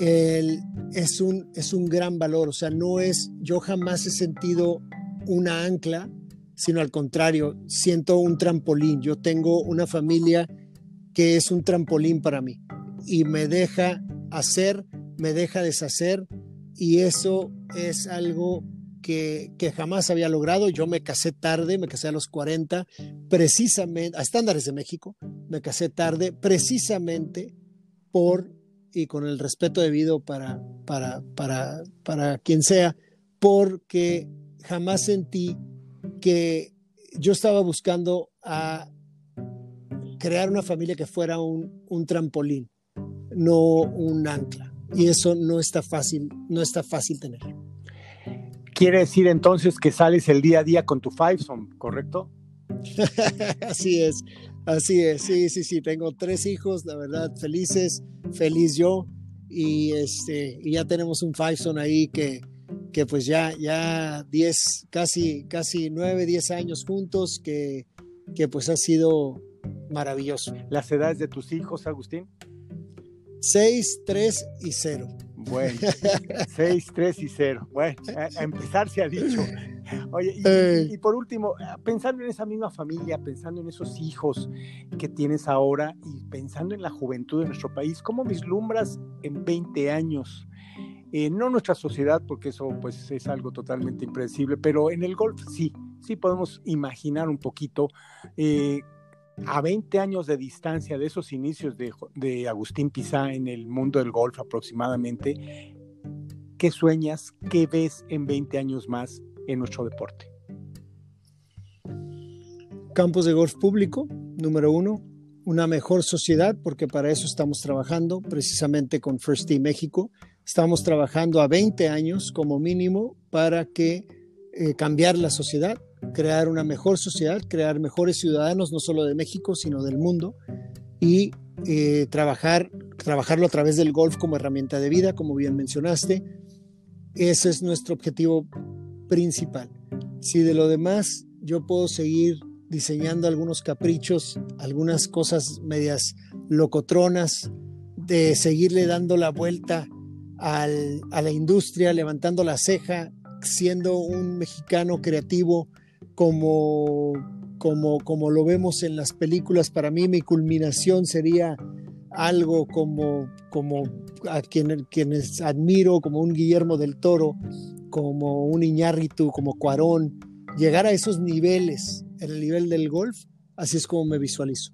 es, 0.00 1.20
un, 1.20 1.50
es 1.54 1.72
un 1.72 1.86
gran 1.86 2.18
valor. 2.18 2.48
O 2.48 2.52
sea, 2.52 2.70
no 2.70 3.00
es, 3.00 3.30
yo 3.40 3.60
jamás 3.60 4.06
he 4.06 4.10
sentido 4.10 4.80
una 5.26 5.64
ancla, 5.64 6.10
sino 6.54 6.80
al 6.80 6.90
contrario, 6.90 7.58
siento 7.66 8.18
un 8.18 8.38
trampolín. 8.38 9.00
Yo 9.00 9.16
tengo 9.16 9.62
una 9.62 9.86
familia 9.86 10.48
que 11.14 11.36
es 11.36 11.50
un 11.50 11.64
trampolín 11.64 12.20
para 12.20 12.40
mí 12.40 12.60
y 13.06 13.24
me 13.24 13.48
deja 13.48 14.02
hacer, 14.30 14.84
me 15.16 15.32
deja 15.32 15.62
deshacer, 15.62 16.26
y 16.76 16.98
eso 16.98 17.50
es 17.74 18.06
algo 18.06 18.64
que, 19.02 19.72
jamás 19.74 20.10
había 20.10 20.28
logrado. 20.28 20.68
Yo 20.68 20.86
me 20.86 21.02
casé 21.02 21.32
tarde, 21.32 21.78
me 21.78 21.88
casé 21.88 22.08
a 22.08 22.12
los 22.12 22.26
40, 22.26 22.86
precisamente, 23.28 24.18
a 24.18 24.22
estándares 24.22 24.64
de 24.64 24.72
México, 24.72 25.16
me 25.48 25.60
casé 25.60 25.88
tarde 25.88 26.32
precisamente 26.32 27.54
por, 28.10 28.52
y 28.92 29.06
con 29.06 29.26
el 29.26 29.38
respeto 29.38 29.80
debido 29.80 30.20
para, 30.20 30.60
para, 30.86 31.22
para, 31.34 31.82
para 32.02 32.38
quien 32.38 32.62
sea, 32.62 32.96
porque 33.38 34.28
jamás 34.64 35.04
sentí 35.04 35.56
que 36.20 36.74
yo 37.18 37.32
estaba 37.32 37.60
buscando 37.60 38.30
a 38.42 38.90
crear 40.18 40.50
una 40.50 40.62
familia 40.62 40.96
que 40.96 41.06
fuera 41.06 41.40
un, 41.40 41.84
un 41.88 42.06
trampolín, 42.06 42.70
no 43.30 43.82
un 43.82 44.26
ancla 44.26 44.74
y 44.94 45.08
eso 45.08 45.34
no 45.34 45.60
está 45.60 45.82
fácil, 45.82 46.28
no 46.48 46.62
está 46.62 46.82
fácil 46.82 47.20
tener. 47.20 47.40
Quiere 48.74 49.00
decir 49.00 49.26
entonces 49.26 49.78
que 49.78 49.90
sales 49.90 50.28
el 50.28 50.40
día 50.40 50.60
a 50.60 50.64
día 50.64 50.84
con 50.84 51.00
tu 51.00 51.10
Fiveson, 51.10 51.70
¿correcto? 51.78 52.30
así 53.68 54.02
es, 54.02 54.22
así 54.66 55.00
es, 55.00 55.22
sí, 55.22 55.48
sí, 55.48 55.64
sí, 55.64 55.80
tengo 55.80 56.12
tres 56.12 56.46
hijos, 56.46 56.84
la 56.84 56.96
verdad, 56.96 57.34
felices, 57.36 58.02
feliz 58.32 58.76
yo, 58.76 59.06
y, 59.48 59.92
este, 59.92 60.58
y 60.62 60.72
ya 60.72 60.84
tenemos 60.84 61.22
un 61.22 61.34
Fiveson 61.34 61.78
ahí 61.78 62.08
que, 62.08 62.40
que 62.92 63.06
pues 63.06 63.26
ya, 63.26 63.52
ya 63.58 64.24
10, 64.24 64.88
casi, 64.90 65.44
casi 65.44 65.90
9, 65.90 66.26
10 66.26 66.50
años 66.52 66.84
juntos, 66.86 67.40
que, 67.42 67.86
que 68.34 68.48
pues 68.48 68.68
ha 68.68 68.76
sido 68.76 69.42
maravilloso. 69.90 70.54
¿Las 70.70 70.90
edades 70.92 71.18
de 71.18 71.28
tus 71.28 71.52
hijos, 71.52 71.86
Agustín? 71.86 72.28
6, 73.40 74.02
3 74.06 74.46
y 74.60 74.72
0. 74.72 75.08
Bueno, 75.36 75.78
6, 76.48 76.86
3 76.94 77.18
y 77.20 77.28
0. 77.28 77.68
Bueno, 77.72 77.96
a, 78.16 78.42
empezar 78.42 78.88
se 78.88 79.02
ha 79.02 79.08
dicho. 79.08 79.40
Oye, 80.10 80.34
y, 80.90 80.98
por 80.98 81.14
último, 81.14 81.54
pensando 81.82 82.22
en 82.22 82.30
esa 82.30 82.44
misma 82.44 82.70
familia, 82.70 83.18
pensando 83.18 83.60
en 83.60 83.68
esos 83.68 83.98
hijos 84.00 84.50
que 84.98 85.08
tienes 85.08 85.48
ahora 85.48 85.96
y 86.04 86.24
pensando 86.26 86.74
en 86.74 86.82
la 86.82 86.90
juventud 86.90 87.40
de 87.40 87.46
nuestro 87.46 87.72
país, 87.72 88.02
¿cómo 88.02 88.24
vislumbras 88.24 89.00
en 89.22 89.44
20 89.44 89.90
años? 89.90 90.46
Eh, 91.10 91.30
no 91.30 91.48
nuestra 91.48 91.74
sociedad, 91.74 92.22
porque 92.26 92.50
eso 92.50 92.68
pues 92.82 93.10
es 93.10 93.28
algo 93.28 93.50
totalmente 93.50 94.04
impredecible, 94.04 94.58
pero 94.58 94.90
en 94.90 95.02
el 95.02 95.16
golf 95.16 95.40
sí, 95.48 95.72
sí 96.00 96.16
podemos 96.16 96.60
imaginar 96.66 97.30
un 97.30 97.38
poquito 97.38 97.88
eh, 98.36 98.80
a 99.46 99.60
20 99.60 99.98
años 99.98 100.26
de 100.26 100.36
distancia 100.36 100.98
de 100.98 101.06
esos 101.06 101.32
inicios 101.32 101.76
de, 101.76 102.48
Agustín 102.48 102.90
Pizá 102.90 103.32
en 103.32 103.48
el 103.48 103.66
mundo 103.66 103.98
del 103.98 104.10
golf 104.10 104.38
aproximadamente, 104.38 105.74
¿qué 106.56 106.70
sueñas, 106.70 107.32
qué 107.50 107.66
ves 107.66 108.04
en 108.08 108.26
20 108.26 108.58
años 108.58 108.88
más 108.88 109.22
en 109.46 109.58
nuestro 109.58 109.84
deporte? 109.84 110.30
Campos 112.94 113.24
de 113.24 113.32
golf 113.32 113.54
público, 113.54 114.06
número 114.10 114.72
uno, 114.72 115.02
una 115.44 115.66
mejor 115.66 116.02
sociedad, 116.02 116.56
porque 116.62 116.86
para 116.86 117.10
eso 117.10 117.26
estamos 117.26 117.60
trabajando 117.60 118.20
precisamente 118.20 119.00
con 119.00 119.18
First 119.18 119.48
Team 119.48 119.62
México. 119.62 120.10
Estamos 120.44 120.82
trabajando 120.82 121.40
a 121.40 121.48
20 121.48 121.88
años 121.88 122.32
como 122.32 122.58
mínimo 122.58 123.16
para 123.30 123.64
que 123.64 124.06
eh, 124.52 124.74
cambiar 124.74 125.16
la 125.16 125.30
sociedad 125.30 125.80
crear 126.14 126.48
una 126.48 126.64
mejor 126.64 126.98
sociedad, 126.98 127.40
crear 127.48 127.80
mejores 127.80 128.18
ciudadanos, 128.18 128.72
no 128.72 128.80
solo 128.80 129.04
de 129.04 129.14
México, 129.14 129.54
sino 129.54 129.82
del 129.82 129.98
mundo, 129.98 130.36
y 131.00 131.30
eh, 131.66 132.06
trabajar, 132.10 132.70
trabajarlo 132.96 133.46
a 133.46 133.50
través 133.50 133.76
del 133.76 133.92
golf 133.92 134.16
como 134.16 134.36
herramienta 134.36 134.80
de 134.80 134.88
vida, 134.88 135.14
como 135.14 135.34
bien 135.34 135.56
mencionaste. 135.56 136.24
Ese 137.14 137.50
es 137.50 137.62
nuestro 137.62 137.94
objetivo 137.94 138.46
principal. 139.08 139.70
Si 140.20 140.40
de 140.40 140.54
lo 140.54 140.68
demás 140.68 141.26
yo 141.40 141.66
puedo 141.66 141.88
seguir 141.88 142.38
diseñando 142.68 143.28
algunos 143.28 143.62
caprichos, 143.62 144.38
algunas 144.58 145.08
cosas 145.08 145.60
medias 145.62 146.14
locotronas, 146.48 147.50
de 147.96 148.34
seguirle 148.36 148.86
dando 148.86 149.16
la 149.16 149.30
vuelta 149.30 149.86
a 150.38 150.66
la 150.68 151.30
industria, 151.30 151.92
levantando 151.92 152.44
la 152.44 152.56
ceja, 152.56 153.12
siendo 153.42 153.98
un 153.98 154.38
mexicano 154.38 155.00
creativo 155.00 155.68
como, 156.18 157.12
como, 157.58 158.00
como 158.00 158.28
lo 158.30 158.44
vemos 158.44 158.82
en 158.82 158.96
las 158.96 159.12
películas. 159.12 159.70
Para 159.70 159.92
mí 159.92 160.08
mi 160.08 160.20
culminación 160.20 161.06
sería 161.06 161.56
algo 162.10 162.66
como, 162.66 163.30
como 163.50 163.84
a 164.28 164.42
quien, 164.42 164.84
quienes 164.90 165.40
admiro, 165.40 166.00
como 166.00 166.18
un 166.18 166.32
Guillermo 166.32 166.76
del 166.76 166.96
Toro, 166.96 167.36
como 167.90 168.46
un 168.46 168.64
Iñárritu, 168.64 169.30
como 169.30 169.54
Cuarón, 169.60 170.18
llegar 170.56 170.86
a 170.86 170.90
esos 170.90 171.20
niveles, 171.20 172.04
en 172.18 172.32
el 172.32 172.40
nivel 172.40 172.68
del 172.68 172.88
golf, 172.88 173.16
así 173.54 173.76
es 173.76 173.86
como 173.86 174.04
me 174.04 174.18
visualizo. 174.18 174.72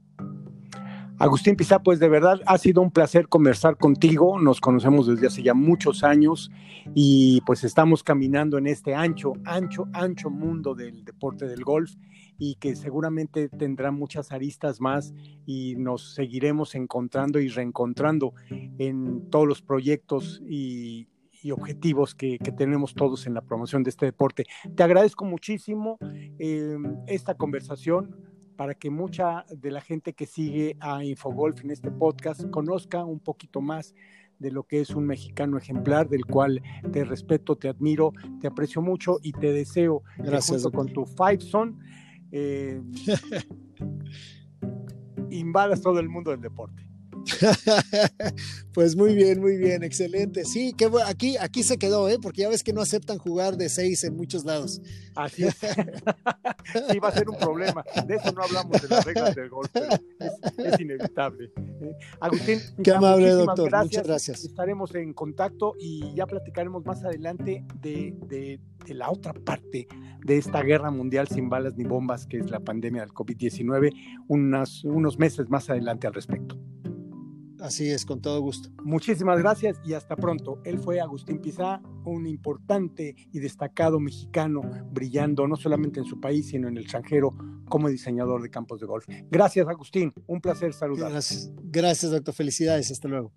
Agustín 1.18 1.54
Pizá, 1.54 1.78
pues 1.80 2.00
de 2.00 2.08
verdad 2.08 2.40
ha 2.44 2.58
sido 2.58 2.82
un 2.82 2.90
placer 2.90 3.28
conversar 3.28 3.76
contigo. 3.76 4.40
Nos 4.40 4.60
conocemos 4.60 5.06
desde 5.06 5.28
hace 5.28 5.42
ya 5.42 5.54
muchos 5.54 6.02
años 6.02 6.50
y 6.92 7.40
pues 7.46 7.62
estamos 7.62 8.02
caminando 8.02 8.58
en 8.58 8.66
este 8.66 8.94
ancho, 8.94 9.34
ancho, 9.44 9.88
ancho 9.92 10.28
mundo 10.28 10.74
del 10.74 11.04
deporte 11.04 11.46
del 11.46 11.62
golf 11.62 11.92
y 12.36 12.56
que 12.56 12.74
seguramente 12.74 13.48
tendrá 13.48 13.92
muchas 13.92 14.32
aristas 14.32 14.80
más 14.80 15.14
y 15.46 15.76
nos 15.76 16.14
seguiremos 16.14 16.74
encontrando 16.74 17.38
y 17.38 17.48
reencontrando 17.48 18.34
en 18.50 19.30
todos 19.30 19.46
los 19.46 19.62
proyectos 19.62 20.42
y, 20.48 21.06
objetivos 21.52 22.14
que, 22.14 22.38
tenemos 22.56 22.94
todos 22.94 23.26
en 23.26 23.34
la 23.34 23.42
promoción 23.42 23.82
de 23.82 23.90
este 23.90 24.06
deporte. 24.06 24.46
Te 24.74 24.82
agradezco 24.82 25.26
muchísimo 25.26 25.98
eh, 26.38 26.78
esta 27.06 27.34
conversación 27.34 28.33
para 28.56 28.74
que 28.74 28.90
mucha 28.90 29.44
de 29.50 29.70
la 29.70 29.80
gente 29.80 30.12
que 30.12 30.26
sigue 30.26 30.76
a 30.80 31.04
Infogolf 31.04 31.64
en 31.64 31.70
este 31.70 31.90
podcast 31.90 32.48
conozca 32.50 33.04
un 33.04 33.20
poquito 33.20 33.60
más 33.60 33.94
de 34.38 34.50
lo 34.50 34.64
que 34.64 34.80
es 34.80 34.90
un 34.90 35.06
mexicano 35.06 35.56
ejemplar, 35.56 36.08
del 36.08 36.26
cual 36.26 36.60
te 36.92 37.04
respeto, 37.04 37.56
te 37.56 37.68
admiro, 37.68 38.12
te 38.40 38.46
aprecio 38.46 38.82
mucho 38.82 39.18
y 39.22 39.32
te 39.32 39.52
deseo, 39.52 40.02
Gracias, 40.18 40.62
junto 40.62 40.76
con 40.76 40.92
tu 40.92 41.06
Five 41.06 41.40
Son, 41.40 41.78
eh, 42.32 42.82
invadas 45.30 45.80
todo 45.80 46.00
el 46.00 46.08
mundo 46.08 46.30
del 46.30 46.40
deporte. 46.40 46.84
pues 48.74 48.96
muy 48.96 49.14
bien, 49.14 49.40
muy 49.40 49.56
bien, 49.56 49.82
excelente. 49.82 50.44
Sí, 50.44 50.72
que 50.72 50.90
aquí, 51.06 51.36
aquí 51.38 51.62
se 51.62 51.78
quedó, 51.78 52.08
¿eh? 52.08 52.18
porque 52.20 52.42
ya 52.42 52.48
ves 52.48 52.62
que 52.62 52.72
no 52.72 52.80
aceptan 52.80 53.18
jugar 53.18 53.56
de 53.56 53.68
seis 53.68 54.04
en 54.04 54.16
muchos 54.16 54.44
lados. 54.44 54.80
Así 55.14 55.44
es. 55.44 55.54
sí, 56.90 56.98
va 56.98 57.08
a 57.08 57.12
ser 57.12 57.28
un 57.28 57.36
problema. 57.36 57.84
De 58.06 58.16
eso 58.16 58.32
no 58.32 58.42
hablamos 58.42 58.82
en 58.82 58.90
las 58.90 59.04
reglas 59.04 59.34
del 59.34 59.48
golf, 59.48 59.70
pero 59.72 59.88
es, 60.58 60.80
inevitable. 60.80 61.52
Agustín, 62.20 62.60
qué 62.82 62.92
amable 62.92 63.30
doctor. 63.30 63.70
Muchas 63.82 64.06
gracias. 64.06 64.44
Estaremos 64.44 64.94
en 64.94 65.12
contacto 65.12 65.74
y 65.78 66.14
ya 66.14 66.26
platicaremos 66.26 66.84
más 66.84 67.04
adelante 67.04 67.64
de, 67.80 68.14
de, 68.26 68.60
de 68.84 68.94
la 68.94 69.10
otra 69.10 69.32
parte 69.32 69.86
de 70.24 70.38
esta 70.38 70.62
guerra 70.62 70.90
mundial 70.90 71.28
sin 71.28 71.48
balas 71.48 71.76
ni 71.76 71.84
bombas, 71.84 72.26
que 72.26 72.38
es 72.38 72.50
la 72.50 72.60
pandemia 72.60 73.02
del 73.02 73.12
COVID-19, 73.12 73.92
unos 74.28 75.18
meses 75.18 75.48
más 75.48 75.68
adelante 75.70 76.06
al 76.06 76.14
respecto. 76.14 76.58
Así 77.64 77.88
es, 77.88 78.04
con 78.04 78.20
todo 78.20 78.42
gusto. 78.42 78.68
Muchísimas 78.82 79.38
gracias 79.38 79.80
y 79.86 79.94
hasta 79.94 80.16
pronto. 80.16 80.60
Él 80.64 80.78
fue 80.78 81.00
Agustín 81.00 81.38
Pizá, 81.38 81.80
un 82.04 82.26
importante 82.26 83.16
y 83.32 83.38
destacado 83.38 83.98
mexicano, 83.98 84.60
brillando 84.92 85.48
no 85.48 85.56
solamente 85.56 85.98
en 85.98 86.04
su 86.04 86.20
país, 86.20 86.48
sino 86.48 86.68
en 86.68 86.76
el 86.76 86.82
extranjero 86.82 87.30
como 87.70 87.88
diseñador 87.88 88.42
de 88.42 88.50
campos 88.50 88.80
de 88.80 88.86
golf. 88.86 89.06
Gracias, 89.30 89.66
Agustín. 89.66 90.12
Un 90.26 90.42
placer 90.42 90.74
saludar. 90.74 91.10
Gracias, 91.10 91.50
gracias 91.62 92.12
doctor. 92.12 92.34
Felicidades. 92.34 92.90
Hasta 92.90 93.08
luego. 93.08 93.32